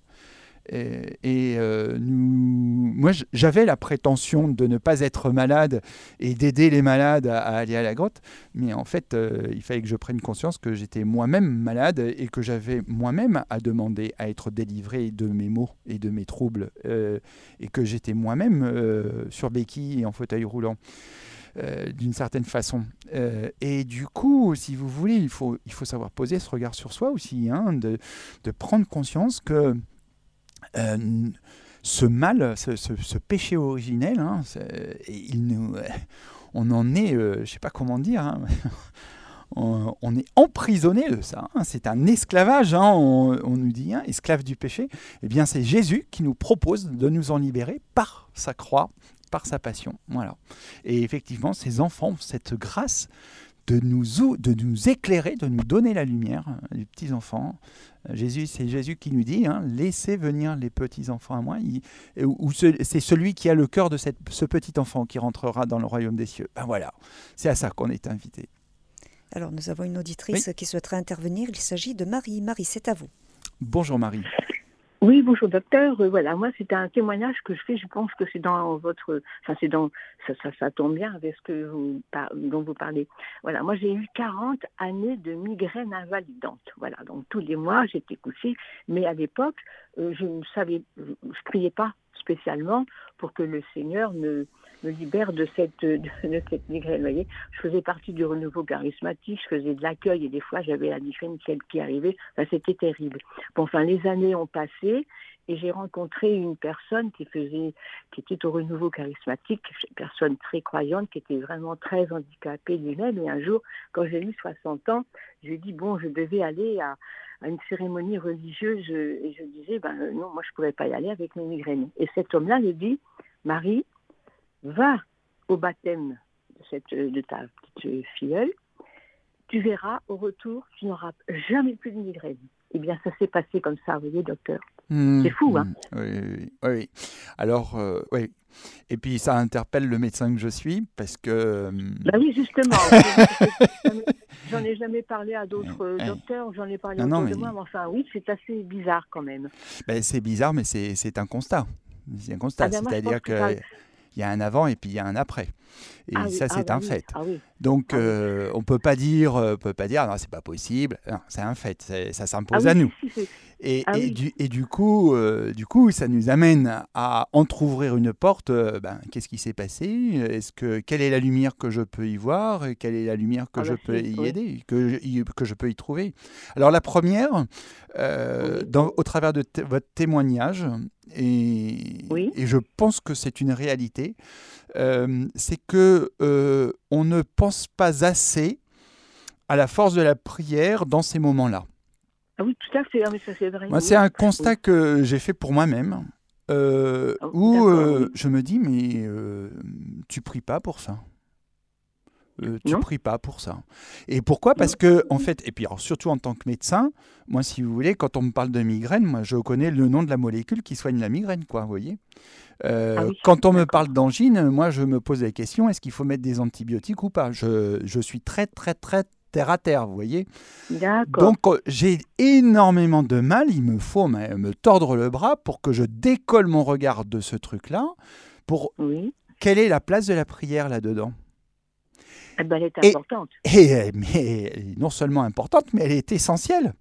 Et, 0.71 1.57
euh, 1.59 1.99
nous, 1.99 2.93
moi, 2.95 3.13
j'avais 3.33 3.67
la 3.67 3.77
prétention 3.77 4.49
de 4.49 4.67
ne 4.67 4.79
pas 4.79 5.01
être 5.01 5.31
malade 5.31 5.83
et 6.21 6.35
d'aider 6.35 6.71
les 6.71 6.81
malades 6.81 7.27
à, 7.27 7.41
aller 7.41 7.77
à 7.77 7.83
la 7.83 7.95
grotte, 7.95 8.23
mais 8.55 8.73
en 8.73 8.85
fait, 8.85 9.13
euh, 9.15 9.49
il 9.53 9.63
fallait 9.63 9.83
que 9.83 9.89
je 9.89 9.97
prenne 9.97 10.21
conscience 10.21 10.57
que 10.59 10.73
j'étais 10.73 11.05
moi-même 11.05 11.47
malade 11.47 11.99
et 11.99 12.29
que 12.29 12.41
j'avais 12.41 12.81
moi-même 12.87 13.45
à 13.51 13.61
demander 13.61 14.15
à 14.19 14.29
être 14.29 14.51
délivré 14.51 15.11
de 15.11 15.27
mes 15.27 15.49
maux 15.49 15.71
et 15.87 15.99
de 15.99 16.09
mes 16.09 16.25
troubles, 16.25 16.71
euh, 16.87 17.19
et 17.61 17.69
que 17.69 17.85
j'étais 17.85 18.15
moi-même 18.15 19.25
sur 19.31 19.51
béquille 19.51 20.01
et 20.01 20.07
en 20.07 20.13
fauteuil 20.13 20.45
roulant. 20.45 20.77
d'une 21.97 22.13
certaine 22.13 22.45
façon. 22.45 22.85
et 23.61 23.85
du 23.85 24.07
coup, 24.07 24.55
si 24.55 24.75
vous 24.75 24.89
voulez, 24.89 25.15
il 25.17 25.29
faut, 25.29 25.59
il 25.67 25.73
faut 25.73 25.85
savoir 25.85 26.11
poser 26.11 26.39
ce 26.39 26.51
regard 26.51 26.75
sur 26.75 26.93
soi 26.93 27.11
aussi, 27.11 27.49
hein, 27.51 27.73
de, 27.73 27.99
de 28.43 28.51
prendre 28.51 28.89
conscience 28.89 29.41
que 29.41 29.77
euh, 30.77 31.29
ce 31.83 32.07
mal, 32.07 32.55
ce, 32.57 33.19
péché 33.19 33.57
originel, 33.57 34.19
hein, 34.19 34.41
nous, 35.35 35.77
on 36.55 36.71
en 36.71 36.95
est, 36.95 37.15
euh, 37.15 37.35
je 37.37 37.41
ne 37.41 37.47
sais 37.47 37.59
pas 37.59 37.71
comment 37.71 37.99
dire, 37.99 38.23
hein, 38.23 38.43
on, 39.57 40.17
est 40.17 40.25
emprisonné 40.37 41.11
de 41.11 41.21
ça. 41.21 41.49
Hein, 41.55 41.65
c'est 41.65 41.87
un 41.87 42.07
esclavage, 42.07 42.75
on, 42.75 43.37
nous 43.45 43.73
dit, 43.73 43.93
esclave 44.07 44.45
du 44.45 44.57
péché. 44.57 44.89
Eh 45.23 45.29
bien, 45.29 45.47
c'est 45.47 45.63
Jésus 45.63 46.07
qui 46.11 46.23
nous 46.23 46.35
propose 46.35 46.91
de 46.91 47.09
nous 47.09 47.31
en 47.31 47.39
libérer 47.39 47.81
par 47.95 48.29
sa 48.35 48.55
croix, 48.55 48.91
par 49.31 49.47
sa 49.47 49.59
passion. 49.59 49.95
Voilà. 50.09 50.37
Et 50.85 51.03
effectivement, 51.03 51.53
ces 51.53 51.81
enfants, 51.81 52.17
cette 52.21 52.55
grâce 52.55 53.09
de 53.67 53.81
nous, 53.81 54.05
de 54.37 54.63
nous 54.63 54.89
éclairer, 54.89 55.37
de 55.37 55.47
nous 55.47 55.65
donner 55.65 55.95
la 55.95 56.05
lumière, 56.05 56.45
les 56.71 56.85
petits-enfants. 56.85 57.59
Jésus, 58.13 58.47
c'est 58.47 58.69
Jésus 58.69 58.97
qui 58.97 59.11
nous 59.11 59.25
dit, 59.25 59.47
hein, 59.47 59.63
laissez 59.67 60.17
venir 60.17 60.57
les 60.57 60.71
petits-enfants 60.71 61.37
à 61.37 61.41
moi. 61.41 61.59
ou 62.23 62.53
c'est 62.53 63.01
celui 63.01 63.35
qui 63.35 63.49
a 63.49 63.55
le 63.55 63.67
cœur 63.67 63.89
de 63.91 63.97
cette, 63.97 64.19
ce 64.29 64.45
petit 64.45 64.79
enfant 64.79 65.07
qui 65.07 65.19
rentrera 65.19 65.67
dans 65.67 65.79
le 65.79 65.87
royaume 65.87 66.17
des 66.17 66.27
cieux. 66.27 66.49
Ben 66.55 66.65
voilà, 66.65 66.93
c'est 67.37 67.49
à 67.49 67.55
ça 67.55 67.71
qu'on 67.71 67.91
est 67.91 68.07
invité. 68.07 68.49
Alors 69.33 69.51
nous 69.51 69.71
avons 69.71 69.85
une 69.85 69.99
auditrice 69.99 70.51
qui 70.57 70.67
souhaiterait 70.67 70.97
intervenir. 70.97 71.49
Il 71.49 71.57
s'agit 71.57 71.95
de 71.95 72.05
Marie. 72.05 72.41
Marie, 72.41 72.65
c'est 72.65 72.89
à 72.89 72.95
vous. 72.95 73.09
Bonjour 73.61 73.99
Marie. 73.99 74.23
Oui, 75.05 75.21
bonjour 75.21 75.51
docteur. 75.51 76.01
Euh, 76.01 76.09
voilà, 76.09 76.35
moi 76.35 76.49
c'est 76.57 76.73
un 76.73 76.89
témoignage 76.89 77.37
que 77.45 77.55
je 77.55 77.61
fais. 77.67 77.77
Je 77.77 77.87
pense 77.87 78.11
que 78.15 78.25
c'est 78.33 78.39
dans 78.39 78.79
votre, 78.79 79.21
enfin 79.43 79.55
c'est 79.61 79.69
dans, 79.69 79.91
ça, 80.27 80.51
ça, 80.59 80.71
tombe 80.71 80.95
bien 80.95 81.15
avec 81.15 81.37
ce 81.37 81.43
que 81.43 81.65
vous, 81.67 82.01
dont 82.35 82.63
vous 82.63 82.73
parlez. 82.73 83.07
Voilà, 83.43 83.63
moi 83.63 83.77
j'ai 83.77 83.93
eu 83.93 84.09
40 84.15 84.61
années 84.79 85.19
de 85.19 85.35
migraine 85.35 85.93
invalidante. 85.93 86.73
Voilà, 86.79 86.97
donc 87.05 87.27
tous 87.29 87.41
les 87.41 87.55
mois 87.55 87.85
j'étais 87.85 88.17
couchée, 88.17 88.57
mais 88.89 89.05
à 89.05 89.13
l'époque 89.13 89.59
euh, 89.99 90.15
je 90.15 90.25
ne 90.25 90.43
savais, 90.55 90.81
je 90.97 91.43
priais 91.45 91.71
pas 91.71 91.93
spécialement 92.15 92.87
pour 93.19 93.35
que 93.35 93.43
le 93.43 93.63
Seigneur 93.75 94.15
me 94.15 94.47
me 94.85 94.91
libère 94.91 95.33
de 95.33 95.49
cette, 95.57 95.81
de, 95.81 96.11
cette 96.51 96.69
migraine. 96.69 97.25
Je 97.53 97.61
faisais 97.61 97.83
partie 97.83 98.13
du 98.13 98.25
renouveau 98.25 98.63
charismatique, 98.63 99.41
je 99.43 99.57
faisais 99.57 99.75
de 99.75 99.83
l'accueil 99.83 100.27
et 100.27 100.29
des 100.29 100.41
fois 100.41 100.61
j'avais 100.63 100.91
la 100.91 101.01
migraine 101.01 101.39
qui 101.71 101.81
arrivait. 101.81 102.17
C'était 102.51 102.75
terrible. 102.75 103.19
Bon, 103.57 103.63
enfin, 103.63 103.83
les 103.83 104.07
années 104.07 104.35
ont 104.35 104.47
passé 104.47 105.07
et 105.49 105.57
j'ai 105.57 105.71
rencontré 105.71 106.35
une 106.35 106.57
personne 106.57 107.11
qui 107.13 107.25
faisait, 107.27 107.75
qui 108.13 108.21
était 108.21 108.47
au 108.47 108.51
renouveau 108.51 108.91
charismatique, 108.91 109.63
une 109.89 109.95
personne 109.95 110.37
très 110.39 110.63
croyante, 110.63 111.11
qui 111.11 111.19
était 111.19 111.39
vraiment 111.39 111.77
très 111.77 112.11
handicapée 112.11 112.79
lui-même. 112.79 113.19
Et 113.19 113.29
un 113.29 113.41
jour, 113.41 113.63
quand 113.93 114.07
j'ai 114.07 114.23
eu 114.23 114.35
60 114.41 114.89
ans, 114.89 115.05
j'ai 115.43 115.59
dit 115.59 115.73
bon, 115.73 115.99
je 115.99 116.09
devais 116.09 116.43
aller 116.43 116.81
à, 116.81 116.97
une 117.47 117.59
cérémonie 117.69 118.17
religieuse 118.17 118.89
et 118.89 119.35
je 119.39 119.45
disais 119.45 119.79
ben 119.79 119.95
non, 120.15 120.31
moi 120.31 120.43
je 120.43 120.51
ne 120.51 120.55
pourrais 120.55 120.73
pas 120.73 120.87
y 120.87 120.95
aller 120.95 121.11
avec 121.11 121.37
mes 121.37 121.45
migraines. 121.45 121.91
Et 121.99 122.09
cet 122.15 122.35
homme-là 122.35 122.59
me 122.59 122.73
dit 122.73 122.99
Marie, 123.45 123.85
va 124.65 124.97
au 125.49 125.57
baptême 125.57 126.19
de, 126.57 126.65
cette, 126.71 126.91
de 126.91 127.21
ta 127.21 127.43
petite 127.75 128.05
filleule, 128.19 128.51
tu 129.49 129.61
verras 129.61 130.01
au 130.09 130.17
retour, 130.17 130.67
tu 130.79 130.87
n'auras 130.87 131.13
jamais 131.49 131.77
plus 131.77 131.93
de 131.93 131.99
migraine. 131.99 132.39
Eh 132.73 132.79
bien, 132.79 132.99
ça 133.05 133.11
s'est 133.19 133.27
passé 133.27 133.61
comme 133.61 133.77
ça, 133.87 133.95
vous 133.95 134.09
voyez, 134.11 134.23
docteur. 134.23 134.59
Mmh, 134.91 135.23
c'est 135.23 135.31
fou, 135.31 135.57
hein 135.57 135.65
mmh. 135.93 135.99
oui, 135.99 136.53
oui, 136.63 136.91
Alors, 137.39 137.79
euh, 137.79 138.03
oui. 138.13 138.33
Et 138.89 138.97
puis, 138.97 139.19
ça 139.19 139.37
interpelle 139.37 139.89
le 139.89 139.99
médecin 139.99 140.33
que 140.33 140.41
je 140.41 140.49
suis, 140.49 140.87
parce 140.97 141.17
que... 141.17 141.71
Ben 141.73 142.19
oui, 142.19 142.33
justement. 142.35 142.77
j'en 144.51 144.63
ai 144.63 144.77
jamais 144.77 145.03
parlé 145.03 145.35
à 145.35 145.47
d'autres 145.47 145.99
docteurs, 146.05 146.53
j'en 146.53 146.67
ai 146.67 146.79
parlé 146.79 147.01
à 147.01 147.07
non, 147.07 147.25
de 147.25 147.35
moi, 147.37 147.51
mais 147.53 147.61
enfin, 147.61 147.87
oui, 147.89 148.07
c'est 148.13 148.29
assez 148.29 148.63
bizarre 148.63 149.07
quand 149.11 149.23
même. 149.23 149.49
Ben, 149.89 150.03
c'est 150.03 150.21
bizarre, 150.21 150.55
mais 150.55 150.65
c'est 150.65 151.19
un 151.19 151.27
constat. 151.27 151.67
C'est 152.19 152.35
un 152.35 152.39
constat, 152.39 152.65
ah 152.65 152.69
ben, 152.69 152.85
c'est-à-dire 152.89 153.23
que 153.23 153.57
il 154.17 154.21
y 154.21 154.23
a 154.23 154.31
un 154.31 154.41
avant 154.41 154.67
et 154.67 154.77
puis 154.77 154.91
il 154.91 154.95
y 154.95 154.99
a 154.99 155.07
un 155.07 155.17
après. 155.17 155.49
Et 156.09 156.15
ah 156.17 156.29
ça, 156.29 156.49
c'est 156.49 156.71
ah 156.71 156.77
un 156.77 156.81
fait. 156.81 157.05
Ah 157.15 157.23
Donc, 157.61 157.95
euh, 157.95 158.51
on 158.55 158.63
peut 158.63 158.79
pas 158.79 158.95
dire, 158.95 159.37
euh, 159.37 159.57
peut 159.57 159.73
pas 159.73 159.89
dire, 159.89 160.07
non, 160.07 160.15
c'est 160.19 160.31
pas 160.31 160.43
possible. 160.43 160.99
C'est 161.29 161.41
un 161.41 161.55
fait. 161.55 162.13
Ça 162.13 162.27
s'impose 162.27 162.67
à 162.67 162.75
nous. 162.75 162.93
Et, 163.61 163.85
et, 163.95 164.11
du, 164.11 164.33
et, 164.39 164.49
du, 164.49 164.67
coup, 164.67 165.15
euh, 165.15 165.53
du 165.53 165.67
coup, 165.67 165.91
ça 165.91 166.09
nous 166.09 166.29
amène 166.29 166.83
à 166.95 167.29
entrouvrir 167.33 167.97
une 167.97 168.13
porte. 168.13 168.51
ben, 168.51 169.01
Qu'est-ce 169.11 169.29
qui 169.29 169.39
s'est 169.39 169.53
passé? 169.53 169.87
Est-ce 170.31 170.53
que 170.53 170.81
quelle 170.81 171.01
est 171.01 171.11
la 171.11 171.19
lumière 171.21 171.57
que 171.57 171.71
je 171.71 171.83
peux 171.83 172.09
y 172.09 172.17
voir? 172.17 172.67
Quelle 172.79 172.95
est 172.95 173.07
la 173.07 173.17
lumière 173.17 173.47
que 173.51 173.65
je 173.65 173.73
bah, 173.73 173.81
peux 173.85 174.01
y 174.01 174.27
aider, 174.27 174.63
que 174.67 174.89
je, 174.89 175.23
que 175.23 175.45
je 175.45 175.55
peux 175.55 175.71
y 175.71 175.75
trouver? 175.75 176.15
Alors 176.57 176.71
la 176.71 176.81
première, 176.81 177.47
dans, 177.97 178.93
au 178.97 179.03
travers 179.03 179.33
de 179.33 179.45
votre 179.67 179.87
témoignage, 179.95 180.67
et, 181.15 182.05
et, 182.35 182.47
je 182.47 182.59
pense 182.77 183.01
que 183.01 183.15
c'est 183.15 183.41
une 183.41 183.53
réalité, 183.53 184.17
euh, 184.77 185.27
c'est 185.35 185.59
que 185.67 186.13
euh, 186.23 186.73
on 186.91 187.05
ne 187.05 187.23
pense 187.23 187.67
pas 187.67 188.05
assez 188.05 188.61
à 189.49 189.57
la 189.57 189.67
force 189.67 189.95
de 189.95 190.03
la 190.03 190.15
prière 190.15 190.87
dans 190.87 191.03
ces 191.03 191.19
moments-là. 191.19 191.65
Ah 192.39 192.45
oui, 192.45 192.57
tout 192.59 192.79
à 192.79 192.85
fait, 192.85 193.03
ah, 193.05 193.11
ça 193.25 193.33
c'est 193.39 193.51
vrai. 193.51 193.69
Moi, 193.69 193.81
c'est 193.81 193.97
un 193.97 194.09
constat 194.09 194.57
que 194.57 195.03
j'ai 195.05 195.19
fait 195.19 195.33
pour 195.35 195.53
moi-même, 195.53 196.05
euh, 196.51 197.15
ah 197.21 197.29
où 197.33 197.69
je 198.15 198.29
me 198.29 198.43
dis, 198.43 198.59
mais 198.59 199.09
tu 200.09 200.21
pries 200.21 200.41
pas 200.41 200.61
pour 200.61 200.81
ça. 200.81 200.99
euh, 202.43 202.59
tu 202.65 202.77
pries 202.79 202.99
pas 202.99 203.19
pour 203.19 203.41
ça. 203.41 203.63
Et 204.09 204.21
pourquoi? 204.21 204.55
Parce 204.57 204.75
que, 204.75 205.05
en 205.11 205.19
fait, 205.21 205.47
et 205.47 205.53
puis 205.53 205.67
surtout 205.79 206.11
en 206.11 206.19
tant 206.19 206.35
que 206.35 206.49
médecin, 206.49 206.91
moi, 207.29 207.45
si 207.45 207.63
vous 207.63 207.73
voulez, 207.73 207.95
quand 207.95 208.17
on 208.17 208.23
me 208.23 208.33
parle 208.33 208.51
de 208.51 208.61
migraine, 208.63 209.05
moi, 209.05 209.23
je 209.23 209.37
connais 209.37 209.71
le 209.71 209.89
nom 209.89 210.03
de 210.03 210.11
la 210.11 210.17
molécule 210.17 210.63
qui 210.65 210.75
soigne 210.75 210.99
la 210.99 211.09
migraine, 211.09 211.45
quoi, 211.45 211.63
vous 211.63 211.69
voyez? 211.69 211.99
Euh, 212.65 213.11
ah 213.11 213.13
Quand 213.23 213.47
on 213.47 213.53
me 213.53 213.67
parle 213.67 213.89
d'angine, 213.89 214.49
moi, 214.51 214.71
je 214.71 214.83
me 214.83 215.01
pose 215.01 215.23
la 215.23 215.33
question 215.33 215.69
est-ce 215.69 215.81
qu'il 215.81 215.93
faut 215.93 216.05
mettre 216.05 216.23
des 216.23 216.41
antibiotiques 216.41 217.03
ou 217.05 217.11
pas? 217.11 217.33
Je, 217.33 217.81
je 217.85 218.01
suis 218.01 218.21
très, 218.21 218.47
très, 218.47 218.75
très 218.75 219.05
terre 219.35 219.51
à 219.51 219.59
terre, 219.59 219.89
vous 219.89 219.97
voyez 219.97 220.29
Donc 221.09 221.47
euh, 221.47 221.59
j'ai 221.67 221.99
énormément 222.19 223.03
de 223.03 223.19
mal, 223.19 223.51
il 223.51 223.63
me 223.63 223.81
faut 223.81 224.07
me, 224.07 224.53
tordre 224.53 224.95
le 224.95 225.11
bras 225.11 225.37
pour 225.37 225.61
que 225.61 225.73
je 225.73 225.83
décolle 225.83 226.47
mon 226.47 226.63
regard 226.63 227.05
de 227.05 227.19
ce 227.19 227.35
truc-là. 227.35 227.85
Pour 228.47 228.75
quelle 229.41 229.59
est 229.59 229.67
la 229.67 229.81
place 229.81 230.07
de 230.07 230.15
la 230.15 230.25
prière 230.25 230.69
là-dedans? 230.69 231.13
Eh 232.39 232.45
ben, 232.45 232.57
Elle 232.57 232.63
est 232.63 232.87
importante. 232.87 233.31
Et, 233.45 233.91
mais 233.93 234.53
non 234.77 234.91
seulement 234.91 235.23
importante, 235.23 235.67
mais 235.73 235.83
elle 235.83 235.93
est 235.93 236.13
essentielle. 236.13 236.73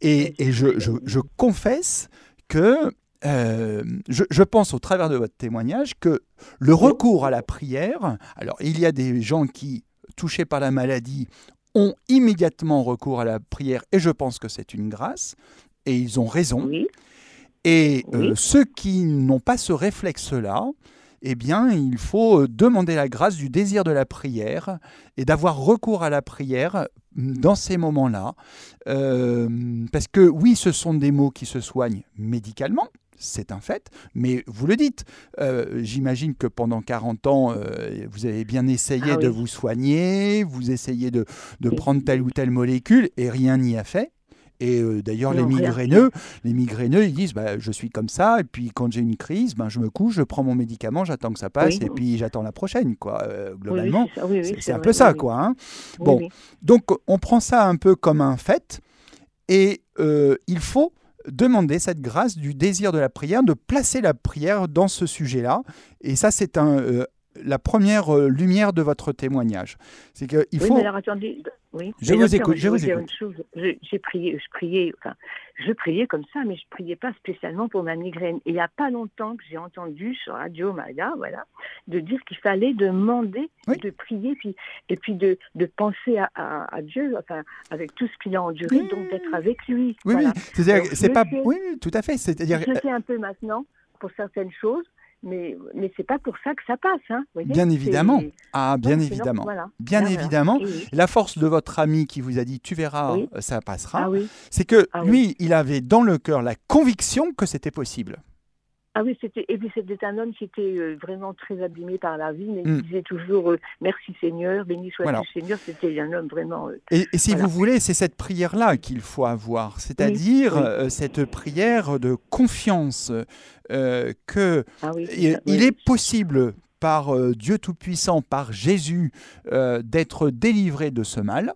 Et, 0.00 0.40
et 0.40 0.52
je, 0.52 0.78
je, 0.78 0.92
je, 1.04 1.20
confesse 1.36 2.08
que 2.46 2.92
euh, 3.24 3.82
je, 4.08 4.22
je, 4.30 4.42
pense 4.44 4.74
au 4.74 4.78
travers 4.78 5.08
de 5.08 5.16
votre 5.16 5.36
témoignage 5.36 5.98
que 5.98 6.20
le 6.60 6.74
recours 6.74 7.26
à 7.26 7.30
la 7.30 7.42
prière, 7.42 8.16
alors 8.36 8.56
il 8.60 8.78
y 8.78 8.86
a 8.86 8.92
des 8.92 9.22
gens 9.22 9.46
qui, 9.46 9.84
touchés 10.16 10.44
par 10.44 10.60
la 10.60 10.70
maladie, 10.70 11.28
ont 11.74 11.94
immédiatement 12.08 12.82
recours 12.82 13.20
à 13.20 13.24
la 13.24 13.40
prière 13.40 13.82
et 13.92 13.98
je 13.98 14.10
pense 14.10 14.38
que 14.38 14.48
c'est 14.48 14.74
une 14.74 14.88
grâce 14.88 15.34
et 15.86 15.96
ils 15.96 16.20
ont 16.20 16.26
raison. 16.26 16.70
Et 17.64 18.04
euh, 18.12 18.34
ceux 18.36 18.64
qui 18.64 19.04
n'ont 19.04 19.40
pas 19.40 19.56
ce 19.56 19.72
réflexe-là, 19.72 20.66
eh 21.22 21.34
bien, 21.34 21.70
il 21.70 21.96
faut 21.96 22.42
euh, 22.42 22.48
demander 22.48 22.94
la 22.94 23.08
grâce 23.08 23.36
du 23.36 23.48
désir 23.48 23.82
de 23.82 23.90
la 23.90 24.04
prière 24.04 24.78
et 25.16 25.24
d'avoir 25.24 25.56
recours 25.56 26.02
à 26.02 26.10
la 26.10 26.20
prière 26.20 26.86
mm, 27.16 27.38
dans 27.38 27.54
ces 27.54 27.78
moments-là. 27.78 28.34
Euh, 28.86 29.48
parce 29.90 30.06
que 30.06 30.20
oui, 30.20 30.54
ce 30.54 30.70
sont 30.70 30.92
des 30.92 31.10
mots 31.10 31.30
qui 31.30 31.46
se 31.46 31.60
soignent 31.60 32.02
médicalement, 32.18 32.88
c'est 33.18 33.52
un 33.52 33.60
fait, 33.60 33.90
mais 34.14 34.44
vous 34.46 34.66
le 34.66 34.76
dites. 34.76 35.04
Euh, 35.40 35.80
j'imagine 35.82 36.34
que 36.34 36.46
pendant 36.46 36.82
40 36.82 37.26
ans, 37.26 37.52
euh, 37.52 38.06
vous 38.10 38.26
avez 38.26 38.44
bien 38.44 38.66
essayé 38.66 39.12
ah 39.12 39.16
de 39.16 39.28
vous 39.28 39.46
soigner, 39.46 40.44
vous 40.44 40.70
essayez 40.70 41.10
de, 41.10 41.24
prendre 41.76 42.02
telle 42.04 42.22
ou 42.22 42.30
telle 42.30 42.50
molécule 42.50 43.10
et 43.16 43.30
rien 43.30 43.56
n'y 43.56 43.76
a 43.76 43.84
fait. 43.84 44.12
Et 44.60 44.80
euh, 44.80 45.02
d'ailleurs, 45.02 45.34
les 45.34 45.44
migraineux, 45.44 46.10
les 46.44 46.52
migraineux, 46.52 47.04
ils 47.04 47.12
disent 47.12 47.34
bah, 47.34 47.58
Je 47.58 47.72
suis 47.72 47.90
comme 47.90 48.08
ça, 48.08 48.38
et 48.38 48.44
puis 48.44 48.70
quand 48.72 48.92
j'ai 48.92 49.00
une 49.00 49.16
crise, 49.16 49.56
ben, 49.56 49.68
je 49.68 49.80
me 49.80 49.90
couche, 49.90 50.14
je 50.14 50.22
prends 50.22 50.44
mon 50.44 50.54
médicament, 50.54 51.04
j'attends 51.04 51.32
que 51.32 51.40
ça 51.40 51.50
passe, 51.50 51.74
et 51.80 51.90
puis 51.90 52.16
j'attends 52.18 52.42
la 52.42 52.52
prochaine. 52.52 52.96
Quoi. 52.96 53.26
globalement, 53.60 54.06
c'est 54.60 54.72
un 54.72 54.78
peu 54.78 54.92
ça. 54.92 55.12
quoi. 55.12 55.42
Hein. 55.42 55.54
bon, 55.98 56.28
donc 56.62 56.84
on 57.08 57.18
prend 57.18 57.40
ça 57.40 57.66
un 57.66 57.76
peu 57.76 57.96
comme 57.96 58.20
un 58.20 58.36
fait, 58.36 58.80
et 59.48 59.82
il 59.98 60.60
faut 60.60 60.92
demander 61.28 61.78
cette 61.78 62.00
grâce 62.00 62.36
du 62.36 62.54
désir 62.54 62.92
de 62.92 62.98
la 62.98 63.08
prière, 63.08 63.42
de 63.42 63.54
placer 63.54 64.00
la 64.00 64.14
prière 64.14 64.68
dans 64.68 64.88
ce 64.88 65.06
sujet-là. 65.06 65.62
Et 66.00 66.16
ça, 66.16 66.30
c'est 66.30 66.58
un, 66.58 66.78
euh, 66.78 67.04
la 67.42 67.58
première 67.58 68.14
euh, 68.14 68.28
lumière 68.28 68.72
de 68.72 68.82
votre 68.82 69.12
témoignage. 69.12 69.76
C'est 70.12 70.26
qu'il 70.26 70.44
oui, 70.52 70.58
faut. 70.58 70.74
Mais 70.74 70.80
alors, 70.80 70.96
attendez, 70.96 71.42
oui. 71.72 71.92
Je 72.00 72.14
vous 72.14 72.34
écoute. 72.34 72.56
Je 72.56 72.68
vous 72.68 72.88
écoute. 72.88 73.10
J'ai 73.54 73.98
prié, 73.98 74.38
je 74.38 74.50
priais, 74.50 74.92
enfin, 74.98 75.14
je 75.56 75.72
priais 75.72 76.06
comme 76.06 76.24
ça, 76.32 76.40
mais 76.46 76.56
je 76.56 76.62
priais 76.70 76.94
pas 76.94 77.12
spécialement 77.14 77.68
pour 77.68 77.82
ma 77.82 77.96
migraine. 77.96 78.36
Et 78.46 78.50
il 78.50 78.54
n'y 78.54 78.60
a 78.60 78.68
pas 78.68 78.90
longtemps 78.90 79.36
que 79.36 79.42
j'ai 79.50 79.58
entendu 79.58 80.14
sur 80.14 80.34
Radio 80.34 80.72
Maya, 80.72 81.12
voilà, 81.16 81.44
de 81.88 81.98
dire 81.98 82.20
qu'il 82.26 82.36
fallait 82.38 82.74
demander, 82.74 83.50
de 83.66 83.90
prier, 83.90 84.36
puis 84.36 84.54
et 84.88 84.96
puis 84.96 85.14
de, 85.14 85.36
de 85.56 85.66
penser 85.66 86.18
à, 86.18 86.28
à, 86.72 86.82
Dieu, 86.82 87.14
enfin, 87.18 87.42
avec 87.70 87.94
tout 87.94 88.06
ce 88.06 88.12
qu'il 88.22 88.36
a 88.36 88.42
enduré, 88.42 88.78
donc 88.88 89.10
d'être 89.10 89.34
avec 89.34 89.66
lui. 89.66 89.96
Oui, 90.04 90.14
oui. 90.14 90.26
C'est 90.54 91.12
pas. 91.12 91.24
Oui, 91.44 91.56
tout 91.80 91.90
à 91.92 92.02
fait. 92.02 92.16
C'est-à-dire. 92.16 92.60
Je 92.60 92.74
sais 92.80 92.90
un 92.90 93.00
peu 93.00 93.18
maintenant 93.18 93.66
pour 93.98 94.10
certaines 94.16 94.52
choses 94.52 94.84
mais, 95.24 95.56
mais 95.74 95.90
c'est 95.96 96.06
pas 96.06 96.18
pour 96.18 96.34
ça 96.44 96.54
que 96.54 96.62
ça 96.66 96.76
passe. 96.76 97.00
Hein, 97.10 97.24
bien 97.46 97.68
évidemment. 97.70 98.22
Ah, 98.52 98.76
bien 98.78 99.00
évidemment. 99.00 99.46
Bien 99.80 100.04
évidemment. 100.06 100.60
La 100.92 101.06
force 101.06 101.38
de 101.38 101.46
votre 101.46 101.78
ami 101.78 102.06
qui 102.06 102.20
vous 102.20 102.38
a 102.38 102.44
dit 102.44 102.60
tu 102.60 102.74
verras, 102.74 103.16
ça 103.40 103.60
passera, 103.60 104.10
ah 104.12 104.18
c'est 104.50 104.64
que 104.64 104.86
ah 104.92 105.02
lui, 105.04 105.34
il 105.38 105.52
avait 105.52 105.80
dans 105.80 106.02
le 106.02 106.18
cœur 106.18 106.42
la 106.42 106.54
conviction 106.68 107.32
que 107.32 107.46
c'était 107.46 107.70
possible. 107.70 108.18
Ah 108.96 109.02
oui, 109.02 109.18
c'était 109.20 109.44
et 109.48 109.58
puis 109.58 109.68
c'était 109.74 110.04
un 110.06 110.18
homme 110.18 110.32
qui 110.32 110.44
était 110.44 110.62
euh, 110.62 110.96
vraiment 111.02 111.34
très 111.34 111.60
abîmé 111.60 111.98
par 111.98 112.16
la 112.16 112.32
vie, 112.32 112.48
mais 112.48 112.62
il 112.64 112.70
hmm. 112.70 112.82
disait 112.82 113.02
toujours 113.02 113.50
euh, 113.50 113.58
merci 113.80 114.14
Seigneur, 114.20 114.64
béni 114.64 114.92
soit 114.92 115.10
le 115.10 115.18
Seigneur. 115.32 115.58
C'était 115.58 115.98
un 115.98 116.12
homme 116.12 116.28
vraiment. 116.28 116.68
Euh, 116.68 116.78
et, 116.92 117.18
si 117.18 117.34
vous 117.34 117.48
voulez, 117.48 117.80
c'est 117.80 117.92
cette 117.92 118.14
prière-là 118.14 118.76
qu'il 118.76 119.00
faut 119.00 119.26
avoir, 119.26 119.80
c'est-à-dire 119.80 120.90
cette 120.90 121.24
prière 121.24 121.98
de 121.98 122.16
confiance 122.30 123.10
que 123.68 124.64
ah 124.82 124.92
il, 124.96 125.62
est 125.62 125.84
possible 125.84 126.54
par 126.78 127.16
Dieu 127.34 127.58
Tout-Puissant, 127.58 128.22
par 128.22 128.52
Jésus, 128.52 129.10
d'être 129.82 130.30
délivré 130.30 130.92
de 130.92 131.02
ce 131.02 131.20
mal. 131.20 131.54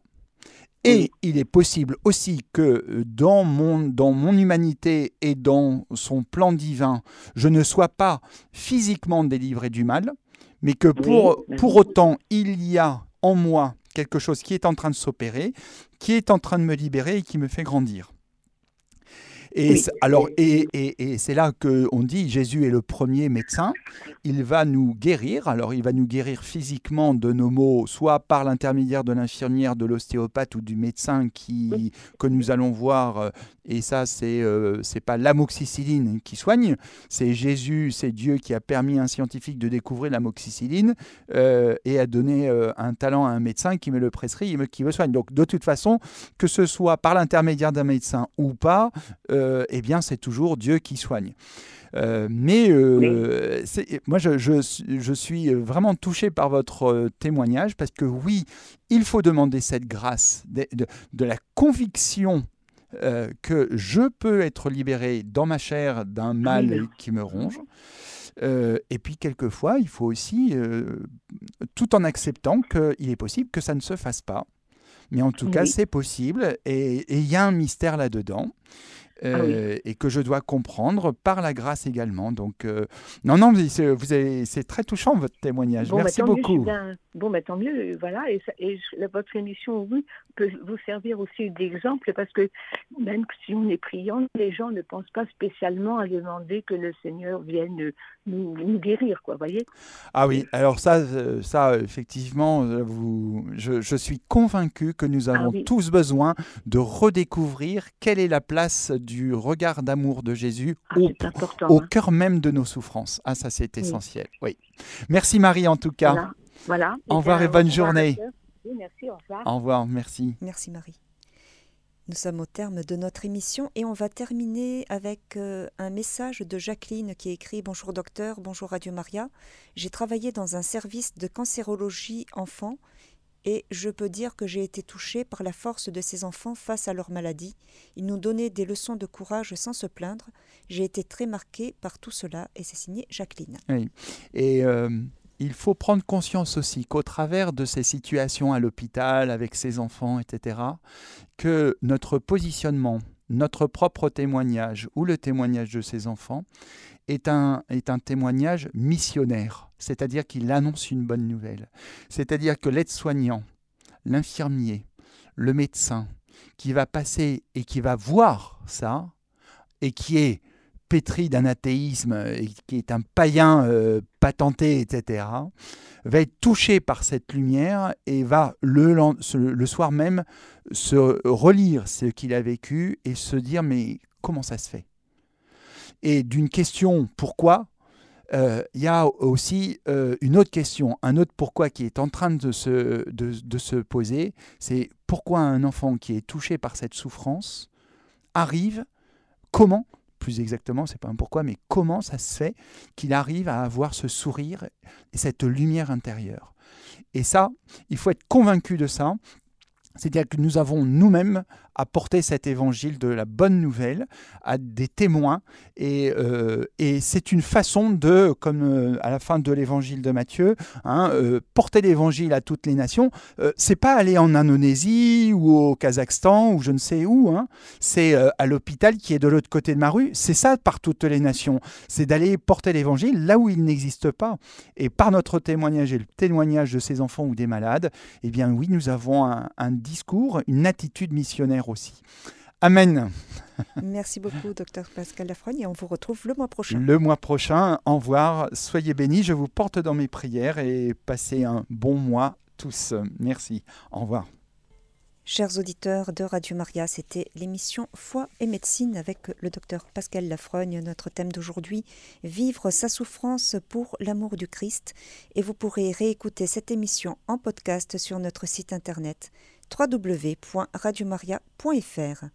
Et 0.84 1.10
il 1.22 1.38
est 1.38 1.44
possible 1.44 1.96
aussi 2.04 2.40
que 2.52 2.62
euh, 2.62 3.02
dans 3.04 3.44
mon, 3.44 3.80
dans 3.80 4.12
mon 4.12 4.36
humanité 4.36 5.12
et 5.20 5.34
dans 5.34 5.86
son 5.94 6.22
plan 6.22 6.52
divin, 6.52 7.02
je 7.34 7.48
ne 7.48 7.62
sois 7.62 7.88
pas 7.88 8.20
physiquement 8.52 9.24
délivré 9.24 9.70
du 9.70 9.84
mal, 9.84 10.12
mais 10.62 10.74
que 10.74 10.88
pour, 10.88 11.44
pour 11.56 11.76
autant, 11.76 12.16
il 12.30 12.62
y 12.64 12.78
a 12.78 13.02
en 13.22 13.34
moi 13.34 13.74
quelque 13.94 14.18
chose 14.18 14.42
qui 14.42 14.54
est 14.54 14.64
en 14.64 14.74
train 14.74 14.90
de 14.90 14.94
s'opérer, 14.94 15.52
qui 15.98 16.12
est 16.12 16.30
en 16.30 16.38
train 16.38 16.58
de 16.58 16.64
me 16.64 16.74
libérer 16.74 17.18
et 17.18 17.22
qui 17.22 17.38
me 17.38 17.48
fait 17.48 17.64
grandir. 17.64 18.12
Et 19.58 19.82
alors, 20.00 20.28
et, 20.36 20.68
et, 20.72 21.12
et 21.12 21.18
c'est 21.18 21.34
là 21.34 21.52
qu'on 21.60 22.02
dit 22.04 22.28
Jésus 22.28 22.64
est 22.64 22.70
le 22.70 22.80
premier 22.80 23.28
médecin. 23.28 23.72
Il 24.22 24.44
va 24.44 24.64
nous 24.64 24.94
guérir. 24.94 25.48
Alors, 25.48 25.74
il 25.74 25.82
va 25.82 25.92
nous 25.92 26.06
guérir 26.06 26.42
physiquement 26.42 27.12
de 27.12 27.32
nos 27.32 27.50
maux, 27.50 27.86
soit 27.86 28.20
par 28.20 28.44
l'intermédiaire 28.44 29.02
de 29.02 29.12
l'infirmière, 29.12 29.74
de 29.74 29.84
l'ostéopathe 29.84 30.54
ou 30.54 30.60
du 30.60 30.76
médecin 30.76 31.28
qui, 31.28 31.92
que 32.18 32.28
nous 32.28 32.52
allons 32.52 32.70
voir. 32.70 33.18
Euh, 33.18 33.30
et 33.64 33.80
ça, 33.82 34.06
c'est 34.06 34.40
euh, 34.42 34.82
c'est 34.82 35.00
pas 35.00 35.16
l'amoxicilline 35.16 36.20
qui 36.22 36.36
soigne, 36.36 36.76
c'est 37.08 37.34
Jésus, 37.34 37.90
c'est 37.90 38.12
Dieu 38.12 38.36
qui 38.36 38.54
a 38.54 38.60
permis 38.60 38.98
à 38.98 39.02
un 39.02 39.06
scientifique 39.08 39.58
de 39.58 39.68
découvrir 39.68 40.12
l'amoxicilline 40.12 40.94
euh, 41.34 41.74
et 41.84 41.98
a 41.98 42.06
donné 42.06 42.48
un 42.76 42.94
talent 42.94 43.26
à 43.26 43.30
un 43.30 43.40
médecin 43.40 43.76
qui 43.76 43.90
me 43.90 43.98
le 43.98 44.10
prescrit 44.10 44.54
et 44.54 44.68
qui 44.68 44.84
me 44.84 44.90
soigne. 44.90 45.12
Donc, 45.12 45.34
de 45.34 45.44
toute 45.44 45.64
façon, 45.64 45.98
que 46.38 46.46
ce 46.46 46.64
soit 46.64 46.96
par 46.96 47.14
l'intermédiaire 47.14 47.72
d'un 47.72 47.84
médecin 47.84 48.28
ou 48.38 48.54
pas, 48.54 48.90
euh, 49.30 49.47
eh 49.68 49.82
bien, 49.82 50.00
c'est 50.00 50.16
toujours 50.16 50.56
Dieu 50.56 50.78
qui 50.78 50.96
soigne. 50.96 51.34
Euh, 51.96 52.28
mais 52.30 52.70
euh, 52.70 53.62
moi, 54.06 54.18
je, 54.18 55.12
suis 55.14 55.54
vraiment 55.54 55.94
touché 55.94 56.30
par 56.30 56.48
votre 56.48 57.08
témoignage 57.18 57.76
parce 57.76 57.90
que 57.90 58.04
oui, 58.04 58.44
il 58.90 59.04
faut 59.04 59.22
demander 59.22 59.60
cette 59.60 59.86
grâce 59.86 60.44
de, 60.48 60.86
la 61.24 61.36
conviction 61.54 62.44
que 63.42 63.68
je 63.70 64.08
peux 64.08 64.40
être 64.40 64.70
libéré 64.70 65.22
dans 65.22 65.44
ma 65.44 65.58
chair 65.58 66.06
d'un 66.06 66.32
mal 66.32 66.88
qui 66.98 67.12
me 67.12 67.22
ronge. 67.22 67.58
et 68.42 68.98
puis 68.98 69.16
quelquefois, 69.16 69.78
il 69.78 69.88
faut 69.88 70.06
aussi, 70.06 70.54
tout 71.74 71.94
en 71.94 72.04
acceptant 72.04 72.60
qu'il 72.62 73.10
est 73.10 73.16
possible 73.16 73.50
que 73.50 73.60
ça 73.60 73.74
ne 73.74 73.80
se 73.80 73.96
fasse 73.96 74.22
pas, 74.22 74.46
mais 75.10 75.22
en 75.22 75.32
tout 75.32 75.50
cas, 75.50 75.66
c'est 75.66 75.86
possible 75.86 76.56
et 76.64 77.04
il 77.14 77.26
y 77.26 77.36
a 77.36 77.44
un 77.44 77.52
mystère 77.52 77.96
là-dedans. 77.96 78.52
Ah 79.22 79.26
euh, 79.26 79.78
et 79.84 79.94
que 79.94 80.08
je 80.08 80.20
dois 80.20 80.40
comprendre 80.40 81.12
par 81.12 81.42
la 81.42 81.52
grâce 81.52 81.86
également. 81.86 82.30
Donc, 82.30 82.64
euh, 82.64 82.86
non, 83.24 83.36
non, 83.36 83.52
c'est 83.54 84.64
très 84.64 84.84
touchant 84.84 85.16
votre 85.16 85.38
témoignage. 85.40 85.92
Merci 85.92 86.22
beaucoup. 86.22 86.64
bon, 87.14 87.30
mais 87.30 87.42
tant 87.42 87.56
mieux, 87.56 87.96
voilà. 87.98 88.24
Et, 88.30 88.40
votre 89.12 89.34
émission, 89.36 89.88
oui, 89.90 90.04
peut 90.36 90.50
vous 90.66 90.76
servir 90.86 91.20
aussi 91.20 91.50
d'exemple 91.50 92.12
parce 92.14 92.30
que 92.32 92.48
même 92.98 93.24
si 93.44 93.54
on 93.54 93.68
est 93.68 93.78
priant, 93.78 94.26
les 94.34 94.52
gens 94.52 94.70
ne 94.70 94.82
pensent 94.82 95.10
pas 95.12 95.26
spécialement 95.26 95.98
à 95.98 96.06
demander 96.06 96.62
que 96.62 96.74
le 96.74 96.92
Seigneur 97.02 97.40
vienne 97.40 97.92
nous, 98.26 98.78
guérir, 98.78 99.22
quoi, 99.22 99.36
voyez? 99.36 99.64
Ah 100.14 100.28
oui, 100.28 100.46
alors 100.52 100.78
ça, 100.78 100.96
euh, 100.96 101.42
ça 101.42 101.78
effectivement, 101.78 102.64
vous, 102.82 103.46
je, 103.54 103.96
suis 103.96 104.20
convaincu 104.28 104.94
que 104.94 105.06
nous 105.06 105.28
ah 105.30 105.34
avons 105.34 105.62
tous 105.64 105.90
besoin 105.90 106.34
de 106.66 106.78
redécouvrir 106.78 107.86
quelle 108.00 108.18
est 108.18 108.28
la 108.28 108.40
place 108.40 108.90
du 108.90 109.34
regard 109.34 109.82
d'amour 109.82 110.22
de 110.22 110.34
Jésus 110.34 110.76
ah, 110.90 110.98
au, 110.98 111.10
au 111.68 111.80
hein. 111.80 111.86
cœur 111.90 112.10
même 112.10 112.40
de 112.40 112.50
nos 112.50 112.64
souffrances. 112.64 113.20
Ah, 113.24 113.34
ça, 113.34 113.50
c'est 113.50 113.76
essentiel. 113.78 114.26
Oui. 114.42 114.56
Merci 115.08 115.38
Marie, 115.38 115.68
en 115.68 115.76
tout 115.76 115.92
cas. 115.92 116.30
Voilà. 116.66 116.96
Au 117.08 117.18
revoir 117.18 117.42
et 117.42 117.48
bonne 117.48 117.70
journée. 117.70 118.18
Merci, 118.76 119.10
au 119.10 119.16
revoir. 119.16 119.46
Au 119.46 119.56
revoir, 119.56 119.86
merci. 119.86 120.36
Merci 120.40 120.70
Marie. 120.70 121.00
Nous 122.08 122.14
sommes 122.14 122.40
au 122.40 122.46
terme 122.46 122.82
de 122.84 122.96
notre 122.96 123.26
émission 123.26 123.70
et 123.74 123.84
on 123.84 123.92
va 123.92 124.08
terminer 124.08 124.86
avec 124.88 125.36
euh, 125.36 125.68
un 125.76 125.90
message 125.90 126.38
de 126.38 126.58
Jacqueline 126.58 127.14
qui 127.14 127.28
écrit 127.28 127.60
Bonjour 127.60 127.92
docteur, 127.92 128.40
bonjour 128.40 128.70
Radio 128.70 128.92
Maria. 128.92 129.28
J'ai 129.76 129.90
travaillé 129.90 130.32
dans 130.32 130.56
un 130.56 130.62
service 130.62 131.14
de 131.16 131.26
cancérologie 131.26 132.24
enfant 132.32 132.78
et 133.44 133.66
je 133.70 133.90
peux 133.90 134.08
dire 134.08 134.36
que 134.36 134.46
j'ai 134.46 134.64
été 134.64 134.82
touchée 134.82 135.24
par 135.24 135.42
la 135.42 135.52
force 135.52 135.90
de 135.90 136.00
ces 136.00 136.24
enfants 136.24 136.54
face 136.54 136.88
à 136.88 136.94
leur 136.94 137.10
maladie. 137.10 137.56
Ils 137.96 138.06
nous 138.06 138.16
donnaient 138.16 138.50
des 138.50 138.64
leçons 138.64 138.96
de 138.96 139.06
courage 139.06 139.54
sans 139.54 139.74
se 139.74 139.86
plaindre. 139.86 140.30
J'ai 140.68 140.84
été 140.84 141.04
très 141.04 141.26
marquée 141.26 141.74
par 141.80 141.98
tout 141.98 142.10
cela 142.10 142.48
et 142.56 142.62
c'est 142.62 142.76
signé 142.76 143.06
Jacqueline. 143.10 143.58
Oui. 143.68 143.90
Et 144.32 144.64
euh, 144.64 144.88
il 145.38 145.52
faut 145.52 145.74
prendre 145.74 146.04
conscience 146.04 146.56
aussi 146.56 146.84
qu'au 146.84 147.02
travers 147.02 147.52
de 147.52 147.64
ces 147.64 147.82
situations 147.82 148.52
à 148.52 148.58
l'hôpital 148.58 149.30
avec 149.30 149.54
ses 149.54 149.78
enfants, 149.78 150.18
etc., 150.18 150.58
que 151.36 151.76
notre 151.82 152.18
positionnement, 152.18 152.98
notre 153.28 153.66
propre 153.66 154.08
témoignage 154.08 154.88
ou 154.96 155.04
le 155.04 155.18
témoignage 155.18 155.72
de 155.72 155.80
ces 155.80 156.06
enfants 156.06 156.44
est 157.06 157.28
un, 157.28 157.62
est 157.68 157.90
un 157.90 157.98
témoignage 157.98 158.68
missionnaire, 158.74 159.70
c'est-à-dire 159.78 160.26
qu'il 160.26 160.50
annonce 160.50 160.90
une 160.90 161.06
bonne 161.06 161.26
nouvelle. 161.26 161.68
C'est-à-dire 162.08 162.58
que 162.58 162.68
l'aide-soignant, 162.68 163.42
l'infirmier, 164.04 164.86
le 165.36 165.54
médecin, 165.54 166.08
qui 166.56 166.72
va 166.72 166.86
passer 166.86 167.44
et 167.54 167.64
qui 167.64 167.80
va 167.80 167.96
voir 167.96 168.60
ça, 168.66 169.10
et 169.80 169.92
qui 169.92 170.18
est 170.18 170.42
pétri 170.88 171.28
d'un 171.28 171.44
athéisme 171.44 172.16
qui 172.66 172.76
est 172.76 172.90
un 172.90 173.00
païen 173.14 173.64
euh, 173.64 174.00
patenté, 174.20 174.80
etc., 174.80 175.24
va 176.04 176.20
être 176.20 176.40
touché 176.40 176.80
par 176.80 177.04
cette 177.04 177.32
lumière 177.32 177.94
et 178.06 178.22
va 178.22 178.54
le, 178.62 179.66
soir 179.66 179.92
même 179.92 180.24
se 180.72 181.20
relire 181.28 181.88
ce 181.88 182.06
qu'il 182.06 182.32
a 182.32 182.40
vécu 182.40 182.98
et 183.04 183.14
se 183.14 183.36
dire 183.36 183.62
mais 183.62 183.98
comment 184.22 184.42
ça 184.42 184.58
se 184.58 184.68
fait? 184.70 184.86
Et 186.02 186.22
d'une 186.22 186.48
question 186.48 187.08
pourquoi, 187.16 187.66
euh, 188.32 188.62
il 188.74 188.80
y 188.80 188.86
a 188.86 189.06
aussi 189.06 189.80
euh, 189.88 190.16
une 190.20 190.36
autre 190.36 190.50
question, 190.50 190.96
un 191.02 191.16
autre 191.16 191.32
pourquoi 191.36 191.68
qui 191.68 191.84
est 191.84 191.98
en 191.98 192.08
train 192.08 192.30
de 192.30 192.52
se 192.52 193.80
poser, 193.82 194.34
c'est 194.58 194.90
pourquoi 195.06 195.40
un 195.40 195.64
enfant 195.64 195.96
qui 195.96 196.16
est 196.16 196.26
touché 196.26 196.58
par 196.58 196.76
cette 196.76 196.94
souffrance 196.94 197.68
arrive, 198.34 198.84
comment 199.50 199.86
exactement, 200.36 200.86
c'est 200.86 201.00
pas 201.00 201.08
un 201.08 201.16
pourquoi, 201.16 201.42
mais 201.42 201.56
comment 201.68 202.00
ça 202.00 202.18
se 202.18 202.36
fait 202.36 202.54
qu'il 202.96 203.12
arrive 203.12 203.48
à 203.48 203.62
avoir 203.62 203.94
ce 203.94 204.08
sourire 204.08 204.68
et 205.12 205.18
cette 205.18 205.42
lumière 205.42 205.90
intérieure. 205.90 206.54
Et 207.14 207.22
ça, 207.22 207.48
il 207.88 207.96
faut 207.96 208.10
être 208.10 208.26
convaincu 208.28 208.76
de 208.76 208.86
ça. 208.86 209.14
C'est-à-dire 209.94 210.28
que 210.28 210.36
nous 210.36 210.58
avons 210.58 210.84
nous-mêmes 210.84 211.42
apporté 211.78 212.22
cet 212.22 212.46
évangile 212.46 212.98
de 212.98 213.08
la 213.08 213.24
bonne 213.24 213.60
nouvelle 213.60 214.06
à 214.42 214.58
des 214.58 214.88
témoins. 214.88 215.40
Et, 215.76 216.12
euh, 216.16 216.64
et 216.78 217.00
c'est 217.00 217.30
une 217.32 217.40
façon 217.40 217.90
de, 217.90 218.34
comme 218.38 218.62
euh, 218.62 218.98
à 219.00 219.10
la 219.10 219.20
fin 219.20 219.38
de 219.38 219.52
l'évangile 219.52 220.02
de 220.02 220.10
Matthieu, 220.10 220.56
hein, 220.84 221.10
euh, 221.12 221.40
porter 221.54 221.80
l'évangile 221.80 222.32
à 222.32 222.40
toutes 222.40 222.66
les 222.66 222.74
nations. 222.74 223.10
c'est 223.56 223.76
pas 223.76 223.94
aller 223.94 224.18
en 224.18 224.34
Indonésie 224.34 225.32
ou 225.32 225.56
au 225.56 225.76
Kazakhstan 225.76 226.52
ou 226.52 226.60
je 226.60 226.72
ne 226.72 226.78
sais 226.78 227.06
où. 227.06 227.30
Hein. 227.30 227.46
C'est 227.78 228.14
à 228.38 228.46
l'hôpital 228.46 228.96
qui 228.96 229.14
est 229.14 229.18
de 229.20 229.28
l'autre 229.28 229.48
côté 229.48 229.74
de 229.74 229.78
ma 229.78 229.90
rue. 229.90 230.10
C'est 230.12 230.34
ça 230.34 230.56
par 230.56 230.80
toutes 230.80 231.04
les 231.04 231.20
nations. 231.20 231.60
C'est 231.86 232.06
d'aller 232.06 232.36
porter 232.36 232.72
l'évangile 232.72 233.24
là 233.24 233.38
où 233.38 233.48
il 233.48 233.62
n'existe 233.62 234.10
pas. 234.10 234.36
Et 234.76 234.90
par 234.90 235.12
notre 235.12 235.38
témoignage 235.38 235.92
et 235.92 235.98
le 235.98 236.06
témoignage 236.16 236.72
de 236.72 236.80
ces 236.80 237.00
enfants 237.00 237.24
ou 237.24 237.36
des 237.36 237.46
malades, 237.46 237.90
eh 238.24 238.30
bien 238.30 238.50
oui, 238.50 238.66
nous 238.68 238.88
avons 238.88 239.24
un 239.24 239.70
discours, 239.70 240.40
une 240.48 240.66
attitude 240.66 241.12
missionnaire 241.12 241.67
aussi. 241.68 242.02
Amen. 242.60 243.10
Merci 243.82 244.20
beaucoup, 244.20 244.52
docteur 244.52 244.88
Pascal 244.90 245.28
Lafrogne, 245.28 245.60
et 245.60 245.66
on 245.66 245.72
vous 245.72 245.86
retrouve 245.86 246.20
le 246.26 246.34
mois 246.34 246.48
prochain. 246.48 246.78
Le 246.78 246.98
mois 246.98 247.16
prochain, 247.16 247.78
au 247.86 247.96
revoir, 247.96 248.48
soyez 248.52 248.94
bénis, 248.94 249.22
je 249.22 249.32
vous 249.32 249.48
porte 249.48 249.78
dans 249.78 249.94
mes 249.94 250.08
prières 250.08 250.58
et 250.58 250.94
passez 251.06 251.44
un 251.44 251.64
bon 251.70 251.94
mois 251.94 252.36
tous. 252.56 252.94
Merci, 253.20 253.62
au 253.92 254.00
revoir. 254.00 254.26
Chers 255.30 255.58
auditeurs 255.58 256.14
de 256.14 256.24
Radio 256.24 256.56
Maria, 256.56 256.86
c'était 256.86 257.26
l'émission 257.34 257.86
Foi 257.94 258.30
et 258.40 258.46
médecine 258.46 258.96
avec 258.96 259.18
le 259.40 259.50
docteur 259.50 259.84
Pascal 259.84 260.26
Lafrogne. 260.26 260.80
Notre 260.80 261.10
thème 261.10 261.30
d'aujourd'hui, 261.30 261.84
vivre 262.24 262.70
sa 262.70 262.88
souffrance 262.88 263.56
pour 263.68 263.94
l'amour 264.00 264.36
du 264.36 264.48
Christ. 264.48 264.94
Et 265.34 265.42
vous 265.42 265.52
pourrez 265.52 265.92
réécouter 265.92 266.46
cette 266.46 266.70
émission 266.70 267.18
en 267.28 267.36
podcast 267.36 267.98
sur 267.98 268.18
notre 268.18 268.46
site 268.46 268.72
internet 268.72 269.30
www.radiomaria.fr. 269.70 272.30